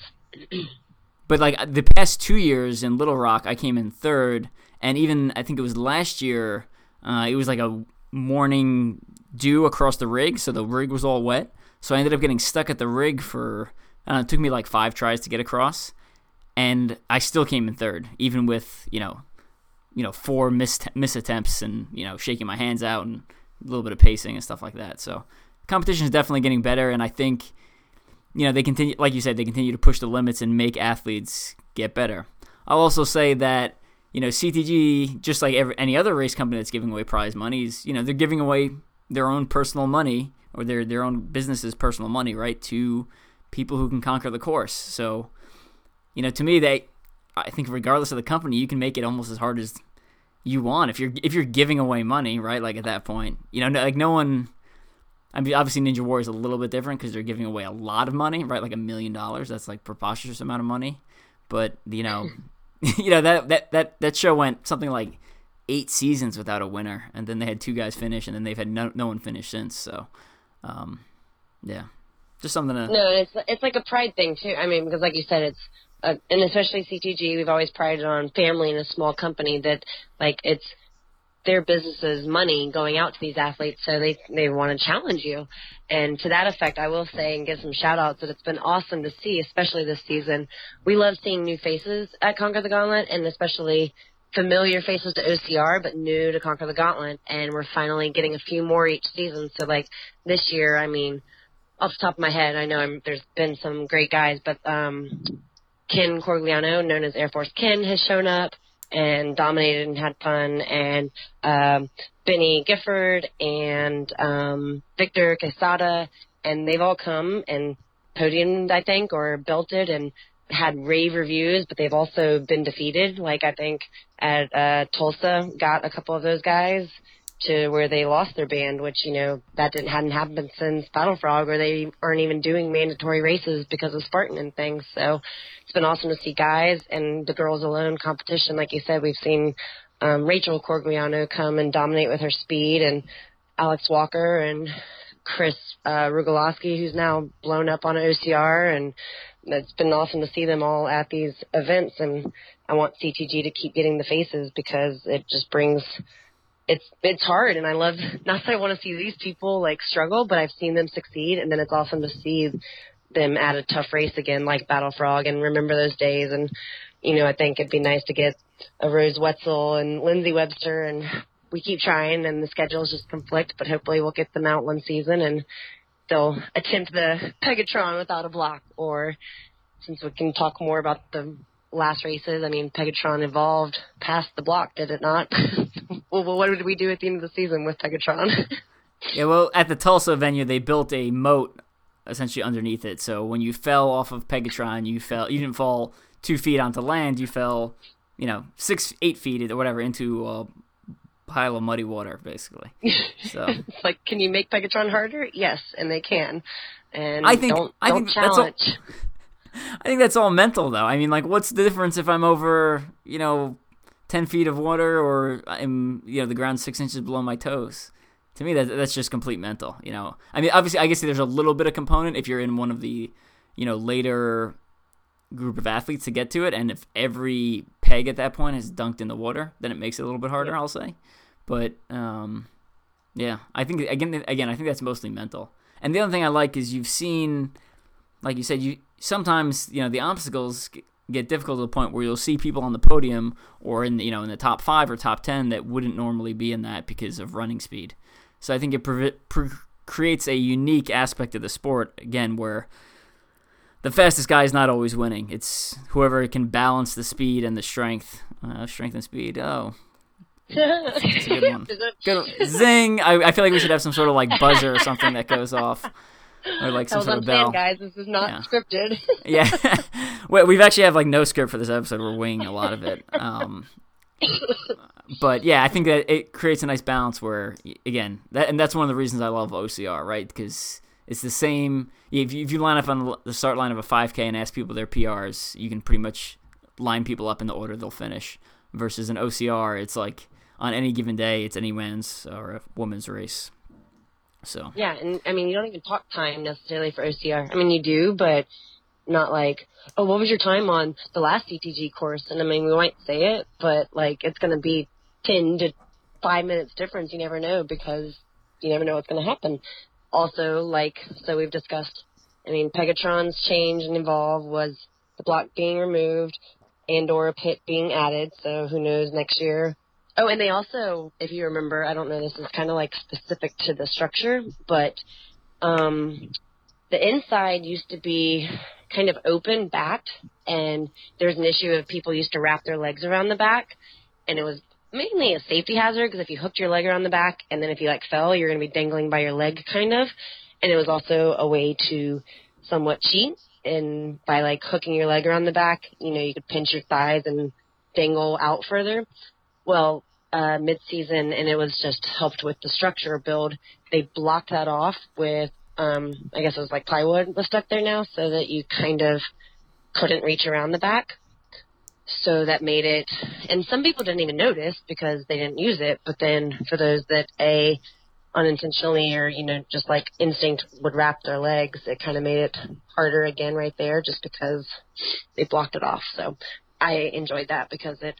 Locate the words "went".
64.34-64.66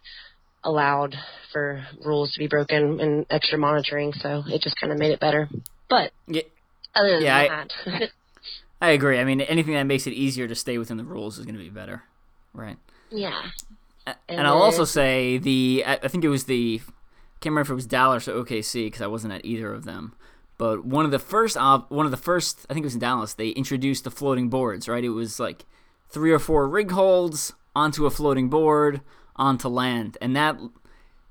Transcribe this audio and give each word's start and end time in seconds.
allowed 0.64 1.14
for 1.53 1.85
rules 2.05 2.33
to 2.33 2.38
be 2.38 2.46
broken 2.48 3.00
and 3.00 3.27
extra 3.31 3.59
monitoring, 3.59 4.12
so 4.14 4.42
it 4.46 4.62
just 4.62 4.77
kind 4.81 4.92
of 4.92 4.98
made 4.98 5.12
it 5.12 5.20
better. 5.20 5.48
But 5.88 6.12
yeah, 6.27 6.42
other 6.94 7.12
than 7.16 7.22
Yeah, 7.22 7.37
I- 7.37 7.48
that, 7.48 8.11
I 8.81 8.90
agree. 8.90 9.18
I 9.18 9.24
mean, 9.24 9.40
anything 9.40 9.74
that 9.74 9.85
makes 9.85 10.07
it 10.07 10.12
easier 10.12 10.46
to 10.48 10.55
stay 10.55 10.77
within 10.79 10.96
the 10.96 11.05
rules 11.05 11.38
is 11.38 11.44
going 11.46 11.57
to 11.57 11.62
be 11.62 11.70
better, 11.70 12.03
right? 12.53 12.77
yeah, 13.11 13.42
And, 14.07 14.16
And 14.29 14.46
I'll 14.46 14.61
also 14.62 14.85
say 14.85 15.38
the 15.38 15.85
I 15.87 15.94
I 16.03 16.09
think 16.09 16.24
it 16.24 16.29
was 16.29 16.44
the 16.44 16.79
can't 17.40 17.53
remember 17.53 17.62
if 17.62 17.70
it 17.70 17.74
was 17.74 17.87
Dallas 17.87 18.27
or 18.29 18.33
OKC 18.42 18.87
because 18.87 19.00
I 19.03 19.07
wasn't 19.07 19.33
at 19.35 19.44
either 19.44 19.72
of 19.72 19.85
them. 19.85 20.14
But 20.59 20.85
one 20.85 21.05
of 21.05 21.11
the 21.12 21.18
first 21.18 21.57
one 21.57 22.05
of 22.05 22.11
the 22.11 22.16
first 22.16 22.66
I 22.68 22.74
think 22.74 22.85
it 22.85 22.87
was 22.87 22.94
in 22.94 23.00
Dallas. 23.00 23.35
They 23.35 23.50
introduced 23.50 24.05
the 24.05 24.11
floating 24.11 24.48
boards. 24.50 24.88
Right, 24.88 25.05
it 25.05 25.11
was 25.11 25.38
like 25.40 25.64
three 26.11 26.33
or 26.33 26.38
four 26.38 26.68
rig 26.68 26.90
holds 26.90 27.53
onto 27.77 28.07
a 28.07 28.11
floating 28.11 28.48
board 28.48 29.00
onto 29.37 29.68
land, 29.68 30.16
and 30.20 30.35
that 30.37 30.59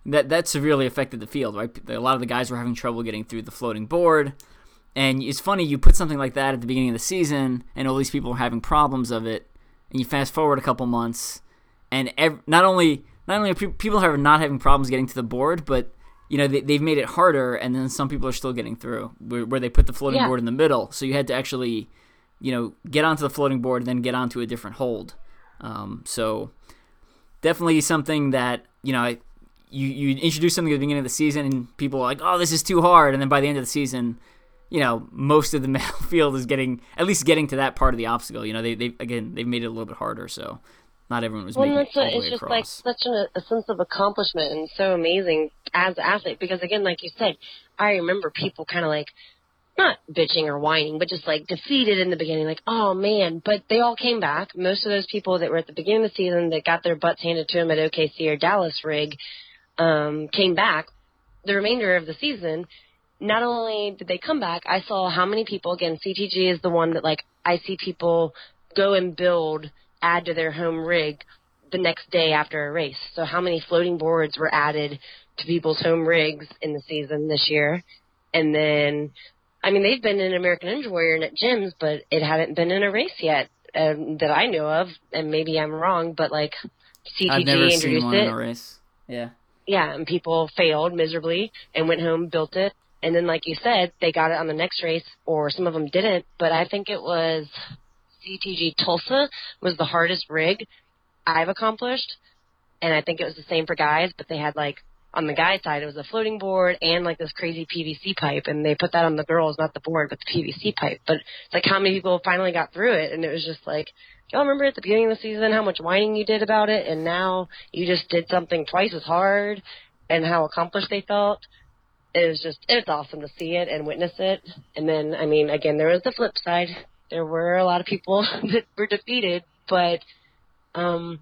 that 0.05 0.29
that 0.29 0.47
severely 0.47 0.85
affected 0.85 1.19
the 1.19 1.27
field. 1.27 1.55
Right, 1.55 1.89
a 1.89 1.99
lot 1.99 2.15
of 2.15 2.19
the 2.19 2.25
guys 2.25 2.51
were 2.51 2.57
having 2.57 2.75
trouble 2.75 3.03
getting 3.03 3.23
through 3.23 3.43
the 3.43 3.51
floating 3.51 3.85
board. 3.85 4.33
And 4.95 5.23
it's 5.23 5.39
funny 5.39 5.63
you 5.63 5.79
put 5.79 5.95
something 5.95 6.19
like 6.19 6.35
that 6.35 6.53
at 6.53 6.61
the 6.61 6.67
beginning 6.67 6.89
of 6.89 6.93
the 6.93 6.99
season, 6.99 7.63
and 7.75 7.87
all 7.87 7.95
these 7.95 8.11
people 8.11 8.33
are 8.33 8.37
having 8.37 8.61
problems 8.61 9.09
of 9.09 9.25
it. 9.25 9.49
And 9.89 9.99
you 9.99 10.05
fast 10.05 10.31
forward 10.33 10.59
a 10.59 10.61
couple 10.61 10.85
months, 10.85 11.41
and 11.91 12.13
ev- 12.17 12.41
not 12.45 12.63
only 12.63 13.03
not 13.27 13.37
only 13.37 13.49
are 13.51 13.55
pe- 13.55 13.67
people 13.67 13.97
are 13.99 14.17
not 14.17 14.39
having 14.39 14.59
problems 14.59 14.89
getting 14.91 15.07
to 15.07 15.15
the 15.15 15.23
board, 15.23 15.65
but 15.65 15.91
you 16.29 16.37
know 16.37 16.47
they, 16.47 16.61
they've 16.61 16.81
made 16.81 16.97
it 16.99 17.05
harder, 17.05 17.55
and 17.55 17.73
then 17.75 17.89
some 17.89 18.07
people 18.07 18.27
are 18.27 18.31
still 18.33 18.53
getting 18.53 18.75
through 18.75 19.11
where, 19.19 19.45
where 19.45 19.59
they 19.59 19.69
put 19.69 19.87
the 19.87 19.93
floating 19.93 20.19
Yeah. 20.19 20.27
board 20.27 20.39
in 20.39 20.45
the 20.45 20.51
middle, 20.51 20.91
so 20.91 21.05
you 21.05 21.13
had 21.13 21.25
to 21.27 21.33
actually, 21.33 21.89
you 22.39 22.51
know, 22.51 22.73
get 22.89 23.03
onto 23.05 23.21
the 23.21 23.29
floating 23.31 23.61
board 23.61 23.81
and 23.81 23.87
then 23.87 24.01
get 24.03 24.13
onto 24.13 24.41
a 24.41 24.45
different 24.45 24.75
hold. 24.77 25.15
Um, 25.61 26.03
so 26.05 26.51
definitely 27.43 27.79
something 27.81 28.31
that 28.31 28.65
you 28.81 28.91
know 28.93 29.15
you 29.69 29.87
you 29.87 30.17
introduce 30.17 30.55
something 30.55 30.73
at 30.73 30.77
the 30.77 30.79
beginning 30.79 30.97
of 30.97 31.03
the 31.03 31.09
season, 31.09 31.45
and 31.45 31.77
people 31.77 31.99
are 31.99 32.05
like, 32.05 32.21
oh, 32.23 32.39
this 32.39 32.51
is 32.51 32.63
too 32.63 32.81
hard, 32.81 33.13
and 33.13 33.21
then 33.21 33.29
by 33.29 33.39
the 33.41 33.47
end 33.47 33.57
of 33.59 33.63
the 33.63 33.69
season. 33.69 34.17
You 34.69 34.79
know, 34.79 35.07
most 35.11 35.53
of 35.53 35.61
the 35.61 35.67
male 35.77 35.83
field 36.09 36.35
is 36.35 36.47
getting 36.47 36.81
at 36.97 37.05
least 37.05 37.25
getting 37.27 37.45
to 37.49 37.57
that 37.57 37.75
part 37.75 37.93
of 37.93 37.99
the 37.99 38.07
obstacle. 38.07 38.43
You 38.43 38.53
know, 38.53 38.63
they 38.63 38.73
they 38.73 38.95
again 38.99 39.35
they've 39.35 39.45
made 39.45 39.61
it 39.61 39.67
a 39.67 39.69
little 39.69 39.85
bit 39.85 39.97
harder, 39.97 40.27
so 40.27 40.61
not 41.11 41.23
everyone 41.23 41.45
was 41.45 41.55
well, 41.55 41.67
making 41.67 41.77
and 41.77 41.87
it 41.87 41.97
all 41.97 42.03
the 42.03 42.07
it's 42.07 42.23
way 42.23 42.29
just 42.31 42.43
across. 42.43 42.49
like 42.49 42.95
such 42.97 43.05
an, 43.05 43.27
a 43.35 43.41
sense 43.41 43.65
of 43.69 43.79
accomplishment 43.79 44.51
and 44.51 44.69
so 44.75 44.95
amazing 44.95 45.51
as 45.71 45.95
an 45.99 46.03
athlete. 46.03 46.39
Because 46.39 46.61
again, 46.61 46.83
like 46.83 47.03
you 47.03 47.11
said, 47.19 47.37
I 47.77 47.91
remember 47.91 48.31
people 48.31 48.65
kind 48.65 48.83
of 48.83 48.89
like 48.89 49.09
not 49.77 49.97
bitching 50.11 50.45
or 50.45 50.59
whining, 50.59 50.99
but 50.99 51.07
just 51.07 51.25
like 51.25 51.47
defeated 51.47 51.99
in 51.99 52.09
the 52.09 52.15
beginning, 52.15 52.45
like, 52.45 52.61
oh 52.67 52.93
man, 52.93 53.41
but 53.43 53.63
they 53.69 53.79
all 53.79 53.95
came 53.95 54.19
back. 54.19 54.49
Most 54.55 54.85
of 54.85 54.91
those 54.91 55.07
people 55.11 55.39
that 55.39 55.49
were 55.49 55.57
at 55.57 55.67
the 55.67 55.73
beginning 55.73 56.05
of 56.05 56.11
the 56.11 56.15
season 56.15 56.49
that 56.51 56.65
got 56.65 56.83
their 56.83 56.95
butts 56.95 57.23
handed 57.23 57.47
to 57.49 57.59
them 57.59 57.71
at 57.71 57.77
OKC 57.77 58.27
or 58.27 58.37
Dallas 58.37 58.81
rig, 58.83 59.15
um, 59.77 60.27
came 60.27 60.55
back. 60.55 60.87
The 61.45 61.55
remainder 61.55 61.95
of 61.95 62.05
the 62.05 62.13
season, 62.13 62.67
not 63.19 63.43
only 63.43 63.95
did 63.97 64.07
they 64.07 64.17
come 64.17 64.39
back, 64.39 64.63
I 64.65 64.81
saw 64.81 65.09
how 65.09 65.25
many 65.25 65.45
people, 65.45 65.73
again, 65.73 65.97
CTG 66.05 66.53
is 66.53 66.61
the 66.61 66.69
one 66.69 66.93
that 66.93 67.03
like, 67.03 67.23
I 67.43 67.57
see 67.57 67.77
people 67.77 68.33
go 68.75 68.93
and 68.93 69.15
build, 69.15 69.69
add 70.01 70.25
to 70.25 70.33
their 70.33 70.51
home 70.51 70.85
rig 70.85 71.23
the 71.71 71.77
next 71.77 72.09
day 72.11 72.31
after 72.31 72.67
a 72.67 72.71
race. 72.71 72.97
So 73.15 73.25
how 73.25 73.41
many 73.41 73.63
floating 73.67 73.97
boards 73.97 74.37
were 74.37 74.53
added 74.53 74.99
to 75.37 75.45
people's 75.45 75.81
home 75.81 76.07
rigs 76.07 76.45
in 76.61 76.73
the 76.73 76.81
season 76.87 77.27
this 77.27 77.47
year? 77.49 77.83
And 78.33 78.53
then 78.53 79.11
I 79.63 79.71
mean, 79.71 79.83
they've 79.83 80.01
been 80.01 80.19
in 80.19 80.33
American 80.33 80.69
Ninja 80.69 80.91
Warrior 80.91 81.15
and 81.15 81.23
at 81.23 81.35
gyms, 81.35 81.73
but 81.79 82.01
it 82.11 82.23
hadn't 82.23 82.55
been 82.55 82.71
in 82.71 82.83
a 82.83 82.91
race 82.91 83.15
yet 83.19 83.49
um, 83.75 84.17
that 84.17 84.29
I 84.29 84.47
know 84.47 84.67
of. 84.67 84.89
And 85.11 85.31
maybe 85.31 85.57
I'm 85.59 85.71
wrong, 85.71 86.13
but 86.13 86.31
like 86.31 86.53
CTG 87.19 87.29
I've 87.29 87.45
never 87.45 87.63
introduced 87.63 87.81
seen 87.81 88.03
one 88.05 88.15
it. 88.15 88.23
in 88.23 88.29
a 88.29 88.35
race. 88.35 88.79
Yeah. 89.07 89.29
Yeah, 89.65 89.93
and 89.93 90.05
people 90.05 90.49
failed 90.57 90.93
miserably 90.93 91.51
and 91.73 91.87
went 91.87 92.01
home, 92.01 92.27
built 92.27 92.57
it, 92.57 92.73
and 93.03 93.13
then, 93.13 93.27
like 93.27 93.45
you 93.45 93.55
said, 93.61 93.91
they 93.99 94.13
got 94.13 94.31
it 94.31 94.37
on 94.37 94.47
the 94.47 94.53
next 94.53 94.81
race, 94.81 95.03
or 95.25 95.49
some 95.49 95.67
of 95.67 95.73
them 95.73 95.87
didn't. 95.87 96.25
But 96.39 96.53
I 96.53 96.65
think 96.65 96.89
it 96.89 97.01
was 97.01 97.47
CTG 98.25 98.75
Tulsa 98.77 99.29
was 99.61 99.75
the 99.75 99.83
hardest 99.83 100.29
rig 100.29 100.65
I've 101.27 101.49
accomplished, 101.49 102.15
and 102.81 102.93
I 102.93 103.01
think 103.01 103.19
it 103.19 103.25
was 103.25 103.35
the 103.35 103.43
same 103.43 103.65
for 103.65 103.75
guys. 103.75 104.11
But 104.17 104.27
they 104.29 104.37
had 104.37 104.55
like 104.55 104.77
on 105.13 105.27
the 105.27 105.33
guy 105.33 105.59
side, 105.63 105.83
it 105.83 105.85
was 105.85 105.97
a 105.97 106.03
floating 106.03 106.39
board 106.39 106.77
and 106.81 107.05
like 107.05 107.17
this 107.17 107.31
crazy 107.33 107.65
PVC 107.65 108.15
pipe, 108.15 108.43
and 108.47 108.65
they 108.65 108.75
put 108.75 108.93
that 108.93 109.05
on 109.05 109.15
the 109.15 109.23
girls, 109.23 109.57
not 109.59 109.73
the 109.73 109.79
board, 109.79 110.09
but 110.09 110.19
the 110.19 110.33
PVC 110.33 110.75
pipe. 110.75 111.01
But 111.05 111.17
it's 111.17 111.53
like 111.53 111.65
how 111.65 111.79
many 111.79 111.95
people 111.95 112.21
finally 112.23 112.51
got 112.51 112.73
through 112.73 112.93
it, 112.93 113.11
and 113.11 113.23
it 113.23 113.31
was 113.31 113.45
just 113.45 113.65
like. 113.65 113.87
Y'all 114.31 114.41
remember 114.41 114.65
at 114.65 114.73
the 114.73 114.81
beginning 114.81 115.11
of 115.11 115.17
the 115.17 115.21
season 115.21 115.51
how 115.51 115.61
much 115.61 115.79
whining 115.79 116.15
you 116.15 116.25
did 116.25 116.41
about 116.41 116.67
it, 116.67 116.87
and 116.87 117.03
now 117.03 117.49
you 117.71 117.85
just 117.85 118.09
did 118.09 118.27
something 118.29 118.65
twice 118.65 118.91
as 118.95 119.03
hard, 119.03 119.61
and 120.09 120.25
how 120.25 120.45
accomplished 120.45 120.87
they 120.89 121.01
felt. 121.01 121.39
It 122.15 122.29
was 122.29 122.41
just, 122.41 122.59
it's 122.67 122.87
awesome 122.87 123.21
to 123.21 123.27
see 123.37 123.55
it 123.55 123.67
and 123.67 123.85
witness 123.85 124.13
it. 124.17 124.41
And 124.75 124.89
then, 124.89 125.13
I 125.13 125.27
mean, 125.27 125.51
again, 125.51 125.77
there 125.77 125.89
was 125.89 126.01
the 126.03 126.11
flip 126.11 126.33
side. 126.43 126.69
There 127.11 127.25
were 127.25 127.57
a 127.57 127.65
lot 127.65 127.81
of 127.81 127.85
people 127.85 128.21
that 128.41 128.65
were 128.75 128.87
defeated, 128.87 129.43
but 129.69 129.99
um, 130.73 131.19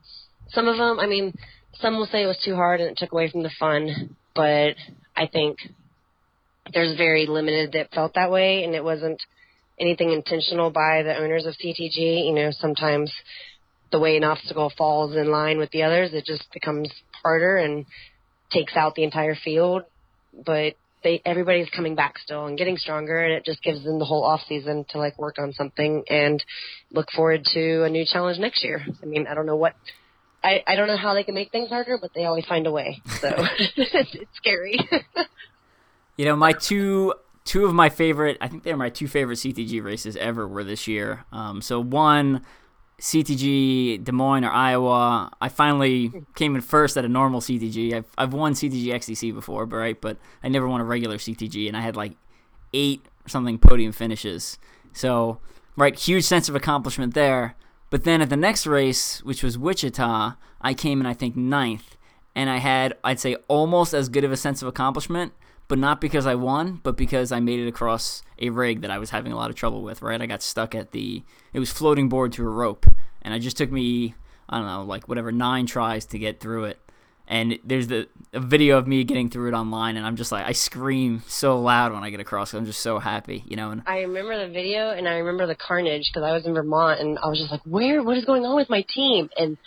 some 0.50 0.68
of 0.68 0.78
them, 0.78 1.00
I 1.00 1.08
mean, 1.08 1.34
some 1.76 1.98
will 1.98 2.06
say 2.06 2.24
it 2.24 2.28
was 2.28 2.42
too 2.44 2.56
hard 2.56 2.82
and 2.82 2.92
it 2.92 2.98
took 2.98 3.12
away 3.12 3.30
from 3.30 3.44
the 3.44 3.52
fun, 3.60 4.16
but 4.36 4.76
I 5.16 5.28
think 5.32 5.58
there's 6.74 6.98
very 6.98 7.26
limited 7.26 7.74
that 7.74 7.92
felt 7.94 8.14
that 8.16 8.32
way, 8.32 8.64
and 8.64 8.76
it 8.76 8.84
wasn't 8.84 9.22
anything 9.80 10.12
intentional 10.12 10.70
by 10.70 11.04
the 11.04 11.18
owners 11.18 11.46
of 11.46 11.56
CTG. 11.56 12.26
You 12.26 12.34
know, 12.34 12.52
sometimes 12.52 13.12
the 13.92 14.00
way 14.00 14.16
an 14.16 14.24
obstacle 14.24 14.72
falls 14.78 15.16
in 15.16 15.32
line 15.32 15.58
with 15.58 15.72
the 15.72 15.84
others, 15.84 16.14
it 16.14 16.26
just 16.26 16.46
becomes 16.54 16.92
harder 17.24 17.58
and 17.58 17.86
takes 18.52 18.76
out 18.76 18.96
the 18.96 19.04
entire 19.04 19.36
field. 19.36 19.84
But 20.46 20.76
they 21.04 21.22
everybody's 21.26 21.70
coming 21.70 21.96
back 21.96 22.18
still 22.20 22.46
and 22.46 22.58
getting 22.58 22.78
stronger, 22.78 23.22
and 23.22 23.34
it 23.34 23.46
just 23.46 23.64
gives 23.64 23.84
them 23.84 24.00
the 24.00 24.06
whole 24.06 24.24
off 24.24 24.42
season 24.48 24.86
to 24.90 24.98
like 24.98 25.18
work 25.18 25.38
on 25.40 25.52
something 25.54 26.04
and 26.10 26.44
look 26.92 27.12
forward 27.12 27.42
to 27.54 27.84
a 27.84 27.90
new 27.90 28.06
challenge 28.06 28.38
next 28.40 28.64
year. 28.64 28.86
I 29.02 29.06
mean, 29.06 29.28
I 29.28 29.34
don't 29.34 29.46
know 29.46 29.56
what. 29.56 29.74
I, 30.44 30.64
I 30.66 30.76
don't 30.76 30.88
know 30.88 30.98
how 30.98 31.14
they 31.14 31.24
can 31.24 31.36
make 31.36 31.52
things 31.52 31.70
harder, 31.70 31.98
but 31.98 32.12
they 32.14 32.26
always 32.26 32.46
find 32.46 32.66
a 32.66 32.72
way. 32.72 33.02
So 33.20 33.34
it's, 33.38 33.74
it's 33.78 34.38
scary. 34.38 34.80
you 36.18 36.26
know, 36.26 36.36
my 36.36 36.54
two 36.54 37.14
two 37.44 37.66
of 37.66 37.74
my 37.74 37.90
favorite, 37.90 38.38
I 38.42 38.48
think 38.48 38.64
they're 38.64 38.78
my 38.78 38.90
two 38.90 39.08
favorite 39.08 39.38
CTG 39.38 39.84
races 39.84 40.16
ever 40.16 40.48
were 40.48 40.64
this 40.64 40.88
year. 40.88 41.26
Um, 41.32 41.62
so 41.62 41.80
one 41.80 42.46
CTG 43.02 44.04
Des 44.04 44.12
Moines 44.12 44.46
or 44.46 44.52
Iowa. 44.52 45.32
I 45.42 45.50
finally 45.50 46.12
came 46.36 46.56
in 46.56 46.62
first 46.62 46.98
at 46.98 47.04
a 47.04 47.10
normal 47.10 47.42
CTG. 47.42 47.94
I've 47.94 48.06
I've 48.18 48.34
won 48.34 48.54
CTG 48.54 48.88
XCC 48.88 49.34
before, 49.34 49.66
but 49.66 49.78
right, 49.78 50.00
but 50.00 50.18
I 50.44 50.50
never 50.50 50.68
won 50.68 50.82
a 50.82 50.86
regular 50.86 51.18
CTG, 51.18 51.68
and 51.68 51.76
I 51.76 51.82
had 51.82 51.96
like 51.96 52.14
eight 52.74 53.06
something 53.28 53.58
podium 53.58 53.92
finishes. 53.92 54.60
So 54.94 55.40
right, 55.76 55.98
huge 55.98 56.26
sense 56.26 56.48
of 56.48 56.56
accomplishment 56.56 57.16
there. 57.16 57.56
But 57.92 58.04
then 58.04 58.24
at 58.24 58.32
the 58.32 58.38
next 58.38 58.66
race, 58.66 59.24
which 59.24 59.44
was 59.44 59.60
Wichita, 59.60 60.34
I 60.60 60.74
came 60.74 61.00
in 61.00 61.06
I 61.06 61.14
think 61.14 61.36
ninth, 61.36 61.98
and 62.34 62.50
I 62.50 62.58
had 62.58 62.98
I'd 63.04 63.20
say 63.20 63.36
almost 63.48 63.94
as 63.94 64.10
good 64.10 64.24
of 64.24 64.32
a 64.32 64.38
sense 64.38 64.64
of 64.64 64.68
accomplishment 64.68 65.34
but 65.72 65.80
not 65.80 66.02
because 66.02 66.26
I 66.26 66.36
won, 66.36 66.82
but 66.84 66.98
because 66.98 67.32
I 67.32 67.40
made 67.40 67.62
it 67.62 67.68
across 67.70 68.24
a 68.40 68.50
rig 68.50 68.82
that 68.82 68.92
I 68.92 68.98
was 68.98 69.12
having 69.12 69.32
a 69.32 69.38
lot 69.38 69.50
of 69.50 69.56
trouble 69.56 69.84
with, 69.84 70.02
right? 70.02 70.22
I 70.22 70.26
got 70.26 70.42
stuck 70.42 70.76
at 70.76 70.92
the, 70.92 71.24
it 71.54 71.60
was 71.60 71.72
floating 71.72 72.10
board 72.10 72.34
to 72.34 72.46
a 72.46 72.50
rope, 72.50 72.86
and 73.22 73.34
it 73.34 73.40
just 73.40 73.56
took 73.56 73.72
me, 73.72 74.14
I 74.50 74.58
don't 74.58 74.68
know, 74.68 74.84
like 74.84 75.08
whatever, 75.08 75.32
nine 75.32 75.68
tries 75.68 76.06
to 76.08 76.20
get 76.20 76.42
through 76.42 76.66
it. 76.66 76.91
And 77.32 77.60
there's 77.64 77.88
the 77.88 78.10
a 78.34 78.42
video 78.42 78.78
of 78.78 78.88
me 78.88 79.06
getting 79.06 79.30
through 79.30 79.48
it 79.48 79.54
online, 79.54 79.96
and 79.96 80.06
I'm 80.06 80.18
just 80.18 80.34
like, 80.34 80.46
I 80.46 80.52
scream 80.52 81.24
so 81.28 81.62
loud 81.62 81.94
when 81.94 82.04
I 82.04 82.10
get 82.10 82.20
across. 82.20 82.54
I'm 82.54 82.66
just 82.66 82.82
so 82.82 83.00
happy, 83.00 83.42
you 83.48 83.56
know. 83.56 83.72
And 83.72 83.84
I 83.88 84.00
remember 84.00 84.46
the 84.46 84.52
video, 84.52 84.90
and 84.90 85.08
I 85.08 85.14
remember 85.14 85.48
the 85.48 85.56
carnage 85.56 86.12
because 86.12 86.28
I 86.28 86.34
was 86.34 86.46
in 86.46 86.54
Vermont, 86.54 87.00
and 87.00 87.18
I 87.18 87.30
was 87.30 87.40
just 87.40 87.50
like, 87.50 87.62
"Where? 87.64 88.04
What 88.04 88.18
is 88.18 88.26
going 88.26 88.46
on 88.46 88.58
with 88.58 88.70
my 88.70 88.86
team?" 88.94 89.30
And 89.38 89.58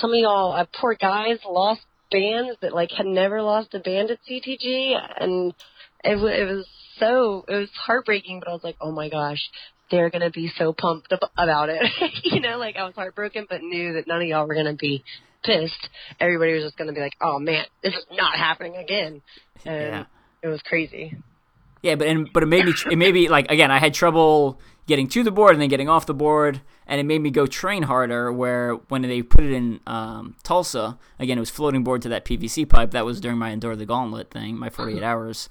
some 0.00 0.10
of 0.10 0.16
y'all, 0.16 0.52
uh, 0.52 0.66
poor 0.80 0.96
guys, 0.96 1.38
lost 1.48 1.82
bands 2.10 2.56
that 2.60 2.74
like 2.74 2.90
had 2.90 3.06
never 3.06 3.40
lost 3.40 3.72
a 3.74 3.78
band 3.78 4.10
at 4.10 4.18
CTG, 4.28 4.98
and 5.20 5.54
it, 6.02 6.16
w- 6.16 6.34
it 6.34 6.44
was 6.44 6.66
so 6.98 7.44
it 7.46 7.54
was 7.54 7.70
heartbreaking. 7.70 8.40
But 8.40 8.48
I 8.48 8.52
was 8.52 8.64
like, 8.64 8.76
oh 8.80 8.90
my 8.90 9.08
gosh, 9.08 9.48
they're 9.92 10.10
gonna 10.10 10.30
be 10.30 10.50
so 10.58 10.72
pumped 10.72 11.12
ab- 11.12 11.30
about 11.38 11.68
it. 11.68 11.82
you 12.24 12.40
know, 12.40 12.58
like 12.58 12.74
I 12.76 12.84
was 12.84 12.96
heartbroken, 12.96 13.46
but 13.48 13.62
knew 13.62 13.92
that 13.92 14.08
none 14.08 14.22
of 14.22 14.26
y'all 14.26 14.48
were 14.48 14.56
gonna 14.56 14.74
be 14.74 15.04
pissed. 15.42 15.88
Everybody 16.18 16.54
was 16.54 16.64
just 16.64 16.76
gonna 16.76 16.92
be 16.92 17.00
like, 17.00 17.16
oh 17.20 17.38
man, 17.38 17.64
this 17.82 17.94
is 17.94 18.04
not 18.12 18.36
happening 18.36 18.76
again, 18.76 19.22
and 19.64 19.92
yeah. 19.92 20.04
it 20.42 20.48
was 20.48 20.60
crazy. 20.62 21.16
Yeah, 21.82 21.94
but 21.94 22.08
and 22.08 22.30
but 22.32 22.42
it 22.42 22.46
made 22.46 22.64
me 22.66 22.74
it 22.90 22.96
made 22.96 23.14
me 23.14 23.28
like 23.28 23.50
again 23.50 23.70
I 23.70 23.78
had 23.78 23.94
trouble 23.94 24.60
getting 24.86 25.08
to 25.08 25.22
the 25.22 25.30
board 25.30 25.52
and 25.52 25.62
then 25.62 25.68
getting 25.68 25.88
off 25.88 26.04
the 26.06 26.14
board, 26.14 26.60
and 26.86 27.00
it 27.00 27.04
made 27.04 27.20
me 27.20 27.30
go 27.30 27.46
train 27.46 27.84
harder. 27.84 28.32
Where 28.32 28.74
when 28.88 29.02
they 29.02 29.22
put 29.22 29.44
it 29.44 29.52
in 29.52 29.80
um, 29.86 30.36
Tulsa, 30.42 30.98
again 31.18 31.38
it 31.38 31.40
was 31.40 31.50
floating 31.50 31.82
board 31.82 32.02
to 32.02 32.08
that 32.10 32.24
PVC 32.24 32.68
pipe. 32.68 32.90
That 32.90 33.06
was 33.06 33.20
during 33.20 33.38
my 33.38 33.50
Endure 33.50 33.76
the 33.76 33.86
Gauntlet 33.86 34.30
thing, 34.30 34.58
my 34.58 34.68
48 34.68 35.02
hours. 35.02 35.48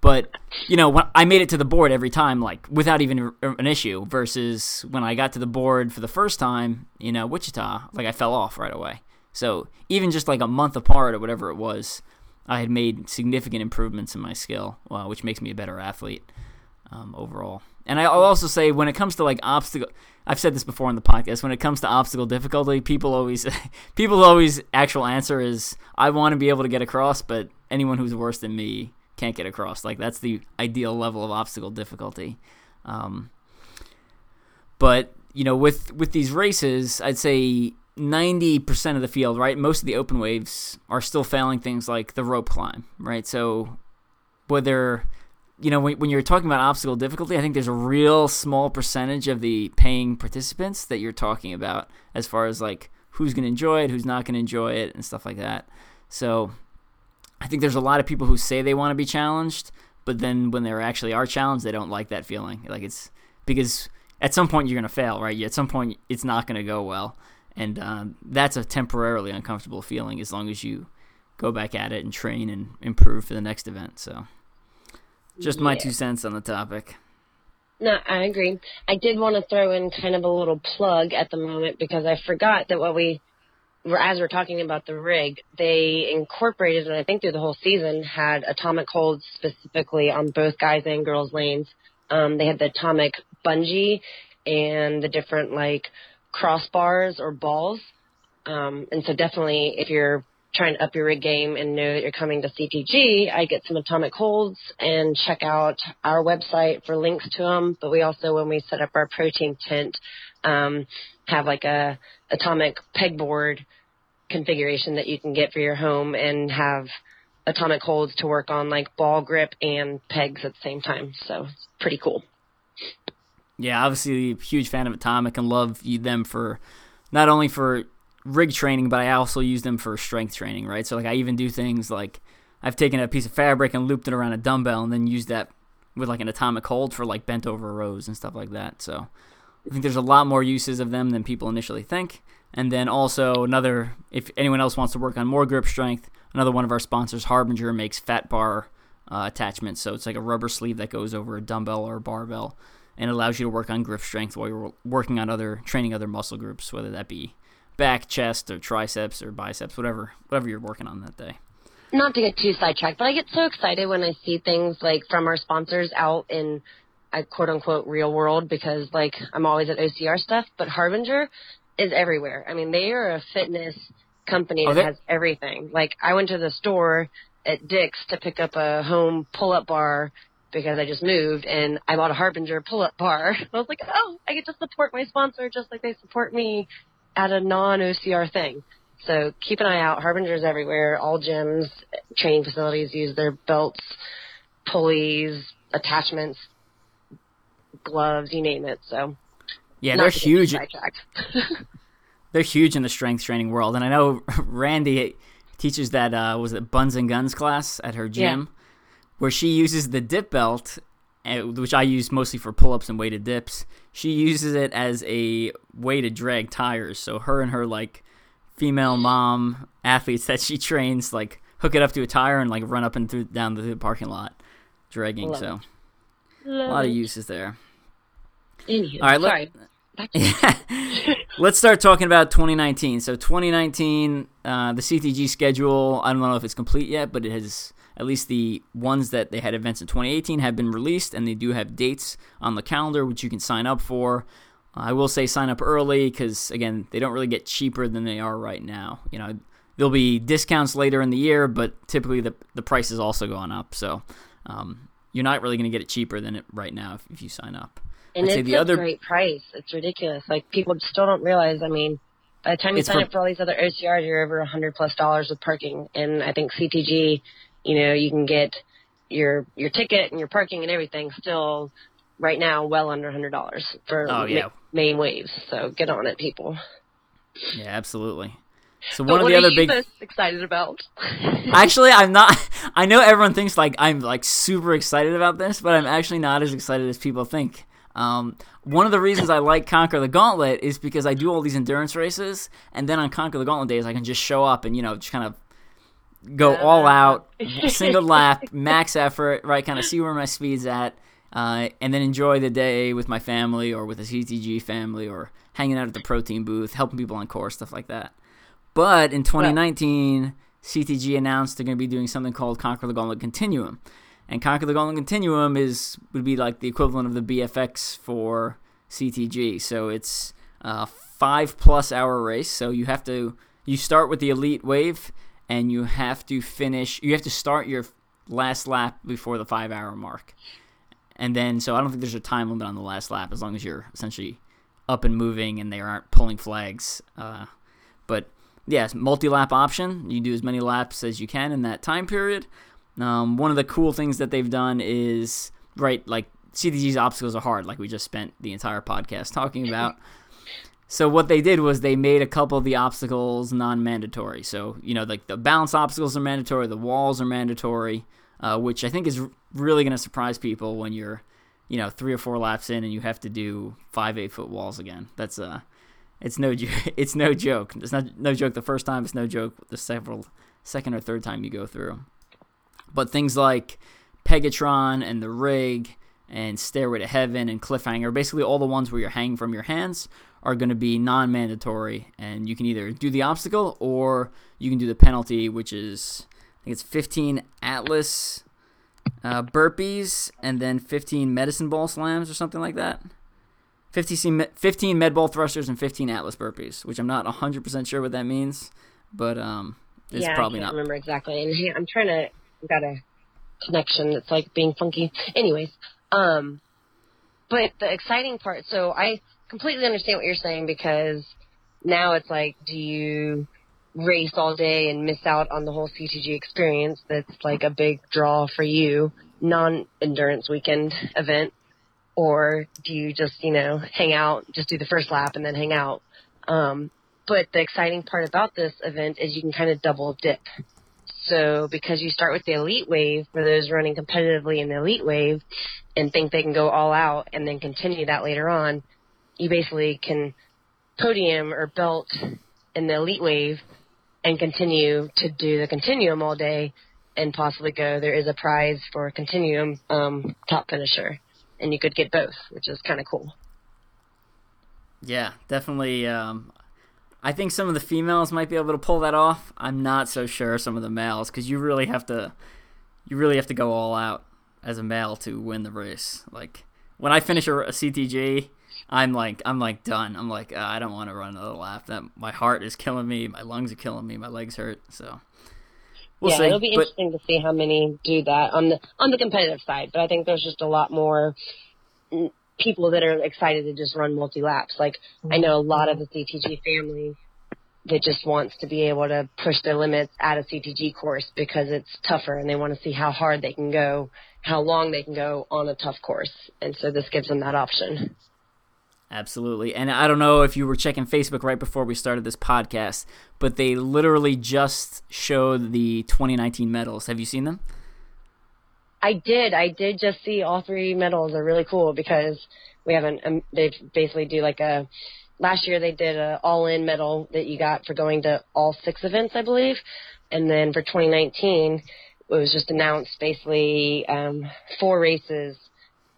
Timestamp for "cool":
122.02-122.22, 343.64-343.92, 453.10-453.34, 511.64-511.94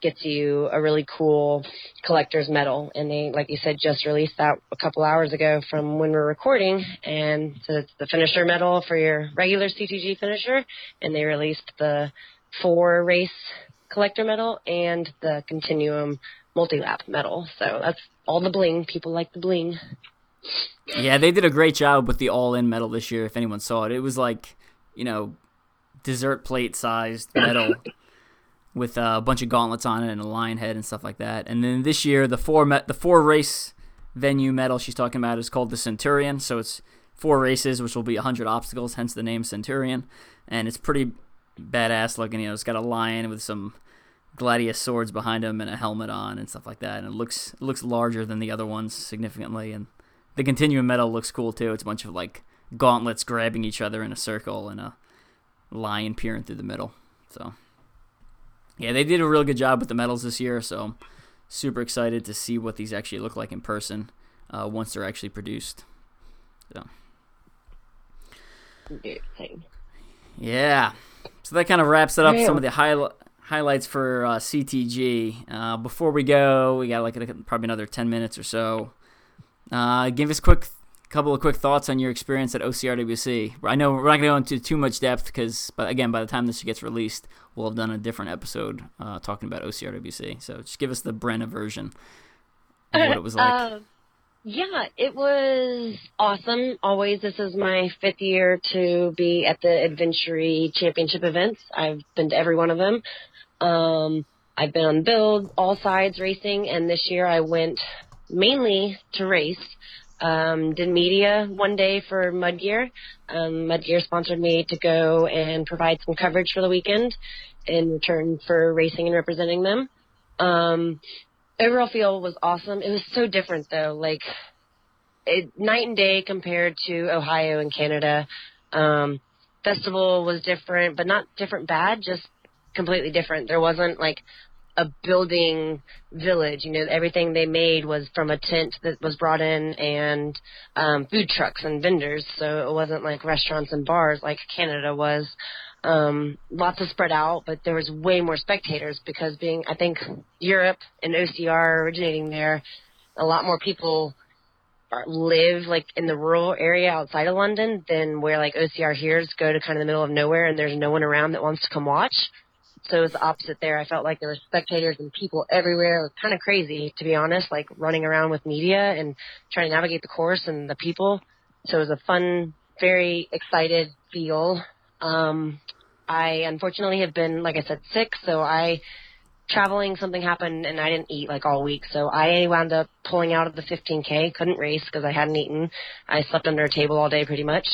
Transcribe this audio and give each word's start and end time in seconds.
gets 0.01 0.25
you 0.25 0.69
a 0.73 0.81
really 0.81 1.07
cool 1.17 1.65
collector's 2.05 2.49
medal. 2.49 2.91
And 2.95 3.11
they, 3.11 3.31
like 3.35 3.51
you 3.51 3.59
said, 3.63 3.77
just 3.81 4.07
released 4.07 4.35
that 4.39 4.59
a 4.73 4.77
couple 4.77 5.03
hours 5.03 5.33
ago 5.33 5.61
from 5.71 5.99
when 5.99 6.13
we're 6.13 6.27
recording. 6.27 6.85
And 7.05 7.57
so 7.65 7.75
it's 7.75 7.93
the 7.99 8.07
finisher 8.07 8.45
medal 8.45 8.85
for 8.87 8.97
your 8.97 9.31
regular 9.37 9.69
CTG 9.69 10.19
finisher. 10.19 10.65
And 11.03 11.15
they 11.15 11.25
released 11.25 11.73
the 11.79 12.13
four 12.63 13.05
race 13.05 13.31
collector 13.91 14.25
medal 14.25 14.61
and 14.67 15.09
the 15.21 15.45
continuum 15.49 16.21
multi-lap 16.55 17.03
medal. 17.07 17.49
So 17.59 17.81
that's 17.83 18.01
all 18.27 18.41
the 18.41 18.51
bling. 18.51 18.87
People 18.87 19.13
like 19.13 19.33
the 19.33 19.41
bling. 19.41 19.79
Yeah, 20.97 21.19
they 21.19 21.31
did 21.31 21.45
a 21.45 21.51
great 21.51 21.75
job 21.75 22.09
with 22.09 22.19
the 22.19 22.31
all-in 22.31 22.69
medal 22.69 22.89
this 22.89 23.11
year. 23.11 23.27
If 23.27 23.37
anyone 23.37 23.61
saw 23.61 23.85
it, 23.85 23.93
it 23.93 24.01
was 24.01 24.17
like 24.17 24.57
you 24.95 25.05
know 25.05 25.37
dessert 26.03 26.45
plate 26.45 26.75
sized 26.75 27.29
medal 27.35 27.75
with 28.75 28.97
a 28.97 29.21
bunch 29.21 29.43
of 29.43 29.49
gauntlets 29.49 29.85
on 29.85 30.05
it 30.05 30.11
and 30.11 30.21
a 30.21 30.27
lion 30.27 30.59
head 30.59 30.77
and 30.77 30.85
stuff 30.85 31.03
like 31.03 31.19
that. 31.19 31.47
And 31.49 31.63
then 31.65 31.83
this 31.83 32.05
year, 32.05 32.27
the 32.27 32.39
four 32.39 32.65
me- 32.65 32.81
the 32.87 32.95
four 32.95 33.23
race 33.23 33.75
venue 34.15 34.53
medal 34.53 34.79
she's 34.79 34.95
talking 34.95 35.21
about 35.21 35.39
is 35.39 35.51
called 35.51 35.71
the 35.71 35.77
Centurion. 35.77 36.41
So 36.41 36.59
it's 36.59 36.83
four 37.15 37.39
races, 37.39 37.83
which 37.83 37.95
will 37.95 38.03
be 38.03 38.17
100 38.17 38.47
obstacles, 38.47 38.95
hence 38.95 39.15
the 39.15 39.23
name 39.23 39.45
Centurion. 39.45 40.05
And 40.49 40.69
it's 40.69 40.77
pretty 40.77 41.13
badass 41.61 42.19
looking. 42.19 42.41
You 42.41 42.49
know, 42.49 42.55
it's 42.55 42.65
got 42.65 42.77
a 42.77 42.81
lion 42.81 43.29
with 43.29 43.43
some 43.43 43.75
gladius 44.37 44.77
swords 44.77 45.11
behind 45.11 45.45
him 45.45 45.61
and 45.61 45.69
a 45.69 45.77
helmet 45.77 46.11
on 46.11 46.39
and 46.39 46.49
stuff 46.49 46.67
like 46.67 46.79
that. 46.79 46.99
And 46.99 47.07
it 47.07 47.13
looks 47.13 47.55
it 47.55 47.63
looks 47.63 47.83
larger 47.83 48.25
than 48.25 48.39
the 48.39 48.51
other 48.51 48.67
ones 48.67 48.95
significantly. 48.95 49.73
And 49.73 49.87
the 50.37 50.45
Continuum 50.45 50.87
medal 50.87 51.13
looks 51.13 51.31
cool 51.31 51.53
too. 51.53 51.73
It's 51.73 51.83
a 51.83 51.87
bunch 51.87 52.05
of 52.05 52.13
like 52.13 52.43
gauntlets 52.77 53.25
grabbing 53.25 53.65
each 53.65 53.81
other 53.81 54.03
in 54.03 54.13
a 54.13 54.17
circle 54.17 54.69
and 54.69 54.81
a 54.81 54.95
lion 55.71 56.15
peering 56.15 56.45
through 56.45 56.57
the 56.57 56.63
middle. 56.63 56.93
So 57.29 57.55
yeah, 58.81 58.93
they 58.93 59.05
did 59.05 59.21
a 59.21 59.27
real 59.27 59.45
good 59.45 59.59
job 59.59 59.79
with 59.79 59.91
the 59.91 59.95
medals 59.95 60.23
this 60.23 60.41
year. 60.41 60.63
So 60.63 60.95
super 61.49 61.83
excited 61.83 62.25
to 62.25 62.33
see 62.33 62.57
what 62.57 62.77
these 62.77 62.95
actually 62.95 63.19
look 63.19 63.37
like 63.37 63.53
in 63.53 63.61
person 63.61 64.11
uh, 64.49 64.67
once 64.73 64.95
they're 64.95 65.05
actually 65.05 65.29
produced. 65.29 65.85
So. 66.73 66.87
Yeah. 70.39 70.93
So 71.43 71.57
that 71.57 71.67
kind 71.67 71.83
of 71.83 71.89
wraps 71.89 72.17
it 72.17 72.25
up. 72.25 72.35
Some 72.39 72.57
of 72.57 72.63
the 72.63 72.71
high, 72.71 72.97
highlights 73.41 73.87
for 73.87 74.25
uh, 74.25 74.37
CTG. 74.37 75.45
Uh, 75.47 75.77
before 75.77 76.11
we 76.11 76.23
go, 76.23 76.79
we 76.79 76.89
got 76.89 77.03
like 77.03 77.15
probably 77.45 77.67
another 77.67 77.85
10 77.85 78.09
minutes 78.09 78.39
or 78.39 78.43
so. 78.43 78.93
Uh, 79.71 80.09
give 80.09 80.31
us 80.31 80.39
a 80.39 80.43
quick 80.43 80.67
couple 81.11 81.35
of 81.35 81.41
quick 81.41 81.57
thoughts 81.57 81.89
on 81.89 81.99
your 81.99 82.11
experience 82.11 82.55
at 82.55 82.63
OCRWC. 82.63 83.57
I 83.65 83.75
know 83.75 83.93
we're 83.93 84.05
not 84.05 84.19
going 84.19 84.21
to 84.21 84.27
go 84.29 84.37
into 84.37 84.61
too 84.61 84.77
much 84.77 85.01
depth 85.01 85.27
because, 85.27 85.73
but 85.77 85.89
again, 85.89 86.13
by 86.13 86.21
the 86.21 86.27
time 86.27 86.47
this 86.47 86.63
gets 86.63 86.83
released, 86.83 87.27
we'll 87.55 87.69
have 87.69 87.77
done 87.77 87.91
a 87.91 87.99
different 87.99 88.31
episode 88.31 88.85
uh, 89.01 89.19
talking 89.19 89.49
about 89.49 89.63
OCRWC. 89.63 90.41
So 90.41 90.59
just 90.59 90.79
give 90.79 90.91
us 90.91 91.01
the 91.01 91.13
Brenna 91.13 91.49
version 91.49 91.93
of 92.95 93.01
what 93.09 93.17
it 93.17 93.23
was 93.23 93.35
like. 93.37 93.73
Uh, 93.73 93.79
yeah, 94.45 94.85
it 94.97 95.15
was 95.15 95.99
awesome. 96.19 96.79
Always, 96.83 97.21
this 97.21 97.39
is 97.39 97.55
my 97.55 97.91
fifth 98.01 98.21
year 98.21 98.61
to 98.73 99.13
be 99.17 99.45
at 99.47 99.61
the 99.61 99.85
Adventure 99.85 100.41
Championship 100.73 101.25
events. 101.25 101.61
I've 101.77 102.01
been 102.15 102.31
to 102.31 102.37
every 102.37 102.57
one 102.57 102.71
of 102.71 102.79
them. 102.79 103.03
Um, 103.61 104.25
I've 104.57 104.73
been 104.73 104.85
on 104.85 105.03
build, 105.03 105.53
all 105.59 105.77
sides 105.83 106.19
racing, 106.21 106.69
and 106.69 106.89
this 106.89 107.09
year 107.11 107.27
I 107.27 107.41
went 107.41 107.81
mainly 108.31 108.97
to 109.15 109.27
race. 109.27 109.59
Um, 110.21 110.75
did 110.75 110.89
media 110.89 111.47
one 111.49 111.77
day 111.77 112.03
for 112.07 112.31
Mudgear. 112.31 112.91
Um, 113.29 113.67
Mudgear 113.67 114.03
sponsored 114.03 114.39
me 114.39 114.67
to 114.69 114.79
go 114.79 115.27
and 115.27 115.65
provide 115.67 115.99
some 116.05 116.15
coverage 116.15 116.53
for 116.53 116.61
the 116.61 116.69
weekend 116.69 117.17
in 117.67 117.93
return 117.93 118.39
for 118.47 118.73
racing 118.75 119.07
and 119.07 119.15
representing 119.15 119.63
them. 119.63 119.89
Um, 120.39 121.01
overall 121.59 121.89
feel 121.89 122.21
was 122.21 122.37
awesome. 122.43 122.83
It 122.83 122.91
was 122.91 123.05
so 123.13 123.27
different 123.27 123.69
though, 123.71 123.97
like 123.99 124.23
it, 125.27 125.53
night 125.59 125.87
and 125.87 125.97
day 125.97 126.23
compared 126.23 126.77
to 126.87 127.15
Ohio 127.15 127.61
and 127.61 127.75
Canada. 127.75 128.27
Um, 128.73 129.21
festival 129.65 130.25
was 130.25 130.43
different, 130.43 130.97
but 130.97 131.07
not 131.07 131.27
different 131.37 131.67
bad, 131.67 132.01
just 132.03 132.27
completely 132.75 133.11
different. 133.11 133.49
There 133.49 133.61
wasn't 133.61 134.01
like 134.01 134.19
a 134.77 134.87
building 135.03 135.83
village. 136.13 136.65
You 136.65 136.73
know, 136.73 136.87
everything 136.89 137.33
they 137.33 137.47
made 137.47 137.85
was 137.85 138.09
from 138.15 138.31
a 138.31 138.39
tent 138.39 138.75
that 138.83 139.01
was 139.01 139.17
brought 139.17 139.41
in 139.41 139.75
and 139.75 140.39
um, 140.77 141.07
food 141.07 141.29
trucks 141.29 141.65
and 141.65 141.83
vendors. 141.83 142.25
So 142.37 142.69
it 142.69 142.73
wasn't 142.73 143.05
like 143.05 143.25
restaurants 143.25 143.73
and 143.73 143.85
bars 143.85 144.21
like 144.23 144.39
Canada 144.55 144.95
was. 144.95 145.29
Um, 145.83 146.37
lots 146.51 146.83
of 146.83 146.89
spread 146.89 147.11
out, 147.11 147.45
but 147.47 147.61
there 147.65 147.75
was 147.75 147.91
way 147.91 148.21
more 148.21 148.37
spectators 148.37 149.01
because 149.07 149.39
being, 149.39 149.65
I 149.67 149.75
think, 149.75 149.97
Europe 150.39 150.77
and 151.03 151.15
OCR 151.15 151.81
originating 151.81 152.29
there, 152.29 152.63
a 153.17 153.25
lot 153.25 153.47
more 153.47 153.59
people 153.59 154.15
live 155.07 155.63
like 155.67 155.87
in 155.97 156.07
the 156.07 156.17
rural 156.17 156.55
area 156.59 156.91
outside 156.91 157.29
of 157.29 157.37
London 157.37 157.85
than 157.89 158.21
where 158.21 158.39
like 158.39 158.55
OCR 158.55 158.95
here's 158.95 159.33
go 159.39 159.53
to 159.53 159.61
kind 159.61 159.79
of 159.79 159.81
the 159.81 159.87
middle 159.87 160.03
of 160.03 160.11
nowhere 160.11 160.47
and 160.47 160.59
there's 160.59 160.77
no 160.77 160.91
one 160.91 161.03
around 161.05 161.33
that 161.33 161.43
wants 161.43 161.63
to 161.63 161.73
come 161.73 161.85
watch. 161.85 162.15
So 162.89 162.99
it 162.99 163.01
was 163.01 163.13
the 163.13 163.23
opposite 163.23 163.59
there. 163.61 163.79
I 163.79 163.85
felt 163.85 164.05
like 164.05 164.21
there 164.21 164.31
were 164.31 164.39
spectators 164.47 164.97
and 164.99 165.13
people 165.13 165.47
everywhere. 165.51 166.01
It 166.01 166.03
was 166.03 166.13
kind 166.21 166.35
of 166.35 166.41
crazy, 166.41 166.95
to 166.97 167.05
be 167.05 167.15
honest, 167.15 167.51
like 167.51 167.69
running 167.77 168.05
around 168.05 168.31
with 168.31 168.45
media 168.47 168.93
and 168.93 169.15
trying 169.53 169.71
to 169.71 169.75
navigate 169.75 170.03
the 170.03 170.09
course 170.09 170.43
and 170.47 170.69
the 170.69 170.77
people. 170.77 171.21
So 171.67 171.77
it 171.77 171.81
was 171.81 171.91
a 171.91 171.99
fun, 172.07 172.55
very 172.81 173.29
excited 173.33 173.89
feel. 174.13 174.63
Um, 175.01 175.61
I 176.09 176.43
unfortunately 176.47 177.01
have 177.01 177.15
been, 177.15 177.43
like 177.43 177.57
I 177.57 177.63
said, 177.63 177.81
sick, 177.93 178.13
so 178.25 178.41
I 178.41 178.81
traveling 179.51 179.97
something 179.97 180.23
happened 180.23 180.65
and 180.65 180.81
I 180.81 180.91
didn't 180.91 181.11
eat 181.11 181.29
like 181.29 181.45
all 181.45 181.63
week. 181.63 181.83
So 181.91 182.09
I 182.09 182.47
wound 182.47 182.73
up 182.73 182.89
pulling 183.05 183.33
out 183.33 183.47
of 183.47 183.57
the 183.57 183.63
15k. 183.63 184.33
Couldn't 184.35 184.59
race 184.59 184.85
because 184.85 185.05
I 185.05 185.13
hadn't 185.13 185.37
eaten. 185.37 185.71
I 186.09 186.23
slept 186.23 186.47
under 186.47 186.65
a 186.65 186.71
table 186.71 186.97
all 186.97 187.09
day 187.09 187.25
pretty 187.25 187.45
much. 187.45 187.67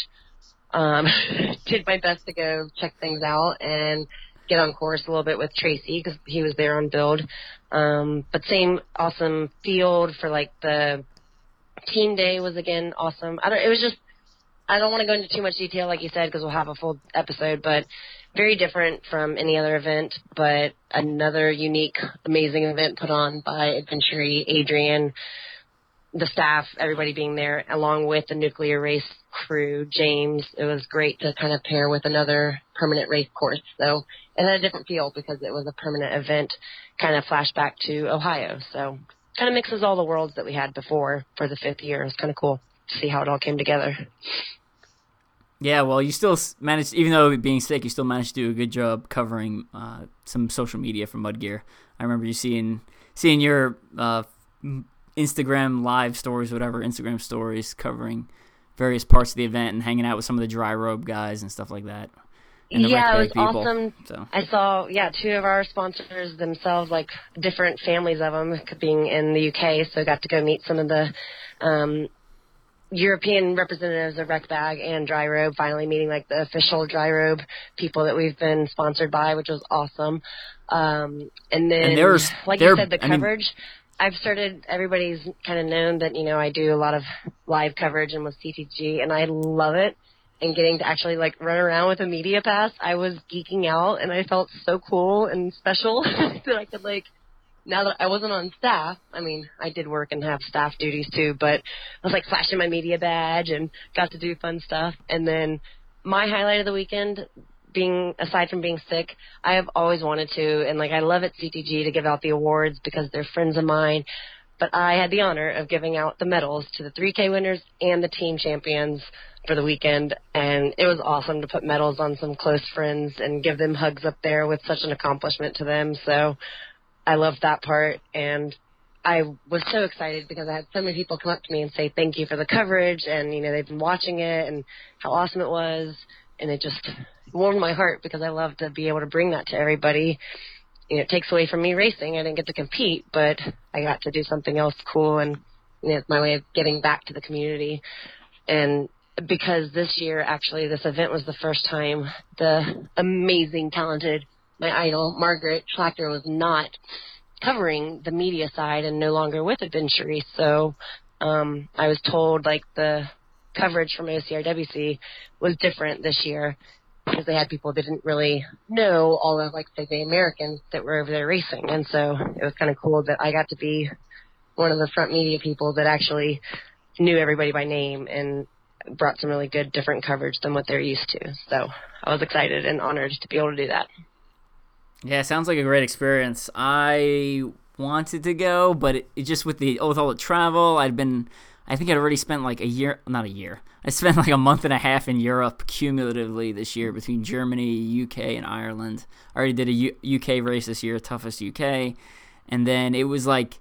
Um, 0.73 1.07
did 1.67 1.87
my 1.87 1.99
best 1.99 2.27
to 2.27 2.33
go 2.33 2.69
check 2.77 2.95
things 3.01 3.23
out 3.23 3.57
and 3.61 4.07
get 4.49 4.59
on 4.59 4.73
course 4.73 5.03
a 5.07 5.11
little 5.11 5.25
bit 5.25 5.39
with 5.39 5.55
Tracy 5.55 6.03
because 6.03 6.19
he 6.27 6.43
was 6.43 6.55
there 6.57 6.79
on 6.79 6.89
build. 6.89 7.23
Um, 7.73 8.25
but 8.33 8.45
same 8.45 8.81
awesome 8.97 9.51
field 9.65 10.13
for 10.21 10.31
like 10.31 10.53
the 10.63 11.05
team 11.89 12.17
day 12.17 12.41
was 12.41 12.57
again 12.57 12.93
awesome. 12.97 13.39
I 13.43 13.49
don't. 13.49 13.59
It 13.59 13.69
was 13.69 13.81
just. 13.81 13.97
I 14.69 14.81
don't 14.81 14.91
want 14.91 15.03
to 15.03 15.07
go 15.07 15.13
into 15.13 15.29
too 15.33 15.43
much 15.43 15.55
detail, 15.59 15.87
like 15.87 16.03
you 16.03 16.11
said, 16.13 16.27
because 16.27 16.43
we'll 16.43 16.51
have 16.51 16.67
a 16.67 16.75
full 16.75 16.99
episode. 17.15 17.63
But 17.63 17.87
very 18.37 18.57
different 18.57 19.03
from 19.11 19.39
any 19.39 19.57
other 19.57 19.77
event, 19.77 20.15
but 20.37 20.73
another 20.91 21.51
unique, 21.51 21.97
amazing 22.25 22.65
event 22.65 22.99
put 22.99 23.11
on 23.11 23.43
by 23.45 23.81
Adventurey 23.81 24.45
Adrian, 24.47 25.13
the 26.19 26.27
staff, 26.27 26.67
everybody 26.79 27.13
being 27.13 27.35
there, 27.35 27.65
along 27.71 28.07
with 28.07 28.27
the 28.29 28.35
nuclear 28.35 28.81
race 28.81 29.05
crew, 29.31 29.87
James. 29.91 30.47
It 30.57 30.65
was 30.65 30.87
great 30.87 31.19
to 31.21 31.35
kind 31.39 31.53
of 31.53 31.63
pair 31.63 31.89
with 31.89 32.05
another 32.05 32.61
permanent 32.75 33.09
race 33.09 33.29
course. 33.35 33.61
So 33.79 34.05
it 34.37 34.45
had 34.45 34.61
a 34.61 34.63
different 34.63 34.87
feel 34.87 35.13
because 35.15 35.39
it 35.43 35.53
was 35.53 35.67
a 35.67 35.73
permanent 35.73 36.15
event, 36.25 36.53
kind 37.01 37.17
of 37.17 37.25
flashback 37.25 37.73
to 37.87 38.09
Ohio. 38.09 38.59
So 38.73 38.99
kind 39.39 39.49
of 39.49 39.55
mixes 39.55 39.83
all 39.83 39.97
the 39.97 40.05
worlds 40.05 40.35
that 40.37 40.45
we 40.45 40.55
had 40.55 40.75
before 40.75 41.25
for 41.37 41.49
the 41.49 41.57
fifth 41.57 41.83
year. 41.83 42.03
It 42.03 42.07
was 42.07 42.17
kind 42.17 42.31
of 42.31 42.37
cool 42.37 42.61
to 42.89 42.99
see 42.99 43.09
how 43.09 43.23
it 43.23 43.29
all 43.29 43.39
came 43.39 43.59
together. 43.59 43.97
Yeah, 45.59 45.83
well, 45.83 46.03
you 46.03 46.13
still 46.13 46.37
managed, 46.61 46.93
even 46.93 47.13
though 47.13 47.35
being 47.37 47.61
sick, 47.61 47.85
you 47.85 47.91
still 47.91 48.05
managed 48.05 48.35
to 48.35 48.43
do 48.43 48.51
a 48.51 48.55
good 48.55 48.71
job 48.71 49.09
covering 49.09 49.67
uh, 49.73 50.03
some 50.25 50.51
social 50.51 50.79
media 50.79 51.07
for 51.07 51.17
Mudgear. 51.17 51.63
I 51.99 52.03
remember 52.03 52.27
you 52.27 52.35
seeing 52.35 52.83
seeing 53.15 53.41
your 53.41 53.79
uh, 53.97 54.25
Instagram 55.17 55.83
live 55.83 56.17
stories, 56.17 56.53
whatever 56.53 56.83
Instagram 56.83 57.21
stories, 57.21 57.75
covering 57.75 58.29
various 58.77 59.05
parts 59.05 59.31
of 59.31 59.37
the 59.37 59.45
event 59.45 59.73
and 59.75 59.83
hanging 59.83 60.05
out 60.05 60.17
with 60.17 60.25
some 60.27 60.37
of 60.37 60.41
the 60.41 60.47
dry 60.49 60.75
robe 60.75 61.07
guys 61.07 61.41
and 61.43 61.51
stuff 61.51 61.71
like 61.71 61.87
that 61.87 62.11
And 62.71 62.85
the 62.85 62.89
yeah, 62.91 63.17
it 63.17 63.19
was 63.21 63.29
people, 63.29 63.59
awesome. 63.61 63.95
So. 64.05 64.27
I 64.33 64.45
saw, 64.45 64.87
yeah, 64.89 65.11
two 65.23 65.31
of 65.31 65.45
our 65.45 65.65
sponsors 65.65 66.37
themselves, 66.37 66.91
like 66.91 67.09
different 67.41 67.81
families 67.81 68.21
of 68.21 68.33
them, 68.35 68.61
being 68.81 69.07
in 69.07 69.33
the 69.33 69.49
UK, 69.49 69.87
so 69.93 70.01
I 70.01 70.05
got 70.05 70.21
to 70.23 70.29
go 70.29 70.43
meet 70.45 70.61
some 70.67 70.79
of 70.79 70.89
the 70.89 71.15
um, 71.63 72.09
European 72.91 73.57
representatives 73.57 74.19
of 74.19 74.29
WreckBag 74.29 74.85
and 74.87 75.07
Dry 75.07 75.27
Robe 75.27 75.55
finally 75.57 75.87
meeting 75.87 76.09
like 76.09 76.29
the 76.29 76.43
official 76.43 76.87
Dry 76.87 77.11
Robe 77.11 77.41
people 77.79 78.05
that 78.05 78.17
we've 78.17 78.39
been 78.39 78.69
sponsored 78.71 79.11
by, 79.11 79.35
which 79.37 79.49
was 79.49 79.65
awesome. 79.71 80.21
Um, 80.69 81.31
and 81.51 81.71
then, 81.71 81.83
And 81.83 81.99
there's- 81.99 82.31
like 82.47 82.61
you 82.61 82.77
said, 82.77 82.91
the 82.91 83.03
I 83.03 83.09
mean- 83.09 83.21
coverage. 83.21 83.55
I've 83.99 84.15
started. 84.15 84.65
Everybody's 84.69 85.27
kind 85.47 85.59
of 85.59 85.67
known 85.67 85.99
that 86.01 86.15
you 86.15 86.25
know 86.25 86.39
I 86.39 86.51
do 86.51 86.75
a 86.75 86.77
lot 86.77 86.95
of 86.95 87.03
live 87.47 87.75
coverage 87.75 88.13
and 88.13 88.25
with 88.25 88.37
CTG, 88.45 89.03
and 89.03 89.13
I 89.13 89.25
love 89.27 89.75
it. 89.75 89.97
And 90.41 90.55
getting 90.55 90.79
to 90.79 90.87
actually 90.87 91.17
like 91.17 91.41
run 91.41 91.57
around 91.57 91.89
with 91.89 92.01
a 92.01 92.07
media 92.07 92.43
pass, 92.43 92.71
I 92.79 92.97
was 92.97 93.15
geeking 93.33 93.67
out, 93.67 94.03
and 94.03 94.13
I 94.13 94.23
felt 94.25 94.51
so 94.65 94.79
cool 94.79 95.27
and 95.27 95.53
special 95.55 96.03
that 96.47 96.57
I 96.57 96.67
could 96.67 96.83
like 96.83 97.05
now 97.67 97.85
that 97.85 97.97
I 97.99 98.07
wasn't 98.07 98.33
on 98.33 98.53
staff, 98.59 98.97
I 99.13 99.21
mean, 99.21 99.49
I 99.61 99.71
did 99.71 99.89
work 99.89 100.13
and 100.13 100.23
have 100.23 100.41
staff 100.41 100.75
duties 100.79 101.09
too, 101.13 101.35
but 101.39 101.61
I 101.61 102.05
was 102.05 102.13
like 102.13 102.25
flashing 102.25 102.59
my 102.59 102.69
media 102.69 102.99
badge 102.99 103.49
and 103.49 103.71
got 103.95 104.13
to 104.13 104.19
do 104.19 104.37
fun 104.37 104.61
stuff. 104.61 104.95
And 105.09 105.27
then 105.27 105.61
my 106.05 106.29
highlight 106.29 106.61
of 106.61 106.67
the 106.67 106.73
weekend, 106.73 107.27
being 107.77 108.15
aside 108.19 108.49
from 108.49 108.63
being 108.63 108.81
sick, 108.89 109.15
I 109.45 109.55
have 109.55 109.69
always 109.77 110.03
wanted 110.03 110.31
to, 110.31 110.69
and 110.69 110.79
like 110.79 110.91
I 110.91 111.01
love 111.01 111.23
at 111.23 111.35
CTG 111.35 111.85
to 111.85 111.93
give 111.93 112.07
out 112.07 112.23
the 112.23 112.31
awards 112.31 112.81
because 112.83 113.09
they're 113.13 113.27
friends 113.35 113.57
of 113.57 113.65
mine. 113.65 114.05
But 114.59 114.71
I 114.75 114.95
had 114.95 115.11
the 115.11 115.21
honor 115.21 115.51
of 115.51 115.69
giving 115.69 115.97
out 115.97 116.19
the 116.19 116.25
medals 116.25 116.67
to 116.75 116.83
the 116.83 116.91
3K 116.91 117.31
winners 117.31 117.61
and 117.83 118.03
the 118.03 118.09
team 118.09 118.39
champions 118.39 119.03
for 119.47 119.55
the 119.55 119.63
weekend, 119.63 120.17
and 120.35 120.75
it 120.79 120.87
was 120.87 120.99
awesome 121.05 121.43
to 121.43 121.47
put 121.47 121.63
medals 121.63 122.01
on 122.01 122.17
some 122.17 122.35
close 122.35 122.67
friends 122.75 123.13
and 123.19 123.45
give 123.45 123.59
them 123.59 123.75
hugs 123.75 124.07
up 124.07 124.17
there 124.25 124.47
with 124.47 124.61
such 124.67 124.79
an 124.83 124.93
accomplishment 124.93 125.55
to 125.57 125.65
them. 125.65 125.95
So 126.07 126.37
I 127.07 127.17
loved 127.17 127.39
that 127.43 127.63
part 127.63 128.01
and 128.15 128.55
I 129.05 129.23
was 129.49 129.63
so 129.71 129.85
excited 129.85 130.27
because 130.27 130.49
I 130.49 130.55
had 130.55 130.67
so 130.73 130.81
many 130.83 130.95
people 130.95 131.17
come 131.17 131.31
up 131.31 131.43
to 131.45 131.53
me 131.53 131.63
and 131.63 131.71
say 131.73 131.93
thank 131.95 132.19
you 132.19 132.27
for 132.27 132.37
the 132.37 132.47
coverage 132.47 133.05
and 133.09 133.33
you 133.33 133.41
know 133.41 133.53
they've 133.53 133.67
been 133.67 133.79
watching 133.79 134.19
it 134.19 134.49
and 134.49 134.65
how 134.99 135.13
awesome 135.13 135.41
it 135.41 135.49
was 135.49 135.95
and 136.41 136.51
it 136.51 136.61
just 136.61 136.89
warmed 137.33 137.61
my 137.61 137.73
heart 137.73 138.03
because 138.03 138.23
I 138.23 138.29
love 138.29 138.57
to 138.59 138.71
be 138.71 138.89
able 138.89 139.01
to 139.01 139.07
bring 139.07 139.31
that 139.31 139.47
to 139.49 139.57
everybody. 139.57 140.19
You 140.89 140.99
know, 140.99 141.03
it 141.03 141.09
takes 141.09 141.31
away 141.33 141.47
from 141.47 141.63
me 141.63 141.75
racing. 141.75 142.17
I 142.17 142.23
didn't 142.23 142.37
get 142.37 142.47
to 142.47 142.53
compete, 142.53 143.05
but 143.13 143.39
I 143.75 143.83
got 143.83 144.01
to 144.03 144.11
do 144.11 144.23
something 144.23 144.57
else 144.59 144.75
cool 144.93 145.19
and 145.19 145.37
you 145.83 145.91
know, 145.91 145.97
it's 145.97 146.09
my 146.09 146.21
way 146.21 146.35
of 146.35 146.43
getting 146.55 146.81
back 146.81 147.05
to 147.07 147.13
the 147.13 147.21
community. 147.21 147.83
And 148.49 148.89
because 149.29 149.73
this 149.73 149.95
year 149.97 150.21
actually 150.21 150.69
this 150.69 150.85
event 150.85 151.11
was 151.11 151.25
the 151.25 151.35
first 151.41 151.67
time 151.71 152.05
the 152.39 152.87
amazing 152.97 153.71
talented 153.71 154.27
my 154.59 154.71
idol, 154.71 155.15
Margaret 155.19 155.65
Schlachter, 155.77 156.11
was 156.11 156.23
not 156.25 156.71
covering 157.43 158.03
the 158.05 158.11
media 158.11 158.49
side 158.55 158.85
and 158.85 158.99
no 158.99 159.13
longer 159.13 159.45
with 159.45 159.59
Adventurey 159.61 160.23
So 160.37 160.75
um, 161.21 161.69
I 161.77 161.89
was 161.89 162.01
told 162.11 162.47
like 162.47 162.63
the 162.75 163.05
coverage 163.59 163.95
from 163.97 164.07
OCRWC 164.07 164.99
was 165.41 165.57
different 165.57 166.03
this 166.03 166.23
year 166.25 166.57
because 167.05 167.25
they 167.25 167.35
had 167.35 167.49
people 167.49 167.73
that 167.73 167.83
didn't 167.83 168.05
really 168.05 168.45
know 168.69 169.19
all 169.23 169.41
of 169.41 169.53
like 169.53 169.67
say 169.77 169.87
the 169.89 170.03
Americans 170.03 170.61
that 170.73 170.85
were 170.85 171.01
over 171.01 171.11
there 171.11 171.27
racing, 171.27 171.71
and 171.71 171.87
so 171.87 172.17
it 172.37 172.43
was 172.43 172.55
kind 172.59 172.71
of 172.71 172.77
cool 172.83 173.03
that 173.05 173.19
I 173.21 173.33
got 173.33 173.49
to 173.49 173.57
be 173.57 173.91
one 174.57 174.73
of 174.73 174.79
the 174.79 174.89
front 174.95 175.13
media 175.13 175.39
people 175.39 175.75
that 175.75 175.87
actually 175.87 176.41
knew 176.99 177.19
everybody 177.19 177.53
by 177.53 177.65
name 177.65 178.09
and 178.11 178.47
brought 178.97 179.19
some 179.21 179.31
really 179.31 179.49
good 179.49 179.73
different 179.73 180.05
coverage 180.05 180.39
than 180.43 180.55
what 180.55 180.67
they're 180.67 180.81
used 180.81 181.09
to. 181.11 181.35
So 181.49 181.69
I 182.03 182.13
was 182.13 182.23
excited 182.23 182.67
and 182.67 182.81
honored 182.81 183.13
to 183.21 183.29
be 183.29 183.37
able 183.37 183.51
to 183.51 183.57
do 183.57 183.69
that. 183.69 183.89
Yeah, 185.05 185.23
sounds 185.23 185.47
like 185.47 185.59
a 185.59 185.63
great 185.63 185.83
experience. 185.83 186.49
I 186.55 187.43
wanted 187.79 188.23
to 188.25 188.35
go, 188.35 188.75
but 188.75 188.97
it, 188.97 189.11
it 189.15 189.23
just 189.23 189.45
with 189.45 189.59
the 189.59 189.79
with 189.83 189.99
all 189.99 190.09
the 190.09 190.15
travel, 190.15 190.79
I'd 190.79 190.97
been. 190.97 191.29
I 191.69 191.77
think 191.77 191.91
I'd 191.91 191.97
already 191.97 192.17
spent 192.17 192.43
like 192.43 192.61
a 192.61 192.67
year, 192.67 193.01
not 193.07 193.25
a 193.25 193.29
year. 193.31 193.61
I 193.85 193.91
spent 193.91 194.17
like 194.17 194.29
a 194.29 194.37
month 194.37 194.65
and 194.65 194.73
a 194.73 194.79
half 194.79 195.09
in 195.09 195.21
Europe 195.21 195.67
cumulatively 195.67 196.53
this 196.53 196.77
year 196.77 196.93
between 196.93 197.25
Germany, 197.25 198.03
UK, 198.03 198.19
and 198.19 198.47
Ireland. 198.47 199.07
I 199.35 199.39
already 199.39 199.53
did 199.53 199.69
a 199.69 199.73
U- 199.73 199.97
UK 200.17 200.45
race 200.45 200.67
this 200.67 200.83
year, 200.83 200.99
toughest 200.99 201.43
UK, 201.43 201.95
and 202.49 202.67
then 202.67 202.95
it 202.95 203.05
was 203.05 203.27
like 203.27 203.59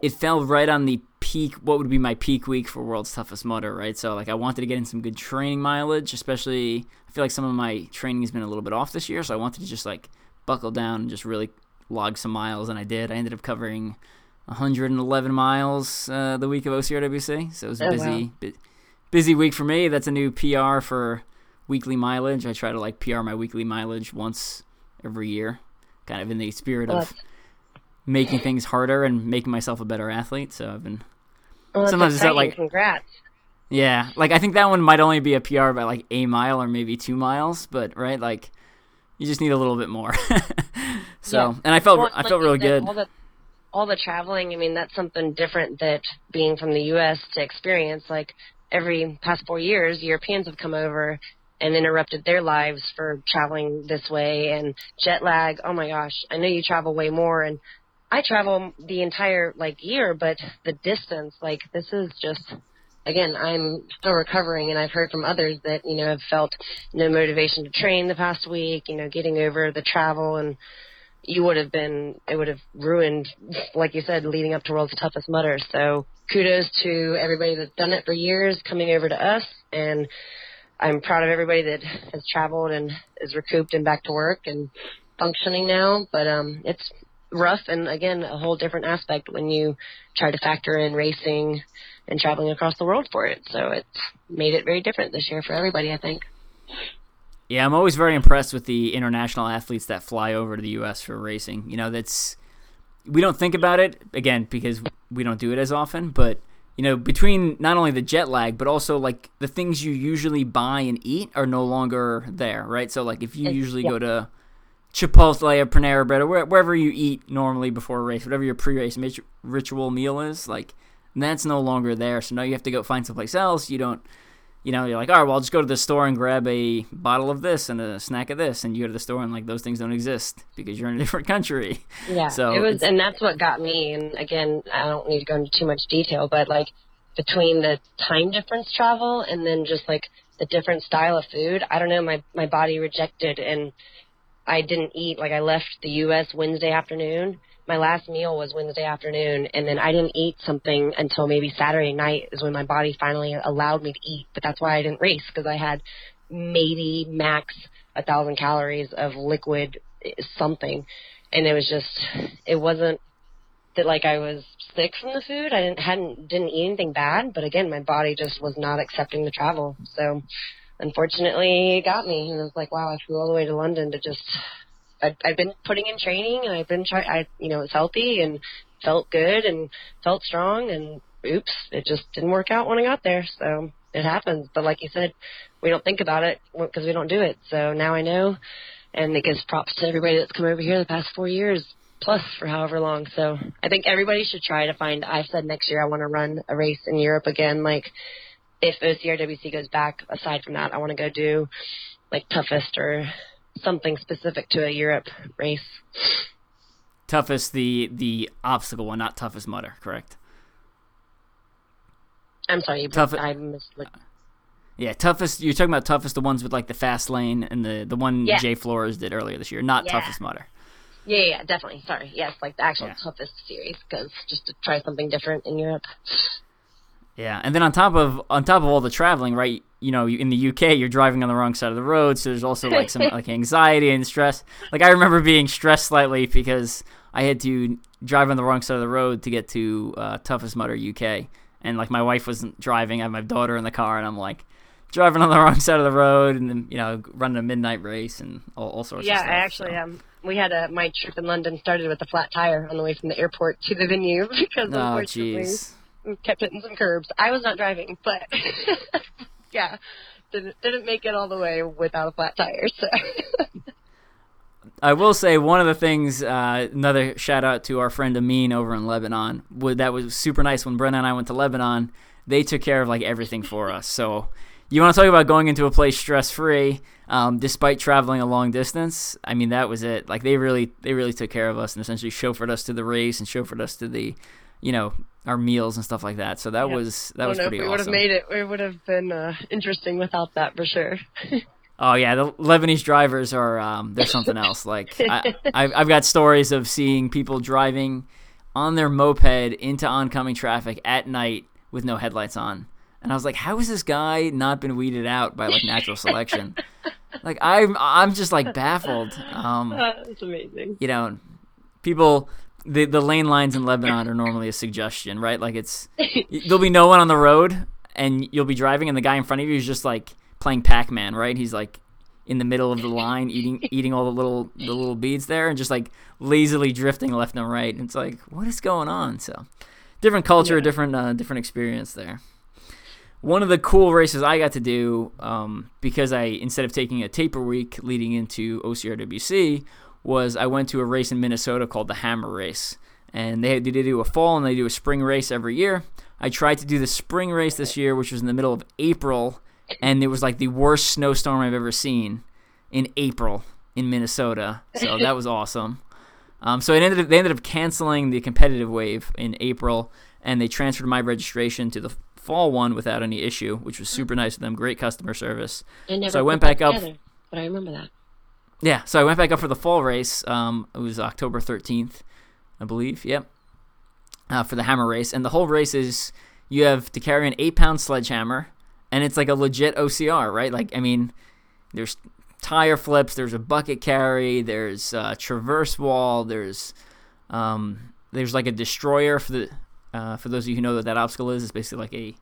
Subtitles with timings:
[0.00, 1.54] it fell right on the peak.
[1.54, 3.96] What would be my peak week for World's Toughest Mudder, right?
[3.96, 6.86] So like I wanted to get in some good training mileage, especially.
[7.08, 9.22] I feel like some of my training has been a little bit off this year,
[9.22, 10.08] so I wanted to just like
[10.46, 11.50] buckle down and just really
[11.88, 13.12] log some miles, and I did.
[13.12, 13.96] I ended up covering
[14.46, 18.30] 111 miles uh, the week of OCRWC, so it was a Oh, busy, wow.
[18.40, 18.52] bu-
[19.10, 19.88] busy week for me.
[19.88, 21.22] That's a new PR for
[21.68, 22.44] weekly mileage.
[22.46, 24.64] I try to like PR my weekly mileage once
[25.04, 25.60] every year,
[26.06, 27.12] kind of in the spirit of
[28.04, 30.52] making things harder and making myself a better athlete.
[30.52, 31.02] So I've been,
[31.74, 33.04] Well, Sometimes it's not like- congrats.
[33.70, 36.60] yeah, like I think that one might only be a PR by like a mile
[36.60, 38.50] or maybe two miles, but right, like
[39.18, 40.12] you just need a little bit more.
[41.20, 41.54] so, Yeah.
[41.64, 42.82] and I felt Well, I felt you really good.
[42.86, 43.06] All the,
[43.72, 46.02] all the traveling, I mean, that's something different that
[46.32, 47.18] being from the U.S.
[47.34, 48.04] to experience.
[48.08, 48.32] Like
[48.70, 51.18] every past four years, Europeans have come over
[51.60, 55.58] and interrupted their lives for traveling this way and jet lag.
[55.64, 57.58] Oh my gosh, I know you travel way more and
[58.10, 62.54] I travel the entire like year, but the distance, like this is just
[63.06, 66.52] again, I'm still recovering, and I've heard from others that you know have felt
[66.92, 68.84] no motivation to train the past week.
[68.88, 70.56] You know, getting over the travel, and
[71.22, 73.28] you would have been it would have ruined,
[73.74, 75.58] like you said, leading up to World's Toughest Mudder.
[75.70, 80.08] So kudos to everybody that's done it for years, coming over to us, and
[80.80, 84.68] I'm proud of everybody that has traveled and is recouped and back to work and
[85.18, 86.06] functioning now.
[86.10, 86.90] But um, it's
[87.30, 89.76] rough, and again, a whole different aspect when you
[90.16, 91.62] try to factor in racing
[92.08, 93.42] and traveling across the world for it.
[93.50, 96.22] So it's made it very different this year for everybody, I think.
[97.52, 101.02] Yeah, I'm always very impressed with the international athletes that fly over to the U.S.
[101.02, 101.68] for racing.
[101.68, 102.38] You know, that's
[103.04, 104.80] we don't think about it again because
[105.10, 106.40] we don't do it as often, but
[106.78, 110.44] you know, between not only the jet lag, but also like the things you usually
[110.44, 112.90] buy and eat are no longer there, right?
[112.90, 113.90] So like if you usually yeah.
[113.90, 114.28] go to
[114.94, 118.98] Chipotle or Panera Bread or wherever you eat normally before a race, whatever your pre-race
[119.42, 120.72] ritual meal is, like
[121.14, 122.22] that's no longer there.
[122.22, 123.68] So now you have to go find someplace else.
[123.68, 124.00] You don't,
[124.62, 126.46] you know, you're like, all right, well, I'll just go to the store and grab
[126.46, 129.22] a bottle of this and a snack of this, and you go to the store
[129.22, 131.84] and like those things don't exist because you're in a different country.
[132.08, 132.28] Yeah.
[132.28, 133.92] So it was, and that's what got me.
[133.92, 136.68] And again, I don't need to go into too much detail, but like
[137.16, 140.04] between the time difference travel and then just like
[140.38, 143.72] the different style of food, I don't know, my my body rejected and
[144.46, 145.18] I didn't eat.
[145.18, 146.28] Like I left the U.S.
[146.34, 147.40] Wednesday afternoon.
[147.68, 151.92] My last meal was Wednesday afternoon, and then I didn't eat something until maybe Saturday
[151.92, 154.26] night is when my body finally allowed me to eat.
[154.34, 155.80] But that's why I didn't race because I had
[156.28, 157.54] maybe max
[157.94, 159.78] a thousand calories of liquid
[160.36, 160.84] something,
[161.32, 163.00] and it was just it wasn't
[163.76, 164.44] that like I was
[164.74, 165.52] sick from the food.
[165.52, 169.24] I didn't hadn't didn't eat anything bad, but again, my body just was not accepting
[169.24, 169.76] the travel.
[169.94, 170.22] So
[170.80, 173.54] unfortunately, it got me, and I was like, wow, I flew all the way to
[173.54, 174.24] London to just.
[175.02, 177.08] I'd, I'd been putting in training, and I've been trying.
[177.08, 178.40] I you know was healthy and
[178.84, 179.70] felt good and
[180.04, 183.24] felt strong, and oops, it just didn't work out when I got there.
[183.38, 184.48] So it happens.
[184.54, 185.12] But like you said,
[185.62, 187.36] we don't think about it because we don't do it.
[187.48, 188.36] So now I know,
[188.94, 191.64] and it gives props to everybody that's come over here the past four years
[192.00, 193.06] plus for however long.
[193.14, 195.04] So I think everybody should try to find.
[195.04, 197.62] I've said next year I want to run a race in Europe again.
[197.62, 197.84] Like
[198.60, 201.48] if OCRWC goes back, aside from that, I want to go do
[202.10, 203.06] like toughest or
[203.56, 205.60] something specific to a Europe race.
[207.06, 210.16] Toughest the the obstacle one, not toughest Mudder, correct?
[212.48, 213.74] I'm sorry, Tough- I missed.
[214.76, 215.40] Yeah, toughest.
[215.40, 218.26] You're talking about toughest, the ones with like the fast lane and the the one
[218.26, 218.38] yeah.
[218.38, 219.92] Jay Flores did earlier this year, not yeah.
[219.92, 220.46] toughest Mudder.
[221.04, 221.82] Yeah, yeah, definitely.
[221.86, 222.10] Sorry.
[222.14, 222.94] Yes, like the actual yeah.
[223.02, 225.82] toughest series, because just to try something different in Europe.
[227.16, 229.62] Yeah, and then on top of on top of all the traveling, right?
[229.82, 232.30] You know, in the UK, you're driving on the wrong side of the road, so
[232.30, 234.44] there's also like some like anxiety and stress.
[234.70, 238.74] Like I remember being stressed slightly because I had to drive on the wrong side
[238.74, 241.26] of the road to get to uh, Toughest Mudder UK,
[241.62, 243.00] and like my wife wasn't driving.
[243.00, 244.44] I had my daughter in the car, and I'm like
[244.90, 247.82] driving on the wrong side of the road, and then you know running a midnight
[247.82, 249.06] race and all, all sorts.
[249.06, 249.28] Yeah, of stuff.
[249.28, 249.76] Yeah, I actually so.
[249.76, 252.82] um we had a my trip in London started with a flat tire on the
[252.82, 255.74] way from the airport to the venue because oh, unfortunately geez.
[256.04, 257.08] we kept hitting some curbs.
[257.18, 258.22] I was not driving, but
[259.52, 259.76] yeah,
[260.32, 262.68] didn't didn't make it all the way without a flat tire.
[262.68, 262.88] So.
[264.82, 266.22] I will say one of the things.
[266.22, 269.42] Uh, another shout out to our friend Amin over in Lebanon.
[269.50, 271.92] That was super nice when Brenna and I went to Lebanon.
[272.26, 273.86] They took care of like everything for us.
[273.86, 274.28] So
[274.70, 278.26] you want to talk about going into a place stress free, um, despite traveling a
[278.26, 279.16] long distance.
[279.22, 280.08] I mean, that was it.
[280.08, 282.84] Like they really, they really took care of us and essentially chauffeured us to the
[282.84, 284.14] race and chauffeured us to the,
[284.60, 284.94] you know,
[285.26, 286.38] our meals and stuff like that.
[286.38, 286.74] So that yeah.
[286.74, 287.70] was that was pretty we awesome.
[287.70, 288.24] would have made it.
[288.30, 290.98] It would have been uh, interesting without that for sure.
[291.78, 294.66] oh yeah, the Lebanese drivers are um, they're something else.
[294.72, 298.06] Like I, I've got stories of seeing people driving
[298.54, 302.66] on their moped into oncoming traffic at night with no headlights on
[303.02, 305.96] and I was like, how has this guy not been weeded out by like natural
[305.96, 306.54] selection?
[307.22, 309.12] like I'm I'm just like baffled.
[309.32, 310.76] Um, That's amazing.
[310.80, 311.18] You know,
[311.82, 312.28] people
[312.64, 315.40] the the lane lines in Lebanon are normally a suggestion, right?
[315.40, 315.88] Like it's
[316.30, 319.24] there'll be no one on the road and you'll be driving and the guy in
[319.24, 321.36] front of you is just like playing Pac-Man, right?
[321.36, 321.80] He's like
[322.26, 325.48] in the middle of the line eating eating all the little the little beads there
[325.48, 327.74] and just like lazily drifting left and right.
[327.74, 329.18] And it's like, what is going on?
[329.18, 329.46] So
[330.00, 330.62] different culture, yeah.
[330.62, 332.20] different uh, different experience there
[333.22, 337.02] one of the cool races I got to do um, because I instead of taking
[337.02, 339.64] a taper week leading into OCRWC
[340.04, 342.76] was I went to a race in Minnesota called the Hammer Race,
[343.12, 345.84] and they, they do a fall and they do a spring race every year.
[346.20, 348.64] I tried to do the spring race this year, which was in the middle of
[348.78, 349.40] April,
[349.80, 352.22] and it was like the worst snowstorm I've ever seen
[352.70, 353.44] in April
[353.74, 354.62] in Minnesota.
[354.74, 355.80] So that was awesome.
[356.40, 359.92] Um, so it ended up, they ended up canceling the competitive wave in April,
[360.22, 364.14] and they transferred my registration to the fall one without any issue, which was super
[364.14, 364.54] nice of them.
[364.54, 365.64] Great customer service.
[366.08, 366.74] so I went back up.
[367.30, 367.88] But I remember that.
[368.62, 370.26] Yeah, so I went back up for the fall race.
[370.26, 372.02] Um, it was October 13th,
[372.60, 373.04] I believe.
[373.04, 373.28] Yep.
[374.30, 375.12] Uh, for the hammer race.
[375.12, 376.12] And the whole race is
[376.48, 378.48] you have to carry an eight pound sledgehammer,
[378.90, 380.52] and it's like a legit OCR, right?
[380.52, 381.12] Like, I mean,
[381.74, 381.96] there's
[382.40, 386.72] tire flips, there's a bucket carry, there's a traverse wall, there's.
[387.30, 389.50] Um, there's like a destroyer for the
[389.94, 392.14] uh, for those of you who know what that obstacle is, it's basically like a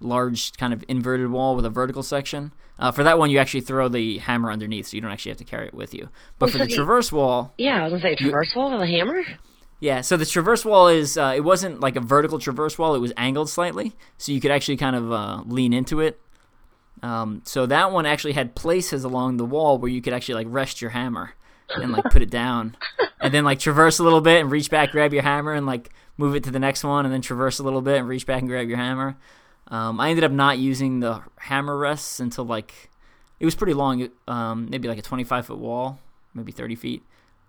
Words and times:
large 0.00 0.52
kind 0.56 0.72
of 0.72 0.84
inverted 0.88 1.30
wall 1.30 1.56
with 1.56 1.64
a 1.64 1.70
vertical 1.70 2.02
section. 2.02 2.52
Uh, 2.78 2.90
for 2.90 3.04
that 3.04 3.18
one, 3.18 3.30
you 3.30 3.38
actually 3.38 3.60
throw 3.60 3.88
the 3.88 4.18
hammer 4.18 4.50
underneath, 4.50 4.86
so 4.86 4.96
you 4.96 5.00
don't 5.02 5.10
actually 5.10 5.30
have 5.30 5.38
to 5.38 5.44
carry 5.44 5.66
it 5.66 5.74
with 5.74 5.92
you. 5.92 6.08
But 6.38 6.50
for 6.50 6.58
so 6.58 6.64
the 6.64 6.70
traverse 6.70 7.12
wall, 7.12 7.52
yeah, 7.58 7.80
I 7.80 7.84
was 7.84 7.92
gonna 7.92 8.02
say 8.02 8.14
traverse 8.14 8.52
you, 8.54 8.60
wall 8.60 8.72
with 8.72 8.80
a 8.80 8.86
hammer. 8.86 9.22
Yeah, 9.80 10.02
so 10.02 10.16
the 10.16 10.26
traverse 10.26 10.64
wall 10.64 10.88
is 10.88 11.16
uh, 11.16 11.32
it 11.36 11.40
wasn't 11.40 11.80
like 11.80 11.96
a 11.96 12.00
vertical 12.00 12.38
traverse 12.38 12.78
wall; 12.78 12.94
it 12.94 12.98
was 13.00 13.12
angled 13.16 13.50
slightly, 13.50 13.92
so 14.16 14.32
you 14.32 14.40
could 14.40 14.50
actually 14.50 14.78
kind 14.78 14.96
of 14.96 15.12
uh, 15.12 15.42
lean 15.46 15.72
into 15.72 16.00
it. 16.00 16.20
Um, 17.02 17.42
so 17.44 17.66
that 17.66 17.92
one 17.92 18.06
actually 18.06 18.32
had 18.32 18.54
places 18.54 19.04
along 19.04 19.36
the 19.36 19.44
wall 19.44 19.78
where 19.78 19.90
you 19.90 20.02
could 20.02 20.12
actually 20.12 20.34
like 20.34 20.46
rest 20.50 20.82
your 20.82 20.90
hammer 20.90 21.34
and 21.70 21.92
like 21.92 22.04
put 22.04 22.22
it 22.22 22.30
down, 22.30 22.76
and 23.20 23.32
then 23.32 23.44
like 23.44 23.58
traverse 23.58 23.98
a 23.98 24.02
little 24.02 24.20
bit 24.20 24.40
and 24.40 24.50
reach 24.50 24.70
back, 24.70 24.90
grab 24.90 25.12
your 25.12 25.22
hammer, 25.22 25.52
and 25.52 25.66
like 25.66 25.90
move 26.16 26.34
it 26.34 26.44
to 26.44 26.50
the 26.50 26.58
next 26.58 26.84
one, 26.84 27.04
and 27.04 27.12
then 27.14 27.22
traverse 27.22 27.58
a 27.58 27.62
little 27.62 27.82
bit 27.82 27.98
and 27.98 28.08
reach 28.08 28.26
back 28.26 28.40
and 28.40 28.48
grab 28.48 28.68
your 28.68 28.78
hammer. 28.78 29.16
Um, 29.70 30.00
I 30.00 30.10
ended 30.10 30.24
up 30.24 30.32
not 30.32 30.58
using 30.58 31.00
the 31.00 31.22
hammer 31.36 31.76
rests 31.76 32.18
until 32.20 32.44
like 32.44 32.90
it 33.38 33.44
was 33.44 33.54
pretty 33.54 33.74
long, 33.74 34.08
um, 34.28 34.68
maybe 34.70 34.88
like 34.88 34.98
a 34.98 35.02
25 35.02 35.46
foot 35.46 35.58
wall, 35.58 35.98
maybe 36.34 36.52
30 36.52 36.74
feet. 36.74 37.02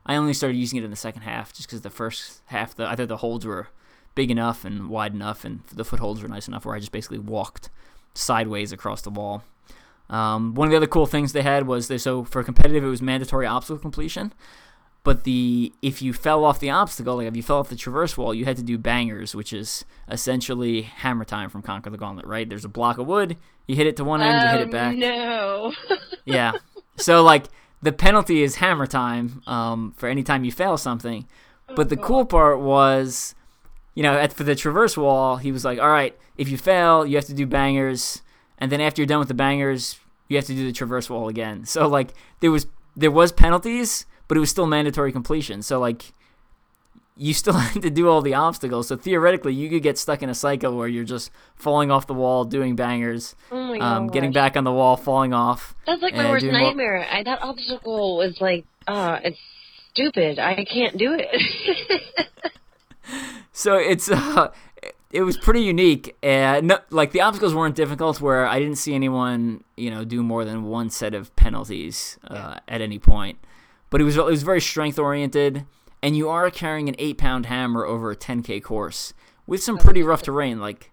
I 0.05 0.15
only 0.15 0.34
started 0.34 0.57
using 0.57 0.80
it 0.80 0.84
in 0.84 0.89
the 0.89 0.95
second 0.95 1.24
half 1.24 1.53
just 1.53 1.67
because 1.67 1.82
the 1.82 1.89
first 1.89 2.41
half, 2.45 2.76
the, 2.76 2.88
I 2.88 2.95
thought 2.95 3.07
the 3.07 3.17
holds 3.17 3.45
were 3.45 3.67
big 4.15 4.32
enough 4.32 4.65
and 4.65 4.89
wide 4.89 5.13
enough, 5.13 5.45
and 5.45 5.61
the 5.72 5.86
footholds 5.86 6.22
were 6.22 6.28
nice 6.28 6.47
enough 6.47 6.65
where 6.65 6.76
I 6.76 6.80
just 6.80 6.91
basically 6.91 7.19
walked 7.19 7.69
sideways 8.13 8.72
across 8.72 9.01
the 9.01 9.09
wall. 9.09 9.43
Um, 10.09 10.55
one 10.55 10.67
of 10.67 10.72
the 10.72 10.78
other 10.78 10.88
cool 10.88 11.05
things 11.05 11.32
they 11.32 11.41
had 11.41 11.67
was 11.67 11.88
they 11.88 11.97
so 11.97 12.26
for 12.26 12.43
competitive 12.43 12.84
it 12.84 12.88
was 12.88 13.01
mandatory 13.01 13.45
obstacle 13.45 13.80
completion, 13.80 14.34
but 15.04 15.24
the 15.24 15.74
if 15.82 16.02
you 16.02 16.14
fell 16.14 16.45
off 16.45 16.60
the 16.60 16.70
obstacle, 16.70 17.16
like 17.18 17.28
if 17.28 17.36
you 17.36 17.43
fell 17.43 17.58
off 17.58 17.70
the 17.70 17.76
traverse 17.76 18.18
wall, 18.18 18.34
you 18.34 18.45
had 18.45 18.58
to 18.58 18.64
do 18.64 18.78
bangers, 18.78 19.34
which 19.36 19.54
is 19.54 19.86
essentially 20.10 20.84
hammer 20.84 21.26
time 21.26 21.49
from 21.49 21.62
Conquer 21.62 21.89
the 21.89 21.97
Gauntlet. 21.97 22.26
Right? 22.26 22.47
There's 22.47 22.66
a 22.66 22.70
block 22.70 22.97
of 22.97 23.08
wood, 23.08 23.38
you 23.68 23.76
hit 23.76 23.88
it 23.88 23.95
to 23.97 24.04
one 24.04 24.22
end, 24.22 24.39
um, 24.39 24.45
you 24.45 24.52
hit 24.52 24.68
it 24.68 24.72
back. 24.72 24.95
No. 24.95 25.74
yeah. 26.26 26.54
So 26.97 27.24
like 27.24 27.45
the 27.82 27.91
penalty 27.91 28.43
is 28.43 28.56
hammer 28.56 28.86
time 28.86 29.41
um, 29.47 29.93
for 29.97 30.08
any 30.08 30.24
time 30.24 30.43
you 30.43 30.52
fail 30.52 30.78
something. 30.78 31.28
But 31.74 31.88
the 31.88 31.95
cool 31.95 32.26
part 32.26 32.60
was 32.60 33.34
you 33.93 34.04
know, 34.04 34.18
at, 34.18 34.34
for 34.34 34.43
the 34.43 34.56
traverse 34.56 34.97
wall, 34.97 35.38
he 35.38 35.52
was 35.52 35.66
like, 35.66 35.80
all 35.80 35.89
right, 35.89 36.18
if 36.38 36.49
you 36.49 36.58
fail, 36.58 37.06
you 37.06 37.18
have 37.18 37.26
to 37.26 37.34
do 37.34 37.45
bangers, 37.45 38.22
and 38.58 38.72
then 38.72 38.80
after 38.80 39.02
you're 39.02 39.08
done 39.08 39.20
with 39.20 39.28
the 39.28 39.34
bangers, 39.34 39.99
you 40.28 40.38
have 40.38 40.45
to 40.45 40.54
do 40.54 40.66
the 40.66 40.72
traverse 40.72 41.10
wall 41.10 41.28
again. 41.28 41.66
So 41.66 41.88
like 41.88 42.14
there 42.39 42.52
was 42.52 42.68
there 42.95 43.12
was 43.12 43.32
penalties, 43.32 44.06
but 44.32 44.38
it 44.38 44.39
was 44.39 44.49
still 44.49 44.65
mandatory 44.65 45.11
completion. 45.11 45.61
So 45.61 45.77
like 45.77 46.13
you 47.17 47.34
still 47.34 47.51
had 47.73 47.82
to 47.82 47.89
do 47.89 48.07
all 48.07 48.21
the 48.21 48.34
obstacles. 48.34 48.88
So 48.88 48.95
theoretically, 48.95 49.53
you 49.53 49.69
could 49.69 49.84
get 49.84 49.97
stuck 49.97 50.23
in 50.23 50.29
a 50.29 50.34
cycle 50.34 50.77
where 50.77 50.88
you're 50.88 51.03
just 51.03 51.32
falling 51.57 51.91
off 51.91 52.07
the 52.07 52.13
wall, 52.13 52.45
doing 52.45 52.77
bangers, 52.77 53.36
Oh 53.51 53.77
um, 53.82 54.07
getting 54.07 54.32
back 54.32 54.55
on 54.55 54.63
the 54.63 54.71
wall, 54.71 54.95
falling 54.95 55.34
off. 55.34 55.75
That's 55.86 56.01
like 56.01 56.13
my 56.15 56.29
worst 56.29 56.45
more- 56.45 56.53
nightmare. 56.53 57.05
I, 57.11 57.23
that 57.23 57.41
obstacle 57.41 58.15
was 58.15 58.39
like, 58.39 58.63
uh, 58.88 59.19
it's 59.21 59.38
stupid. 59.89 60.39
I 60.39 60.63
can't 60.63 60.97
do 60.97 61.13
it. 61.19 62.01
So 63.51 63.75
it's 63.75 64.09
uh, 64.09 64.51
it 65.11 65.23
was 65.23 65.36
pretty 65.36 65.63
unique, 65.63 66.15
and 66.23 66.67
no, 66.67 66.79
like 66.89 67.11
the 67.11 67.19
obstacles 67.19 67.53
weren't 67.53 67.75
difficult. 67.75 68.21
Where 68.21 68.47
I 68.47 68.59
didn't 68.59 68.77
see 68.77 68.95
anyone, 68.95 69.65
you 69.75 69.89
know, 69.89 70.05
do 70.05 70.23
more 70.23 70.45
than 70.45 70.63
one 70.63 70.89
set 70.89 71.13
of 71.13 71.36
penalties 71.36 72.17
uh, 72.29 72.59
at 72.69 72.79
any 72.79 72.97
point. 72.97 73.38
But 73.92 74.02
it 74.02 74.06
was 74.06 74.18
it 74.18 74.26
was 74.26 74.42
very 74.42 74.62
strength 74.62 74.98
oriented, 74.98 75.66
and 76.02 76.18
you 76.18 76.28
are 76.30 76.50
carrying 76.50 76.89
an 76.89 76.96
eight 76.98 77.20
pound 77.20 77.46
hammer 77.46 77.86
over 77.86 78.10
a 78.10 78.16
10k 78.16 78.64
course 78.64 79.14
with 79.46 79.62
some 79.62 79.78
pretty 79.78 80.02
rough 80.02 80.24
terrain. 80.24 80.60
Like 80.60 80.92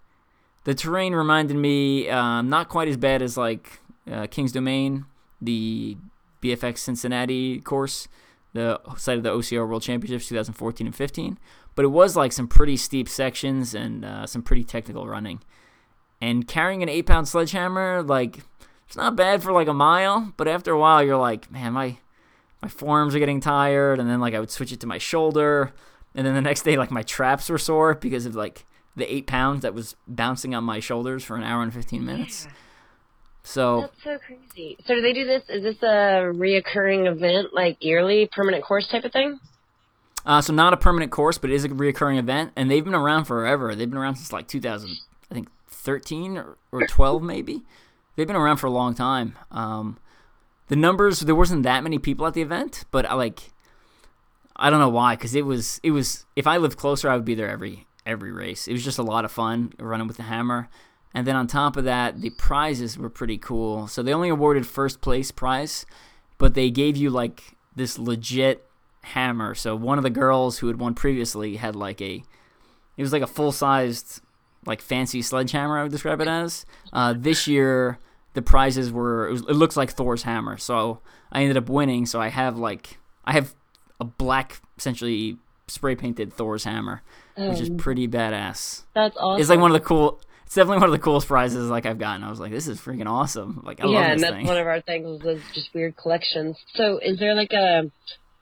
the 0.65 0.75
terrain 0.75 1.15
reminded 1.15 1.57
me 1.57 2.11
um, 2.11 2.51
not 2.51 2.69
quite 2.69 2.89
as 2.89 2.97
bad 2.97 3.23
as 3.23 3.39
like 3.39 3.81
uh, 4.11 4.27
King's 4.27 4.53
Domain, 4.53 5.07
the 5.41 5.97
BFX 6.43 6.79
Cincinnati 6.79 7.61
course, 7.61 8.09
the 8.53 8.81
site 8.97 9.17
of 9.17 9.23
the 9.23 9.31
OCR 9.31 9.67
World 9.67 9.83
Championships 9.83 10.29
2014 10.29 10.87
and 10.87 10.95
15. 10.95 11.39
But 11.75 11.85
it 11.85 11.89
was 11.89 12.17
like 12.17 12.33
some 12.33 12.49
pretty 12.49 12.77
steep 12.77 13.09
sections 13.09 13.75
and 13.75 14.05
uh, 14.05 14.27
some 14.27 14.43
pretty 14.43 14.65
technical 14.65 15.07
running. 15.07 15.41
And 16.21 16.49
carrying 16.49 16.83
an 16.83 16.89
eight 16.89 17.07
pound 17.07 17.29
sledgehammer, 17.29 18.03
like 18.03 18.41
it's 18.89 18.97
not 18.97 19.15
bad 19.15 19.43
for 19.43 19.53
like 19.53 19.69
a 19.69 19.73
mile, 19.73 20.33
but 20.37 20.49
after 20.49 20.73
a 20.73 20.79
while 20.79 21.03
you're 21.05 21.17
like, 21.17 21.51
man, 21.53 21.75
my 21.75 21.99
my 22.63 22.69
forearms 22.69 23.15
are 23.15 23.19
getting 23.19 23.41
tired, 23.41 24.01
and 24.01 24.09
then 24.09 24.21
like 24.21 24.35
I 24.35 24.41
would 24.41 24.51
switch 24.51 24.73
it 24.73 24.81
to 24.81 24.87
my 24.87 24.99
shoulder, 24.99 25.73
and 26.15 26.27
then 26.27 26.35
the 26.35 26.41
next 26.41 26.63
day 26.63 26.77
like 26.77 26.91
my 26.91 27.03
traps 27.03 27.49
were 27.49 27.59
sore 27.59 27.95
because 27.95 28.27
of 28.27 28.35
like 28.35 28.65
the 28.97 29.13
eight 29.13 29.27
pounds 29.27 29.63
that 29.63 29.75
was 29.75 29.95
bouncing 30.07 30.55
on 30.55 30.65
my 30.65 30.81
shoulders 30.81 31.23
for 31.25 31.37
an 31.37 31.45
hour 31.45 31.63
and 31.63 31.73
fifteen 31.73 32.05
minutes. 32.05 32.49
So 33.45 33.83
That's 33.83 34.05
so 34.05 34.19
crazy. 34.19 34.77
So 34.85 34.95
do 34.95 35.01
they 35.01 35.13
do 35.15 35.25
this? 35.25 35.43
Is 35.49 35.63
this 35.63 35.83
a 35.83 36.31
reoccurring 36.35 37.11
event, 37.11 37.55
like 37.55 37.83
yearly, 37.83 38.29
permanent 38.31 38.63
course 38.63 38.89
type 38.89 39.05
of 39.05 39.13
thing? 39.13 39.41
Uh, 40.27 40.43
so 40.43 40.53
not 40.53 40.75
a 40.75 40.77
permanent 40.77 41.11
course, 41.11 41.39
but 41.39 41.49
it 41.49 41.55
is 41.55 41.65
a 41.65 41.71
reoccurring 41.71 42.19
event, 42.19 42.53
and 42.57 42.71
they've 42.71 42.85
been 42.85 42.95
around 42.95 43.25
forever. 43.25 43.75
They've 43.75 43.89
been 43.89 43.99
around 43.99 44.17
since 44.17 44.33
like 44.33 44.49
2000, 44.49 44.99
I 45.31 45.35
think 45.35 45.49
13 45.69 46.37
or, 46.37 46.59
or 46.71 46.87
12 46.87 47.23
maybe. 47.23 47.63
They've 48.17 48.27
been 48.27 48.37
around 48.37 48.59
for 48.59 48.67
a 48.67 48.71
long 48.71 48.95
time. 48.95 49.39
Um, 49.51 49.97
the 50.69 50.77
numbers 50.77 51.21
there 51.21 51.35
wasn't 51.35 51.63
that 51.65 51.83
many 51.83 51.99
people 51.99 52.27
at 52.27 52.35
the 52.35 52.43
event, 52.43 52.85
but 52.91 53.07
I 53.07 53.15
like 53.15 53.53
I 54.57 54.71
don't 54.71 54.81
know 54.81 54.89
why 54.89 55.17
because 55.17 55.35
it 55.35 55.45
was 55.45 55.81
it 55.83 55.91
was 55.91 56.27
if 56.37 56.47
I 56.47 56.57
lived 56.57 56.79
closer 56.79 57.11
I 57.11 57.17
would 57.17 57.25
be 57.25 57.35
there 57.35 57.51
every 57.51 57.87
every 58.07 58.33
race. 58.33 58.67
It 58.67 58.73
was 58.73 58.85
just 58.85 58.99
a 58.99 59.03
lot 59.03 59.25
of 59.25 59.33
fun 59.33 59.73
running 59.79 60.07
with 60.07 60.17
the 60.17 60.25
hammer. 60.25 60.69
And 61.15 61.27
then 61.27 61.37
on 61.37 61.47
top 61.47 61.77
of 61.77 61.85
that, 61.85 62.21
the 62.21 62.31
prizes 62.31 62.99
were 62.99 63.11
pretty 63.11 63.39
cool. 63.39 63.87
So 63.87 64.03
they 64.03 64.13
only 64.13 64.29
awarded 64.29 64.67
first 64.67 65.01
place 65.01 65.31
prize, 65.31 65.87
but 66.37 66.55
they 66.55 66.71
gave 66.71 66.97
you 66.97 67.11
like 67.11 67.57
this 67.75 67.99
legit 67.99 68.67
hammer. 69.03 69.55
So 69.55 69.75
one 69.75 69.99
of 69.99 70.05
the 70.05 70.11
girls 70.11 70.59
who 70.59 70.67
had 70.67 70.79
won 70.79 70.95
previously 70.95 71.57
had 71.57 71.75
like 71.77 72.01
a 72.01 72.23
it 72.97 73.03
was 73.03 73.13
like 73.13 73.23
a 73.23 73.27
full 73.27 73.53
sized 73.53 74.21
like 74.67 74.83
fancy 74.83 75.23
sledgehammer 75.23 75.79
I 75.79 75.83
would 75.83 75.93
describe 75.93 76.21
it 76.21 76.29
as. 76.29 76.67
Uh, 76.93 77.15
this 77.17 77.47
year 77.47 77.99
the 78.35 78.43
prizes 78.43 78.93
were 78.93 79.29
it, 79.29 79.33
was, 79.33 79.41
it 79.43 79.55
looks 79.55 79.77
like 79.77 79.91
Thor's 79.91 80.23
hammer. 80.23 80.57
So 80.59 81.01
I 81.33 81.43
ended 81.43 81.57
up 81.57 81.69
winning. 81.69 82.07
So 82.07 82.21
I 82.21 82.29
have 82.29 82.57
like 82.59 82.99
I 83.25 83.33
have 83.33 83.55
a 84.01 84.05
black 84.05 84.61
essentially 84.77 85.37
spray 85.67 85.95
painted 85.97 86.33
Thor's 86.33 86.65
hammer, 86.65 87.03
which 87.37 87.61
is 87.61 87.69
Um, 87.71 87.77
pretty 87.77 88.09
badass. 88.09 88.85
That's 88.95 89.17
awesome. 89.19 89.41
It's 89.41 89.51
like 89.51 89.61
one 89.61 89.71
of 89.71 89.81
the 89.81 89.87
cool. 89.87 90.21
It's 90.47 90.55
definitely 90.55 90.79
one 90.79 90.89
of 90.89 90.93
the 90.93 90.99
coolest 90.99 91.27
prizes 91.29 91.69
like 91.69 91.85
I've 91.85 91.99
gotten. 91.99 92.25
I 92.25 92.31
was 92.31 92.41
like, 92.41 92.53
this 92.53 92.69
is 92.69 92.81
freaking 92.81 93.07
awesome. 93.07 93.61
Like 93.65 93.81
I 93.81 93.85
love 93.85 93.93
this. 93.93 94.01
yeah, 94.01 94.13
and 94.13 94.23
that's 94.23 94.33
thing. 94.35 94.47
one 94.47 94.57
of 94.57 94.67
our 94.67 94.81
things 94.81 95.23
was 95.23 95.41
just 95.53 95.75
weird 95.75 95.95
collections. 95.99 96.57
So 96.75 96.99
is 97.03 97.19
there 97.19 97.35
like 97.35 97.53
a 97.53 97.91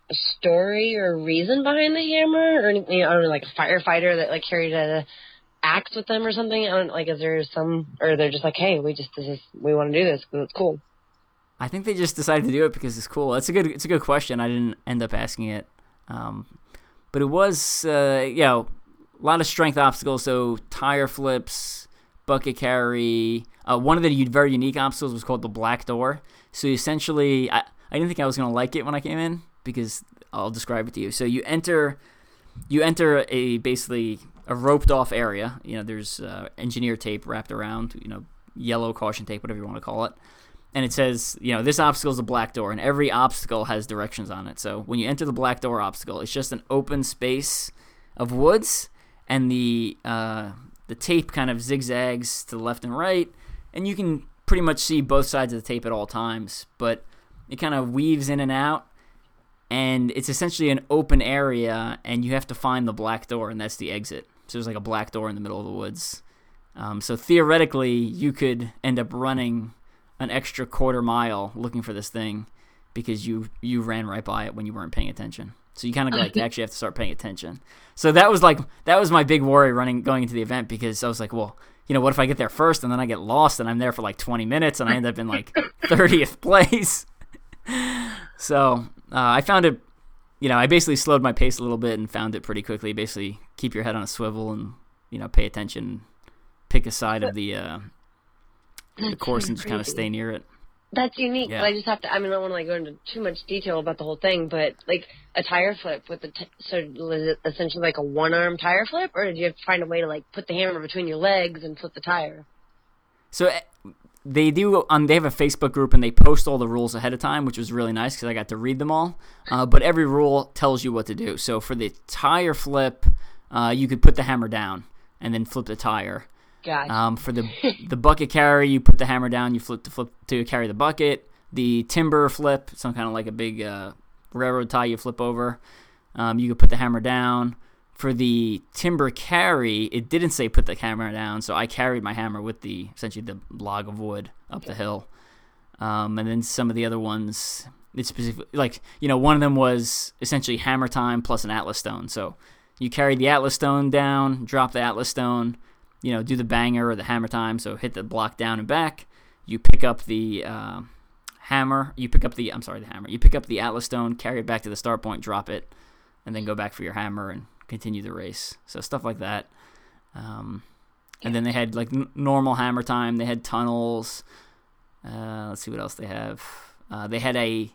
a 0.08 0.14
story 0.38 0.94
or 0.96 1.18
reason 1.18 1.64
behind 1.64 1.96
the 1.96 2.12
hammer, 2.12 2.62
or 2.62 2.68
anything? 2.68 3.02
I 3.02 3.12
don't 3.12 3.22
know, 3.24 3.28
like 3.28 3.42
a 3.42 3.60
firefighter 3.60 4.18
that 4.18 4.30
like 4.30 4.44
carried 4.48 4.72
a 4.72 5.04
axe 5.66 5.94
with 5.96 6.06
them 6.06 6.24
or 6.24 6.32
something? 6.32 6.66
I 6.66 6.70
don't 6.70 6.88
like. 6.88 7.08
Is 7.08 7.18
there 7.18 7.42
some, 7.44 7.86
or 8.00 8.16
they're 8.16 8.30
just 8.30 8.44
like, 8.44 8.56
hey, 8.56 8.78
we 8.78 8.94
just 8.94 9.10
this 9.16 9.26
is 9.26 9.40
we 9.60 9.74
want 9.74 9.92
to 9.92 9.98
do 9.98 10.04
this 10.04 10.24
'cause 10.30 10.44
it's 10.44 10.52
cool. 10.52 10.80
I 11.58 11.68
think 11.68 11.84
they 11.84 11.94
just 11.94 12.16
decided 12.16 12.44
to 12.44 12.52
do 12.52 12.64
it 12.66 12.72
because 12.72 12.96
it's 12.98 13.08
cool. 13.08 13.34
It's 13.34 13.48
a 13.48 13.52
good 13.52 13.66
it's 13.66 13.84
a 13.84 13.88
good 13.88 14.02
question. 14.02 14.40
I 14.40 14.48
didn't 14.48 14.76
end 14.86 15.02
up 15.02 15.12
asking 15.14 15.46
it, 15.48 15.66
um, 16.08 16.46
but 17.12 17.22
it 17.22 17.26
was 17.26 17.84
uh, 17.84 18.24
you 18.28 18.42
know 18.42 18.68
a 19.20 19.24
lot 19.24 19.40
of 19.40 19.46
strength 19.46 19.78
obstacles. 19.78 20.22
So 20.22 20.58
tire 20.70 21.08
flips, 21.08 21.88
bucket 22.26 22.56
carry. 22.56 23.44
Uh, 23.64 23.78
one 23.78 23.96
of 23.96 24.02
the 24.02 24.24
very 24.26 24.52
unique 24.52 24.76
obstacles 24.76 25.12
was 25.12 25.24
called 25.24 25.42
the 25.42 25.48
black 25.48 25.86
door. 25.86 26.20
So 26.52 26.68
essentially, 26.68 27.50
I, 27.50 27.62
I 27.90 27.94
didn't 27.98 28.08
think 28.08 28.20
I 28.20 28.26
was 28.26 28.36
gonna 28.36 28.52
like 28.52 28.76
it 28.76 28.84
when 28.84 28.94
I 28.94 29.00
came 29.00 29.18
in 29.18 29.42
because 29.64 30.04
I'll 30.32 30.50
describe 30.50 30.88
it 30.88 30.94
to 30.94 31.00
you. 31.00 31.10
So 31.10 31.24
you 31.24 31.42
enter 31.46 31.98
you 32.68 32.82
enter 32.82 33.24
a 33.28 33.58
basically 33.58 34.18
a 34.46 34.54
roped 34.54 34.90
off 34.90 35.12
area. 35.12 35.60
You 35.64 35.76
know, 35.76 35.82
there's 35.82 36.20
uh, 36.20 36.48
engineer 36.58 36.96
tape 36.96 37.26
wrapped 37.26 37.52
around. 37.52 38.00
You 38.02 38.08
know, 38.08 38.24
yellow 38.54 38.92
caution 38.92 39.26
tape, 39.26 39.42
whatever 39.42 39.58
you 39.58 39.66
want 39.66 39.76
to 39.76 39.82
call 39.82 40.04
it 40.04 40.12
and 40.76 40.84
it 40.84 40.92
says, 40.92 41.38
you 41.40 41.54
know, 41.54 41.62
this 41.62 41.78
obstacle 41.78 42.12
is 42.12 42.18
a 42.18 42.22
black 42.22 42.52
door, 42.52 42.70
and 42.70 42.78
every 42.78 43.10
obstacle 43.10 43.64
has 43.64 43.86
directions 43.86 44.30
on 44.30 44.46
it. 44.46 44.58
So 44.58 44.82
when 44.82 44.98
you 44.98 45.08
enter 45.08 45.24
the 45.24 45.32
black 45.32 45.60
door 45.60 45.80
obstacle, 45.80 46.20
it's 46.20 46.30
just 46.30 46.52
an 46.52 46.62
open 46.68 47.02
space 47.02 47.72
of 48.14 48.30
woods, 48.30 48.90
and 49.26 49.50
the 49.50 49.96
uh, 50.04 50.52
the 50.86 50.94
tape 50.94 51.32
kind 51.32 51.48
of 51.48 51.62
zigzags 51.62 52.44
to 52.44 52.58
the 52.58 52.62
left 52.62 52.84
and 52.84 52.94
right, 52.94 53.30
and 53.72 53.88
you 53.88 53.96
can 53.96 54.26
pretty 54.44 54.60
much 54.60 54.78
see 54.78 55.00
both 55.00 55.24
sides 55.24 55.54
of 55.54 55.62
the 55.62 55.66
tape 55.66 55.86
at 55.86 55.92
all 55.92 56.06
times. 56.06 56.66
But 56.76 57.06
it 57.48 57.56
kind 57.56 57.74
of 57.74 57.94
weaves 57.94 58.28
in 58.28 58.38
and 58.38 58.52
out, 58.52 58.86
and 59.70 60.10
it's 60.10 60.28
essentially 60.28 60.68
an 60.68 60.80
open 60.90 61.22
area, 61.22 61.98
and 62.04 62.22
you 62.22 62.32
have 62.32 62.46
to 62.48 62.54
find 62.54 62.86
the 62.86 62.92
black 62.92 63.28
door, 63.28 63.48
and 63.48 63.58
that's 63.58 63.76
the 63.76 63.90
exit. 63.90 64.28
So 64.46 64.58
there's 64.58 64.66
like 64.66 64.76
a 64.76 64.80
black 64.80 65.10
door 65.10 65.28
in 65.28 65.34
the 65.34 65.40
middle 65.40 65.58
of 65.58 65.66
the 65.66 65.72
woods. 65.72 66.22
Um, 66.74 67.00
so 67.00 67.16
theoretically, 67.16 67.92
you 67.92 68.32
could 68.32 68.72
end 68.84 68.98
up 68.98 69.12
running 69.12 69.72
an 70.18 70.30
extra 70.30 70.66
quarter 70.66 71.02
mile 71.02 71.52
looking 71.54 71.82
for 71.82 71.92
this 71.92 72.08
thing 72.08 72.46
because 72.94 73.26
you 73.26 73.48
you 73.60 73.82
ran 73.82 74.06
right 74.06 74.24
by 74.24 74.46
it 74.46 74.54
when 74.54 74.66
you 74.66 74.72
weren't 74.72 74.92
paying 74.92 75.08
attention. 75.08 75.52
So 75.74 75.86
you 75.86 75.92
kind 75.92 76.08
of 76.08 76.18
like 76.18 76.36
actually 76.38 76.62
have 76.62 76.70
to 76.70 76.76
start 76.76 76.94
paying 76.94 77.12
attention. 77.12 77.60
So 77.94 78.10
that 78.12 78.30
was 78.30 78.42
like 78.42 78.58
that 78.84 78.98
was 78.98 79.10
my 79.10 79.24
big 79.24 79.42
worry 79.42 79.72
running 79.72 80.02
going 80.02 80.22
into 80.22 80.34
the 80.34 80.42
event 80.42 80.68
because 80.68 81.04
I 81.04 81.08
was 81.08 81.20
like, 81.20 81.32
well, 81.32 81.58
you 81.86 81.94
know, 81.94 82.00
what 82.00 82.12
if 82.12 82.18
I 82.18 82.26
get 82.26 82.38
there 82.38 82.48
first 82.48 82.82
and 82.82 82.92
then 82.92 82.98
I 82.98 83.06
get 83.06 83.20
lost 83.20 83.60
and 83.60 83.68
I'm 83.68 83.78
there 83.78 83.92
for 83.92 84.02
like 84.02 84.16
20 84.16 84.44
minutes 84.46 84.80
and 84.80 84.88
I 84.88 84.96
end 84.96 85.06
up 85.06 85.18
in 85.18 85.28
like 85.28 85.52
30th 85.84 86.40
place. 86.40 87.06
so 88.38 88.86
uh, 89.12 89.30
I 89.36 89.40
found 89.42 89.66
it, 89.66 89.80
you 90.40 90.48
know, 90.48 90.56
I 90.58 90.66
basically 90.66 90.96
slowed 90.96 91.22
my 91.22 91.32
pace 91.32 91.58
a 91.58 91.62
little 91.62 91.78
bit 91.78 91.98
and 91.98 92.10
found 92.10 92.34
it 92.34 92.42
pretty 92.42 92.62
quickly. 92.62 92.92
Basically, 92.92 93.40
keep 93.56 93.74
your 93.74 93.84
head 93.84 93.96
on 93.96 94.02
a 94.02 94.06
swivel 94.06 94.52
and 94.52 94.74
you 95.10 95.18
know 95.18 95.28
pay 95.28 95.46
attention, 95.46 96.02
pick 96.68 96.86
a 96.86 96.90
side 96.90 97.22
of 97.22 97.34
the 97.34 97.54
uh, 97.54 97.78
the 98.96 99.16
course 99.16 99.48
and 99.48 99.56
just 99.56 99.68
kind 99.68 99.80
of 99.80 99.86
stay 99.86 100.08
near 100.08 100.30
it. 100.30 100.44
That's 100.92 101.18
unique, 101.18 101.50
Yeah. 101.50 101.60
but 101.60 101.66
I 101.66 101.72
just 101.72 101.86
have 101.86 102.00
to. 102.02 102.12
I 102.12 102.18
mean, 102.18 102.28
I 102.28 102.34
don't 102.34 102.42
want 102.42 102.52
to 102.52 102.54
like 102.54 102.66
go 102.68 102.74
into 102.74 102.96
too 103.12 103.20
much 103.20 103.38
detail 103.48 103.80
about 103.80 103.98
the 103.98 104.04
whole 104.04 104.16
thing, 104.16 104.48
but 104.48 104.74
like 104.86 105.04
a 105.34 105.42
tire 105.42 105.74
flip 105.74 106.04
with 106.08 106.20
the 106.22 106.28
t- 106.28 106.48
so 106.60 106.76
was 106.96 107.22
it 107.22 107.38
essentially 107.44 107.82
like 107.82 107.98
a 107.98 108.02
one 108.02 108.32
arm 108.32 108.56
tire 108.56 108.86
flip, 108.86 109.10
or 109.14 109.24
did 109.24 109.36
you 109.36 109.44
have 109.46 109.56
to 109.56 109.62
find 109.66 109.82
a 109.82 109.86
way 109.86 110.00
to 110.00 110.06
like 110.06 110.24
put 110.32 110.46
the 110.46 110.54
hammer 110.54 110.80
between 110.80 111.08
your 111.08 111.16
legs 111.18 111.64
and 111.64 111.78
flip 111.78 111.92
the 111.94 112.00
tire? 112.00 112.46
So 113.30 113.46
eh, 113.46 113.60
they 114.32 114.50
do. 114.50 114.84
Um, 114.90 115.06
they 115.06 115.14
have 115.14 115.24
a 115.24 115.30
Facebook 115.30 115.72
group 115.72 115.94
and 115.94 116.02
they 116.02 116.10
post 116.10 116.46
all 116.48 116.58
the 116.58 116.68
rules 116.68 116.94
ahead 116.94 117.12
of 117.12 117.20
time, 117.20 117.44
which 117.44 117.58
was 117.58 117.72
really 117.72 117.92
nice 117.92 118.16
because 118.16 118.28
I 118.28 118.34
got 118.34 118.48
to 118.48 118.56
read 118.56 118.78
them 118.78 118.90
all. 118.90 119.18
Uh, 119.50 119.66
but 119.66 119.82
every 119.82 120.06
rule 120.06 120.50
tells 120.54 120.84
you 120.84 120.92
what 120.92 121.06
to 121.06 121.14
do. 121.14 121.36
So 121.36 121.60
for 121.60 121.74
the 121.74 121.92
tire 122.06 122.54
flip, 122.54 123.06
uh, 123.50 123.72
you 123.74 123.86
could 123.88 124.02
put 124.02 124.16
the 124.16 124.24
hammer 124.24 124.48
down 124.48 124.84
and 125.20 125.32
then 125.32 125.44
flip 125.44 125.66
the 125.66 125.76
tire. 125.76 126.26
God, 126.64 126.90
Um, 126.90 127.16
for 127.16 127.32
the 127.32 127.48
the 127.88 127.96
bucket 127.96 128.30
carry, 128.30 128.68
you 128.68 128.80
put 128.80 128.98
the 128.98 129.06
hammer 129.06 129.28
down, 129.28 129.54
you 129.54 129.60
flip 129.60 129.82
to 129.84 129.90
flip 129.90 130.08
to 130.26 130.44
carry 130.44 130.66
the 130.66 130.74
bucket. 130.74 131.28
The 131.52 131.84
timber 131.84 132.28
flip, 132.28 132.70
some 132.74 132.92
kind 132.92 133.06
of 133.06 133.14
like 133.14 133.26
a 133.28 133.32
big 133.32 133.62
uh, 133.62 133.92
railroad 134.32 134.68
tie 134.68 134.86
you 134.86 134.96
flip 134.96 135.20
over. 135.20 135.58
Um, 136.16 136.38
you 136.38 136.48
could 136.48 136.58
put 136.58 136.70
the 136.70 136.76
hammer 136.76 137.00
down. 137.00 137.54
For 137.96 138.12
the 138.12 138.62
timber 138.74 139.10
carry, 139.10 139.84
it 139.84 140.08
didn't 140.08 140.30
say 140.30 140.48
put 140.48 140.66
the 140.66 140.74
hammer 140.74 141.10
down, 141.12 141.40
so 141.40 141.54
I 141.54 141.66
carried 141.66 142.02
my 142.02 142.12
hammer 142.12 142.42
with 142.42 142.60
the 142.60 142.90
essentially 142.94 143.24
the 143.24 143.38
log 143.50 143.88
of 143.88 143.98
wood 143.98 144.30
up 144.50 144.64
the 144.64 144.74
hill. 144.74 145.08
Um, 145.78 146.18
and 146.18 146.28
then 146.28 146.42
some 146.42 146.68
of 146.68 146.76
the 146.76 146.84
other 146.84 146.98
ones, 146.98 147.66
it's 147.94 148.08
specific 148.08 148.48
like 148.52 148.80
you 149.00 149.08
know 149.08 149.16
one 149.16 149.34
of 149.34 149.40
them 149.40 149.56
was 149.56 150.12
essentially 150.20 150.58
hammer 150.58 150.88
time 150.88 151.22
plus 151.22 151.44
an 151.44 151.50
atlas 151.50 151.78
stone. 151.78 152.08
So 152.08 152.36
you 152.78 152.90
carry 152.90 153.14
the 153.16 153.28
Atlas 153.28 153.54
Stone 153.54 153.90
down, 153.90 154.44
drop 154.44 154.72
the 154.72 154.80
Atlas 154.80 155.08
Stone, 155.08 155.56
you 156.02 156.12
know, 156.12 156.22
do 156.22 156.36
the 156.36 156.44
banger 156.44 156.88
or 156.88 156.96
the 156.96 157.04
hammer 157.04 157.28
time. 157.28 157.58
So 157.58 157.76
hit 157.76 157.94
the 157.94 158.02
block 158.02 158.36
down 158.36 158.58
and 158.58 158.68
back. 158.68 159.06
You 159.46 159.58
pick 159.58 159.82
up 159.82 160.04
the 160.04 160.44
uh, 160.44 160.80
hammer. 161.40 161.92
You 161.96 162.08
pick 162.08 162.24
up 162.24 162.34
the 162.34 162.52
I'm 162.52 162.62
sorry, 162.62 162.80
the 162.80 162.86
hammer. 162.86 163.08
You 163.08 163.18
pick 163.18 163.34
up 163.34 163.46
the 163.46 163.60
Atlas 163.60 163.86
Stone, 163.86 164.16
carry 164.16 164.40
it 164.40 164.46
back 164.46 164.62
to 164.62 164.68
the 164.68 164.76
start 164.76 165.02
point, 165.02 165.22
drop 165.22 165.48
it, 165.48 165.72
and 166.26 166.36
then 166.36 166.44
go 166.44 166.54
back 166.54 166.74
for 166.74 166.82
your 166.82 166.92
hammer 166.92 167.30
and 167.30 167.46
continue 167.68 168.02
the 168.02 168.12
race. 168.12 168.56
So 168.66 168.80
stuff 168.80 169.04
like 169.04 169.18
that. 169.18 169.46
Um, 170.14 170.62
and 171.22 171.34
then 171.34 171.44
they 171.44 171.52
had 171.52 171.74
like 171.74 171.92
n- 171.92 172.08
normal 172.14 172.54
hammer 172.56 172.82
time. 172.82 173.16
They 173.16 173.24
had 173.24 173.42
tunnels. 173.44 174.22
Uh, 175.04 175.48
let's 175.50 175.62
see 175.62 175.70
what 175.70 175.80
else 175.80 175.94
they 175.94 176.06
have. 176.06 176.42
Uh, 176.90 177.06
they 177.06 177.18
had 177.18 177.36
a 177.36 177.70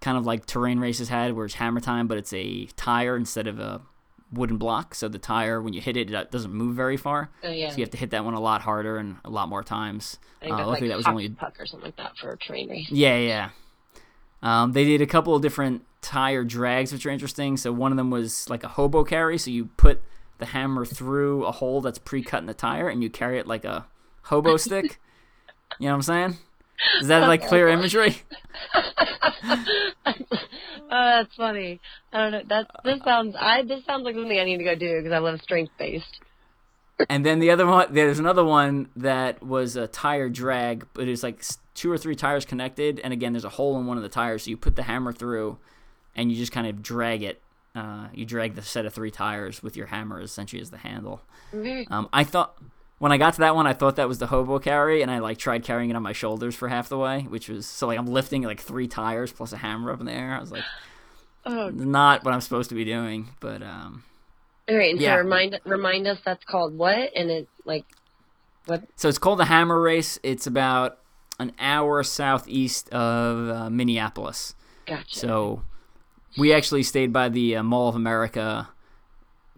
kind 0.00 0.16
of 0.18 0.26
like 0.26 0.46
terrain 0.46 0.78
races 0.78 1.08
had, 1.08 1.32
where 1.34 1.46
it's 1.46 1.54
hammer 1.54 1.80
time, 1.80 2.06
but 2.06 2.18
it's 2.18 2.32
a 2.32 2.66
tire 2.76 3.16
instead 3.16 3.46
of 3.46 3.58
a 3.58 3.80
wooden 4.32 4.56
block. 4.56 4.94
So 4.94 5.08
the 5.08 5.18
tire, 5.18 5.60
when 5.60 5.72
you 5.72 5.80
hit 5.80 5.96
it, 5.96 6.10
it 6.10 6.30
doesn't 6.30 6.52
move 6.52 6.74
very 6.76 6.96
far. 6.96 7.30
Oh 7.42 7.50
yeah. 7.50 7.70
So 7.70 7.76
you 7.78 7.82
have 7.84 7.90
to 7.90 7.96
hit 7.96 8.10
that 8.10 8.24
one 8.24 8.34
a 8.34 8.40
lot 8.40 8.62
harder 8.62 8.98
and 8.98 9.16
a 9.24 9.30
lot 9.30 9.48
more 9.48 9.62
times. 9.62 10.18
I 10.42 10.46
think 10.46 10.54
Uh, 10.58 10.66
luckily, 10.66 10.88
like 10.88 10.90
that 10.90 10.96
was 10.96 11.06
only 11.06 11.28
puck 11.28 11.56
or 11.58 11.66
something 11.66 11.86
like 11.88 11.96
that 11.96 12.16
for 12.18 12.30
a 12.32 12.36
train 12.36 12.68
race. 12.68 12.88
yeah, 12.90 13.16
yeah. 13.18 13.50
Um, 14.42 14.72
they 14.72 14.84
did 14.84 15.00
a 15.00 15.06
couple 15.06 15.34
of 15.34 15.42
different 15.42 15.84
tire 16.02 16.44
drags, 16.44 16.92
which 16.92 17.04
are 17.06 17.10
interesting. 17.10 17.56
So 17.56 17.72
one 17.72 17.90
of 17.92 17.96
them 17.96 18.10
was 18.10 18.48
like 18.48 18.64
a 18.64 18.68
hobo 18.68 19.04
carry. 19.04 19.38
So 19.38 19.50
you 19.50 19.66
put 19.76 20.02
the 20.38 20.46
hammer 20.46 20.84
through 20.84 21.44
a 21.44 21.52
hole 21.52 21.80
that's 21.80 21.98
pre-cut 21.98 22.40
in 22.40 22.46
the 22.46 22.54
tire, 22.54 22.88
and 22.88 23.02
you 23.02 23.10
carry 23.10 23.38
it 23.38 23.46
like 23.46 23.64
a 23.64 23.86
hobo 24.22 24.56
stick. 24.56 25.00
You 25.78 25.86
know 25.86 25.92
what 25.92 25.96
I'm 25.96 26.02
saying? 26.02 26.38
Is 27.00 27.08
that 27.08 27.26
like 27.26 27.46
clear 27.46 27.68
imagery? 27.68 28.22
oh, 28.74 29.64
that's 30.90 31.34
funny. 31.34 31.80
I 32.12 32.18
don't 32.18 32.32
know. 32.32 32.42
That 32.48 32.66
this 32.84 33.00
sounds. 33.02 33.34
I 33.38 33.62
this 33.62 33.84
sounds 33.86 34.04
like 34.04 34.14
something 34.14 34.38
I 34.38 34.44
need 34.44 34.58
to 34.58 34.64
go 34.64 34.74
do 34.74 34.98
because 34.98 35.12
I 35.12 35.18
love 35.18 35.40
strength 35.40 35.72
based. 35.78 36.20
And 37.10 37.26
then 37.26 37.40
the 37.40 37.50
other 37.50 37.66
one, 37.66 37.92
there's 37.92 38.18
another 38.18 38.44
one 38.44 38.88
that 38.96 39.42
was 39.42 39.76
a 39.76 39.86
tire 39.86 40.28
drag, 40.28 40.86
but 40.94 41.06
it's 41.08 41.22
like 41.22 41.42
two 41.74 41.90
or 41.92 41.98
three 41.98 42.14
tires 42.16 42.44
connected. 42.44 43.00
And 43.00 43.12
again, 43.12 43.32
there's 43.32 43.44
a 43.44 43.50
hole 43.50 43.78
in 43.78 43.86
one 43.86 43.96
of 43.98 44.02
the 44.02 44.08
tires, 44.08 44.44
so 44.44 44.50
you 44.50 44.56
put 44.56 44.76
the 44.76 44.82
hammer 44.84 45.12
through, 45.12 45.58
and 46.14 46.30
you 46.30 46.38
just 46.38 46.52
kind 46.52 46.66
of 46.66 46.82
drag 46.82 47.22
it. 47.22 47.42
Uh, 47.74 48.08
you 48.14 48.24
drag 48.24 48.54
the 48.54 48.62
set 48.62 48.86
of 48.86 48.94
three 48.94 49.10
tires 49.10 49.62
with 49.62 49.76
your 49.76 49.86
hammer 49.88 50.20
essentially 50.22 50.62
as 50.62 50.70
the 50.70 50.78
handle. 50.78 51.20
Um, 51.90 52.08
I 52.14 52.24
thought 52.24 52.56
when 52.98 53.12
I 53.12 53.18
got 53.18 53.34
to 53.34 53.40
that 53.40 53.54
one, 53.54 53.66
I 53.66 53.74
thought 53.74 53.96
that 53.96 54.08
was 54.08 54.16
the 54.18 54.28
hobo 54.28 54.58
carry, 54.58 55.02
and 55.02 55.10
I 55.10 55.18
like 55.18 55.36
tried 55.36 55.62
carrying 55.62 55.90
it 55.90 55.96
on 55.96 56.02
my 56.02 56.14
shoulders 56.14 56.54
for 56.54 56.68
half 56.68 56.88
the 56.88 56.96
way, 56.96 57.26
which 57.28 57.50
was 57.50 57.66
so 57.66 57.86
like 57.88 57.98
I'm 57.98 58.06
lifting 58.06 58.42
like 58.42 58.60
three 58.60 58.88
tires 58.88 59.30
plus 59.32 59.52
a 59.52 59.58
hammer 59.58 59.90
up 59.92 60.00
in 60.00 60.06
the 60.06 60.12
air. 60.12 60.34
I 60.34 60.40
was 60.40 60.50
like, 60.50 60.64
Oh, 61.44 61.68
not 61.68 62.24
what 62.24 62.32
I'm 62.32 62.40
supposed 62.40 62.70
to 62.70 62.74
be 62.74 62.84
doing, 62.86 63.28
but 63.38 63.62
um, 63.62 64.02
all 64.68 64.76
right. 64.76 64.92
And 64.92 65.00
Yeah. 65.00 65.14
so 65.14 65.18
remind 65.22 65.60
remind 65.64 66.06
us 66.06 66.18
that's 66.24 66.44
called 66.44 66.76
what? 66.76 67.10
And 67.14 67.30
it 67.30 67.48
like 67.64 67.84
what? 68.66 68.84
So 68.96 69.08
it's 69.08 69.18
called 69.18 69.38
the 69.38 69.44
Hammer 69.46 69.80
Race. 69.80 70.18
It's 70.22 70.46
about 70.46 70.98
an 71.38 71.52
hour 71.58 72.02
southeast 72.02 72.88
of 72.90 73.48
uh, 73.50 73.70
Minneapolis. 73.70 74.54
Gotcha. 74.86 75.04
So 75.18 75.62
we 76.38 76.52
actually 76.52 76.82
stayed 76.82 77.12
by 77.12 77.28
the 77.28 77.56
uh, 77.56 77.62
Mall 77.62 77.88
of 77.88 77.94
America, 77.94 78.68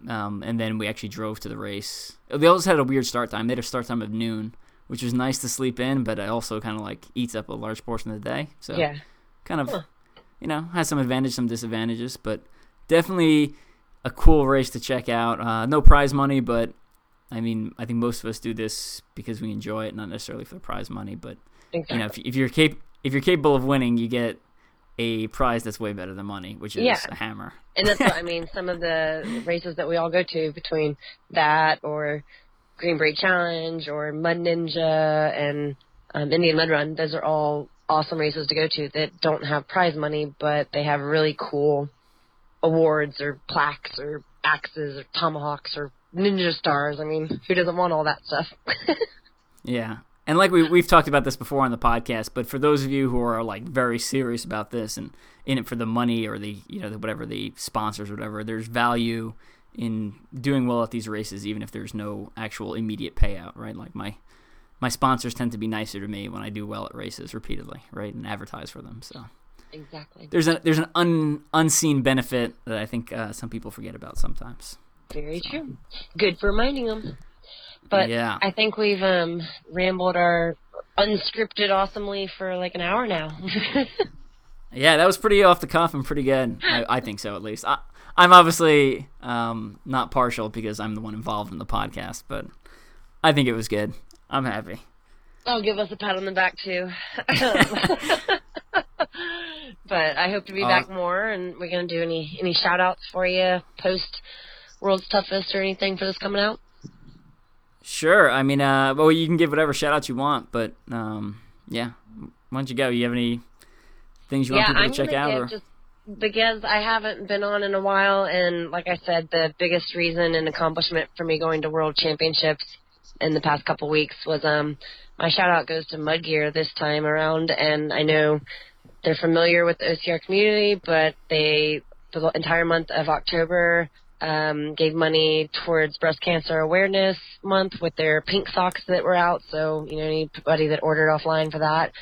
um, 0.09 0.43
and 0.45 0.59
then 0.59 0.79
we 0.79 0.87
actually 0.87 1.09
drove 1.11 1.41
to 1.41 1.49
the 1.49 1.57
race. 1.57 2.17
They 2.29 2.47
also 2.47 2.71
had 2.71 2.79
a 2.79 2.85
weird 2.85 3.07
start 3.07 3.31
time. 3.31 3.47
They 3.47 3.53
had 3.53 3.59
a 3.59 3.63
start 3.63 3.87
time 3.87 4.03
of 4.03 4.11
noon, 4.11 4.55
which 4.87 5.03
was 5.03 5.15
nice 5.15 5.39
to 5.39 5.49
sleep 5.49 5.81
in, 5.81 6.05
but 6.05 6.19
it 6.19 6.29
also 6.29 6.61
kind 6.61 6.77
of 6.77 6.83
like 6.83 7.07
eats 7.15 7.35
up 7.35 7.49
a 7.49 7.55
large 7.55 7.85
portion 7.85 8.11
of 8.11 8.23
the 8.23 8.29
day. 8.29 8.49
So 8.61 8.77
yeah. 8.77 8.97
kind 9.45 9.61
of, 9.61 9.71
Huh. 9.71 9.83
you 10.41 10.47
know, 10.47 10.63
has 10.73 10.89
some 10.89 10.99
advantages, 10.99 11.35
some 11.35 11.47
disadvantages, 11.47 12.17
but 12.17 12.43
definitely 12.87 13.55
a 14.05 14.11
cool 14.11 14.47
race 14.47 14.71
to 14.71 14.81
check 14.81 15.09
out. 15.09 15.41
Uh, 15.41 15.67
no 15.67 15.81
prize 15.83 16.15
money, 16.15 16.41
but 16.41 16.73
I 17.31 17.41
mean, 17.41 17.73
I 17.79 17.85
think 17.85 17.99
most 17.99 18.23
of 18.25 18.31
us 18.31 18.39
do 18.39 18.55
this 18.55 19.03
because 19.15 19.41
we 19.41 19.51
enjoy 19.53 19.87
it, 19.87 19.95
not 19.95 20.09
necessarily 20.09 20.45
for 20.45 20.55
the 20.55 20.61
prize 20.61 20.89
money. 20.91 21.15
But 21.15 21.37
Exactly. 21.73 21.95
you 21.95 22.01
know, 22.01 22.07
if, 22.07 22.19
if 22.19 22.35
you're 22.37 22.49
cap- 22.49 22.79
if 23.05 23.13
you're 23.13 23.23
capable 23.23 23.55
of 23.55 23.65
winning, 23.65 23.99
you 23.99 24.09
get 24.09 24.39
a 24.99 25.27
prize 25.29 25.63
that's 25.63 25.79
way 25.79 25.93
better 25.93 26.15
than 26.15 26.27
money, 26.27 26.57
which 26.59 26.75
is 26.77 26.83
Yeah. 26.85 26.99
a 27.09 27.15
hammer. 27.15 27.53
And 27.77 27.87
that's 27.87 28.01
what 28.01 28.15
I 28.15 28.23
mean. 28.33 28.47
Some 28.53 28.69
of 28.69 28.81
the 28.81 29.43
races 29.47 29.77
that 29.77 29.89
we 29.89 29.97
all 29.97 30.11
go 30.11 30.23
to 30.29 30.53
between 30.53 30.97
that 31.31 31.81
or 31.83 32.25
Green 32.79 32.99
Challenge 33.17 33.89
or 33.89 34.13
Mud 34.13 34.39
Ninja 34.39 35.33
and 35.39 35.77
um, 36.15 36.33
Indian 36.33 36.57
Mud 36.57 36.71
Run, 36.71 36.95
those 36.95 37.15
are 37.15 37.23
all 37.25 37.69
awesome 37.89 38.19
races 38.19 38.47
to 38.49 38.55
go 38.55 38.67
to 38.71 38.89
that 38.95 39.21
don't 39.21 39.45
have 39.45 39.69
prize 39.69 39.95
money, 39.97 40.35
but 40.41 40.69
they 40.73 40.85
have 40.85 41.01
really 41.01 41.37
cool 41.39 41.89
awards 42.63 43.21
or 43.21 43.41
plaques 43.49 43.99
or 43.99 44.23
axes 44.45 44.99
or 44.99 45.05
tomahawks 45.19 45.77
or 45.77 45.93
ninja 46.15 46.53
stars. 46.53 46.99
I 47.01 47.05
mean, 47.05 47.41
who 47.47 47.55
doesn't 47.55 47.77
want 47.77 47.93
all 47.93 48.05
that 48.05 48.25
stuff? 48.25 48.47
Yeah. 49.65 49.99
And 50.27 50.37
like 50.37 50.51
we 50.51 50.69
we've 50.69 50.87
talked 50.87 51.09
about 51.09 51.25
this 51.25 51.37
before 51.37 51.65
on 51.65 51.71
the 51.71 51.79
podcast, 51.79 52.31
but 52.35 52.47
for 52.47 52.59
those 52.59 52.85
of 52.85 52.91
you 52.91 53.09
who 53.09 53.21
are 53.21 53.43
like 53.43 53.63
very 53.63 53.99
serious 53.99 54.45
about 54.45 54.71
this 54.71 54.97
and 54.97 55.11
in 55.47 55.59
it 55.59 55.67
for 55.67 55.77
the 55.77 55.87
money 55.87 56.27
or 56.27 56.39
the 56.39 56.59
you 56.67 56.81
know 56.81 56.91
the, 56.91 56.99
whatever 56.99 57.25
the 57.25 57.53
sponsors 57.57 58.11
or 58.11 58.15
whatever, 58.15 58.45
there's 58.45 58.67
value 58.67 59.35
in 59.75 60.15
doing 60.35 60.67
well 60.67 60.83
at 60.83 60.91
these 60.91 61.09
races 61.09 61.47
even 61.47 61.63
if 61.63 61.71
there's 61.71 61.95
no 61.95 62.31
actual 62.37 62.75
immediate 62.75 63.17
payout, 63.17 63.53
right? 63.57 63.77
Like 63.77 63.95
my 63.95 64.17
my 64.81 64.91
sponsors 64.91 65.35
tend 65.35 65.53
to 65.53 65.59
be 65.59 65.67
nicer 65.67 65.99
to 65.99 66.09
me 66.09 66.29
when 66.29 66.43
I 66.43 66.51
do 66.51 66.67
well 66.67 66.85
at 66.85 66.95
races 66.95 67.33
repeatedly, 67.33 67.83
right? 67.91 68.15
And 68.15 68.27
advertise 68.27 68.71
for 68.71 68.83
them. 68.83 69.01
So 69.03 69.25
exactly. 69.73 70.29
there's 70.31 70.49
a 70.49 70.61
there's 70.63 70.79
an 70.79 70.89
un, 70.95 71.43
unseen 71.53 72.03
benefit 72.03 72.55
that 72.65 72.79
I 72.79 72.87
think 72.87 73.13
uh, 73.13 73.33
some 73.33 73.49
people 73.49 73.71
forget 73.71 73.95
about 73.95 74.19
sometimes. 74.19 74.77
Very 75.13 75.41
true. 75.41 75.77
Good 76.17 76.39
for 76.39 76.51
reminding 76.51 76.87
them. 76.87 77.17
But 77.89 78.09
Yeah. 78.11 78.39
I 78.43 78.51
think 78.51 78.77
we've 78.77 79.03
um, 79.03 79.41
rambled 79.73 80.17
our 80.17 80.57
unscripted 80.99 81.71
awesomely 81.71 82.27
for 82.37 82.57
like 82.57 82.75
an 82.75 82.81
hour 82.83 83.07
now. 83.07 83.37
Yeah, 84.71 84.99
that 84.99 85.07
was 85.07 85.17
pretty 85.17 85.43
off 85.43 85.61
the 85.61 85.67
cuff 85.67 85.95
and 85.95 86.05
pretty 86.05 86.25
good. 86.25 86.61
I, 86.63 86.85
I 86.89 87.01
think 87.01 87.21
so, 87.21 87.35
at 87.35 87.43
least. 87.43 87.65
I, 87.67 87.79
I'm 88.19 88.35
obviously 88.35 89.09
um, 89.23 89.81
not 89.87 90.11
partial 90.11 90.51
because 90.51 90.79
I'm 90.79 90.95
the 90.95 91.01
one 91.01 91.15
involved 91.15 91.53
in 91.53 91.59
the 91.59 91.65
podcast, 91.65 92.25
but 92.29 92.45
I 93.25 93.33
think 93.33 93.49
it 93.49 93.55
was 93.55 93.67
good. 93.67 93.95
I'm 94.29 94.45
happy. 94.45 94.83
I'll 95.47 95.63
give 95.63 95.79
us 95.79 95.91
a 95.91 95.97
pat 95.97 96.17
on 96.17 96.27
the 96.27 96.33
back 96.33 96.55
too. 96.63 96.91
but 99.89 100.17
I 100.17 100.31
hope 100.31 100.47
to 100.47 100.53
be 100.53 100.63
Uh, 100.63 100.69
back 100.69 100.91
more, 100.91 101.27
and 101.29 101.59
we're 101.59 101.71
gonna 101.71 101.87
do 101.87 102.03
any 102.03 102.39
any 102.41 102.53
shout 102.53 102.81
outs 102.81 103.03
for 103.13 103.27
you 103.27 103.61
post 103.79 104.21
World's 104.81 105.09
Toughest 105.09 105.55
or 105.55 105.61
anything 105.61 105.97
for 105.97 106.05
this 106.05 106.19
coming 106.19 106.41
out. 106.41 106.61
Sure. 107.83 108.31
I 108.31 108.43
mean, 108.43 108.61
uh, 108.61 108.95
well, 108.95 109.11
you 109.11 109.27
can 109.27 109.37
give 109.37 109.51
whatever 109.51 109.73
shout 109.73 109.93
outs 109.95 110.09
you 110.09 110.15
want, 110.15 110.53
but 110.53 110.73
um, 110.91 111.41
yeah. 111.69 111.93
Why 112.51 112.61
don't 112.61 112.71
you 112.71 112.77
go? 112.77 112.89
You 112.89 113.05
have 113.05 113.13
any 113.13 113.41
things 114.31 114.49
you 114.49 114.55
yeah, 114.57 114.61
want 114.61 114.69
people 114.69 114.83
I'm 114.83 114.93
to 114.93 114.97
check 114.97 115.15
out? 115.15 115.31
Or? 115.33 115.47
just 115.47 115.65
because 116.19 116.65
I 116.65 116.81
haven't 116.83 117.29
been 117.29 117.43
on 117.43 117.63
in 117.63 117.75
a 117.75 117.81
while, 117.81 118.25
and 118.25 118.71
like 118.71 118.89
I 118.89 118.97
said, 119.05 119.29
the 119.31 119.55
biggest 119.59 119.95
reason 119.95 120.35
and 120.35 120.49
accomplishment 120.49 121.11
for 121.17 121.25
me 121.25 121.39
going 121.39 121.63
to 121.63 121.71
World 121.71 121.97
Championships 121.97 122.65
in 123.21 123.35
the 123.35 123.41
past 123.41 123.65
couple 123.65 123.89
weeks 123.89 124.15
was 124.27 124.45
um 124.45 124.79
my 125.19 125.29
shout 125.29 125.51
out 125.51 125.67
goes 125.67 125.87
to 125.89 125.97
Mudgear 125.99 126.53
this 126.53 126.73
time 126.79 127.05
around, 127.05 127.51
and 127.51 127.93
I 127.93 128.03
know 128.03 128.41
they're 129.09 129.15
familiar 129.15 129.65
with 129.65 129.79
the 129.79 129.87
OCR 129.87 130.21
community, 130.21 130.79
but 130.85 131.15
they 131.31 131.81
the 132.13 132.31
entire 132.35 132.67
month 132.67 132.91
of 132.91 133.09
October 133.09 133.89
um, 134.21 134.75
gave 134.75 134.93
money 134.93 135.49
towards 135.65 135.97
breast 135.97 136.21
cancer 136.21 136.59
awareness 136.59 137.17
month 137.43 137.73
with 137.81 137.97
their 137.97 138.21
pink 138.21 138.49
socks 138.49 138.83
that 138.87 139.03
were 139.03 139.15
out. 139.15 139.41
So 139.51 139.87
you 139.89 139.97
know 139.97 140.05
anybody 140.05 140.69
that 140.69 140.81
ordered 140.83 141.09
offline 141.09 141.51
for 141.51 141.61
that, 141.61 141.93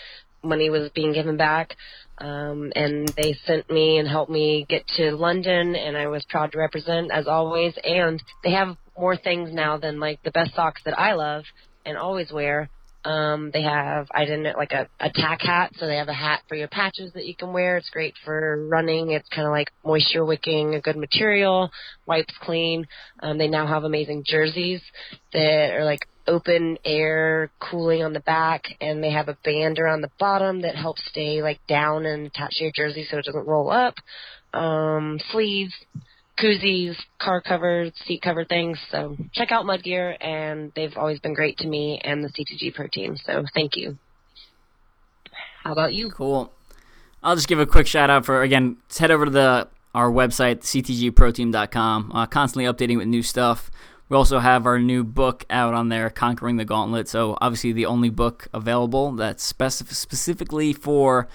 money 0.42 0.68
was 0.68 0.90
being 0.96 1.12
given 1.12 1.36
back. 1.36 1.76
Um, 2.18 2.72
and 2.74 3.06
they 3.16 3.36
sent 3.46 3.70
me 3.70 3.98
and 3.98 4.08
helped 4.08 4.32
me 4.32 4.66
get 4.68 4.84
to 4.96 5.12
London, 5.12 5.76
and 5.76 5.96
I 5.96 6.08
was 6.08 6.24
proud 6.28 6.50
to 6.52 6.58
represent 6.58 7.12
as 7.12 7.28
always. 7.28 7.74
And 7.84 8.20
they 8.42 8.50
have 8.50 8.76
more 8.98 9.16
things 9.16 9.52
now 9.52 9.76
than 9.76 10.00
like 10.00 10.20
the 10.24 10.32
best 10.32 10.56
socks 10.56 10.82
that 10.86 10.98
I 10.98 11.12
love 11.12 11.44
and 11.84 11.96
always 11.96 12.32
wear. 12.32 12.68
Um, 13.06 13.52
they 13.52 13.62
have 13.62 14.08
I 14.12 14.24
didn't 14.24 14.56
like 14.56 14.72
a, 14.72 14.88
a 14.98 15.10
tack 15.14 15.40
hat, 15.42 15.70
so 15.76 15.86
they 15.86 15.96
have 15.96 16.08
a 16.08 16.12
hat 16.12 16.42
for 16.48 16.56
your 16.56 16.66
patches 16.66 17.12
that 17.12 17.24
you 17.24 17.36
can 17.36 17.52
wear. 17.52 17.76
It's 17.76 17.88
great 17.90 18.14
for 18.24 18.66
running. 18.66 19.12
It's 19.12 19.28
kind 19.28 19.46
of 19.46 19.52
like 19.52 19.70
moisture 19.84 20.24
wicking, 20.24 20.74
a 20.74 20.80
good 20.80 20.96
material, 20.96 21.70
wipes 22.04 22.34
clean. 22.40 22.88
Um, 23.20 23.38
they 23.38 23.46
now 23.46 23.64
have 23.68 23.84
amazing 23.84 24.24
jerseys 24.26 24.82
that 25.32 25.74
are 25.74 25.84
like 25.84 26.00
open 26.26 26.78
air 26.84 27.48
cooling 27.60 28.02
on 28.02 28.12
the 28.12 28.20
back, 28.20 28.64
and 28.80 29.04
they 29.04 29.12
have 29.12 29.28
a 29.28 29.38
band 29.44 29.78
around 29.78 30.00
the 30.00 30.10
bottom 30.18 30.62
that 30.62 30.74
helps 30.74 31.02
stay 31.08 31.42
like 31.42 31.60
down 31.68 32.06
and 32.06 32.26
attach 32.26 32.56
to 32.56 32.64
your 32.64 32.72
jersey 32.74 33.06
so 33.08 33.18
it 33.18 33.24
doesn't 33.24 33.46
roll 33.46 33.70
up. 33.70 33.94
Um, 34.52 35.20
sleeves, 35.30 35.74
koozies, 36.38 36.96
car 37.18 37.40
covers, 37.40 37.92
seat 38.06 38.22
cover 38.22 38.44
things. 38.44 38.78
So 38.90 39.16
check 39.32 39.52
out 39.52 39.66
Mud 39.66 39.82
Gear, 39.82 40.16
and 40.20 40.72
they've 40.76 40.96
always 40.96 41.18
been 41.20 41.34
great 41.34 41.58
to 41.58 41.66
me 41.66 42.00
and 42.04 42.22
the 42.22 42.28
CTG 42.28 42.74
Pro 42.74 42.86
team. 42.88 43.16
So 43.24 43.44
thank 43.54 43.76
you. 43.76 43.98
How 45.62 45.72
about 45.72 45.94
you? 45.94 46.10
Cool. 46.10 46.52
I'll 47.22 47.34
just 47.34 47.48
give 47.48 47.58
a 47.58 47.66
quick 47.66 47.86
shout 47.86 48.10
out 48.10 48.24
for 48.24 48.42
again. 48.42 48.76
Head 48.96 49.10
over 49.10 49.24
to 49.24 49.30
the 49.30 49.68
our 49.94 50.10
website, 50.10 50.58
ctgproteam.com, 50.60 52.12
uh, 52.14 52.26
constantly 52.26 52.70
updating 52.70 52.98
with 52.98 53.06
new 53.08 53.22
stuff. 53.22 53.70
We 54.10 54.16
also 54.16 54.38
have 54.38 54.66
our 54.66 54.78
new 54.78 55.02
book 55.02 55.46
out 55.48 55.72
on 55.72 55.88
there, 55.88 56.10
Conquering 56.10 56.56
the 56.56 56.66
Gauntlet. 56.66 57.08
So, 57.08 57.36
obviously, 57.40 57.72
the 57.72 57.86
only 57.86 58.10
book 58.10 58.46
available 58.52 59.12
that's 59.12 59.52
specif- 59.52 59.92
specifically 59.94 60.74
for 60.74 61.26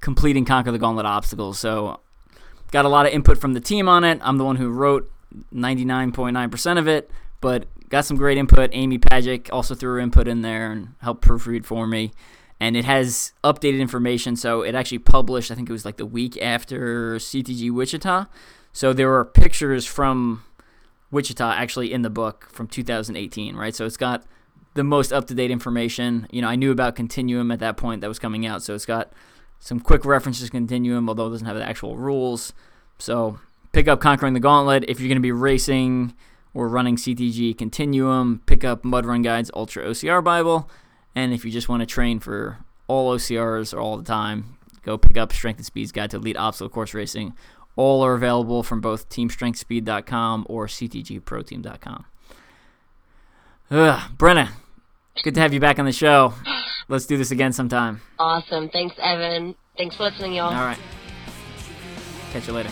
completing 0.00 0.44
Conquer 0.44 0.72
the 0.72 0.78
Gauntlet 0.78 1.06
obstacles. 1.06 1.58
So, 1.58 2.00
got 2.70 2.84
a 2.84 2.88
lot 2.88 3.06
of 3.06 3.12
input 3.12 3.38
from 3.38 3.54
the 3.54 3.60
team 3.60 3.88
on 3.88 4.04
it. 4.04 4.18
I'm 4.22 4.38
the 4.38 4.44
one 4.44 4.56
who 4.56 4.70
wrote 4.70 5.10
99.9% 5.54 6.78
of 6.78 6.88
it, 6.88 7.10
but 7.40 7.66
got 7.88 8.04
some 8.04 8.16
great 8.16 8.38
input. 8.38 8.70
Amy 8.72 8.98
Pajcic 8.98 9.48
also 9.52 9.74
threw 9.74 9.94
her 9.94 9.98
input 9.98 10.28
in 10.28 10.42
there 10.42 10.70
and 10.70 10.94
helped 11.00 11.24
proofread 11.24 11.64
for 11.64 11.86
me. 11.86 12.12
And 12.60 12.76
it 12.76 12.84
has 12.84 13.32
updated 13.44 13.78
information. 13.78 14.34
So, 14.34 14.62
it 14.62 14.74
actually 14.74 14.98
published, 14.98 15.50
I 15.50 15.54
think 15.54 15.68
it 15.68 15.72
was 15.72 15.84
like 15.84 15.96
the 15.96 16.06
week 16.06 16.36
after 16.42 17.16
CTG 17.16 17.70
Wichita. 17.70 18.26
So, 18.72 18.92
there 18.92 19.08
were 19.08 19.24
pictures 19.24 19.86
from 19.86 20.42
Wichita 21.10 21.52
actually 21.52 21.92
in 21.92 22.02
the 22.02 22.10
book 22.10 22.48
from 22.50 22.66
2018, 22.66 23.56
right? 23.56 23.74
So 23.74 23.86
it's 23.86 23.96
got 23.96 24.24
the 24.74 24.84
most 24.84 25.12
up 25.12 25.26
to 25.26 25.34
date 25.34 25.50
information. 25.50 26.26
You 26.30 26.42
know, 26.42 26.48
I 26.48 26.56
knew 26.56 26.70
about 26.70 26.96
Continuum 26.96 27.50
at 27.50 27.60
that 27.60 27.76
point 27.76 28.00
that 28.02 28.08
was 28.08 28.18
coming 28.18 28.46
out, 28.46 28.62
so 28.62 28.74
it's 28.74 28.86
got 28.86 29.12
some 29.58 29.80
quick 29.80 30.04
references 30.04 30.50
Continuum, 30.50 31.08
although 31.08 31.26
it 31.26 31.30
doesn't 31.30 31.46
have 31.46 31.56
the 31.56 31.68
actual 31.68 31.96
rules. 31.96 32.52
So 32.98 33.38
pick 33.72 33.88
up 33.88 34.00
Conquering 34.00 34.34
the 34.34 34.40
Gauntlet 34.40 34.84
if 34.88 35.00
you're 35.00 35.08
going 35.08 35.16
to 35.16 35.22
be 35.22 35.32
racing 35.32 36.14
or 36.54 36.68
running 36.68 36.96
CTG 36.96 37.56
Continuum. 37.56 38.42
Pick 38.46 38.64
up 38.64 38.84
Mud 38.84 39.06
Run 39.06 39.22
Guide's 39.22 39.50
Ultra 39.54 39.84
OCR 39.84 40.22
Bible, 40.22 40.70
and 41.14 41.32
if 41.32 41.44
you 41.44 41.50
just 41.50 41.68
want 41.68 41.80
to 41.80 41.86
train 41.86 42.20
for 42.20 42.58
all 42.86 43.14
OCRs 43.14 43.78
all 43.78 43.96
the 43.96 44.04
time, 44.04 44.56
go 44.82 44.96
pick 44.96 45.16
up 45.16 45.32
Strength 45.32 45.58
and 45.58 45.66
Speed's 45.66 45.92
Guide 45.92 46.10
to 46.10 46.16
Elite 46.16 46.36
Obstacle 46.36 46.70
Course 46.70 46.94
Racing 46.94 47.34
all 47.78 48.02
are 48.04 48.14
available 48.14 48.64
from 48.64 48.80
both 48.80 49.08
teamstrengthspeed.com 49.08 50.46
or 50.48 50.66
ctgproteam.com. 50.66 52.04
Ugh, 53.70 54.10
Brenna, 54.16 54.48
good 55.22 55.34
to 55.34 55.40
have 55.40 55.52
you 55.52 55.60
back 55.60 55.78
on 55.78 55.84
the 55.84 55.92
show. 55.92 56.34
Let's 56.88 57.06
do 57.06 57.16
this 57.16 57.30
again 57.30 57.52
sometime. 57.52 58.00
Awesome. 58.18 58.68
Thanks, 58.68 58.94
Evan. 58.98 59.54
Thanks 59.76 59.96
for 59.96 60.04
listening, 60.04 60.34
y'all. 60.34 60.54
All 60.54 60.64
right. 60.64 60.78
Catch 62.32 62.46
you 62.46 62.52
later. 62.52 62.70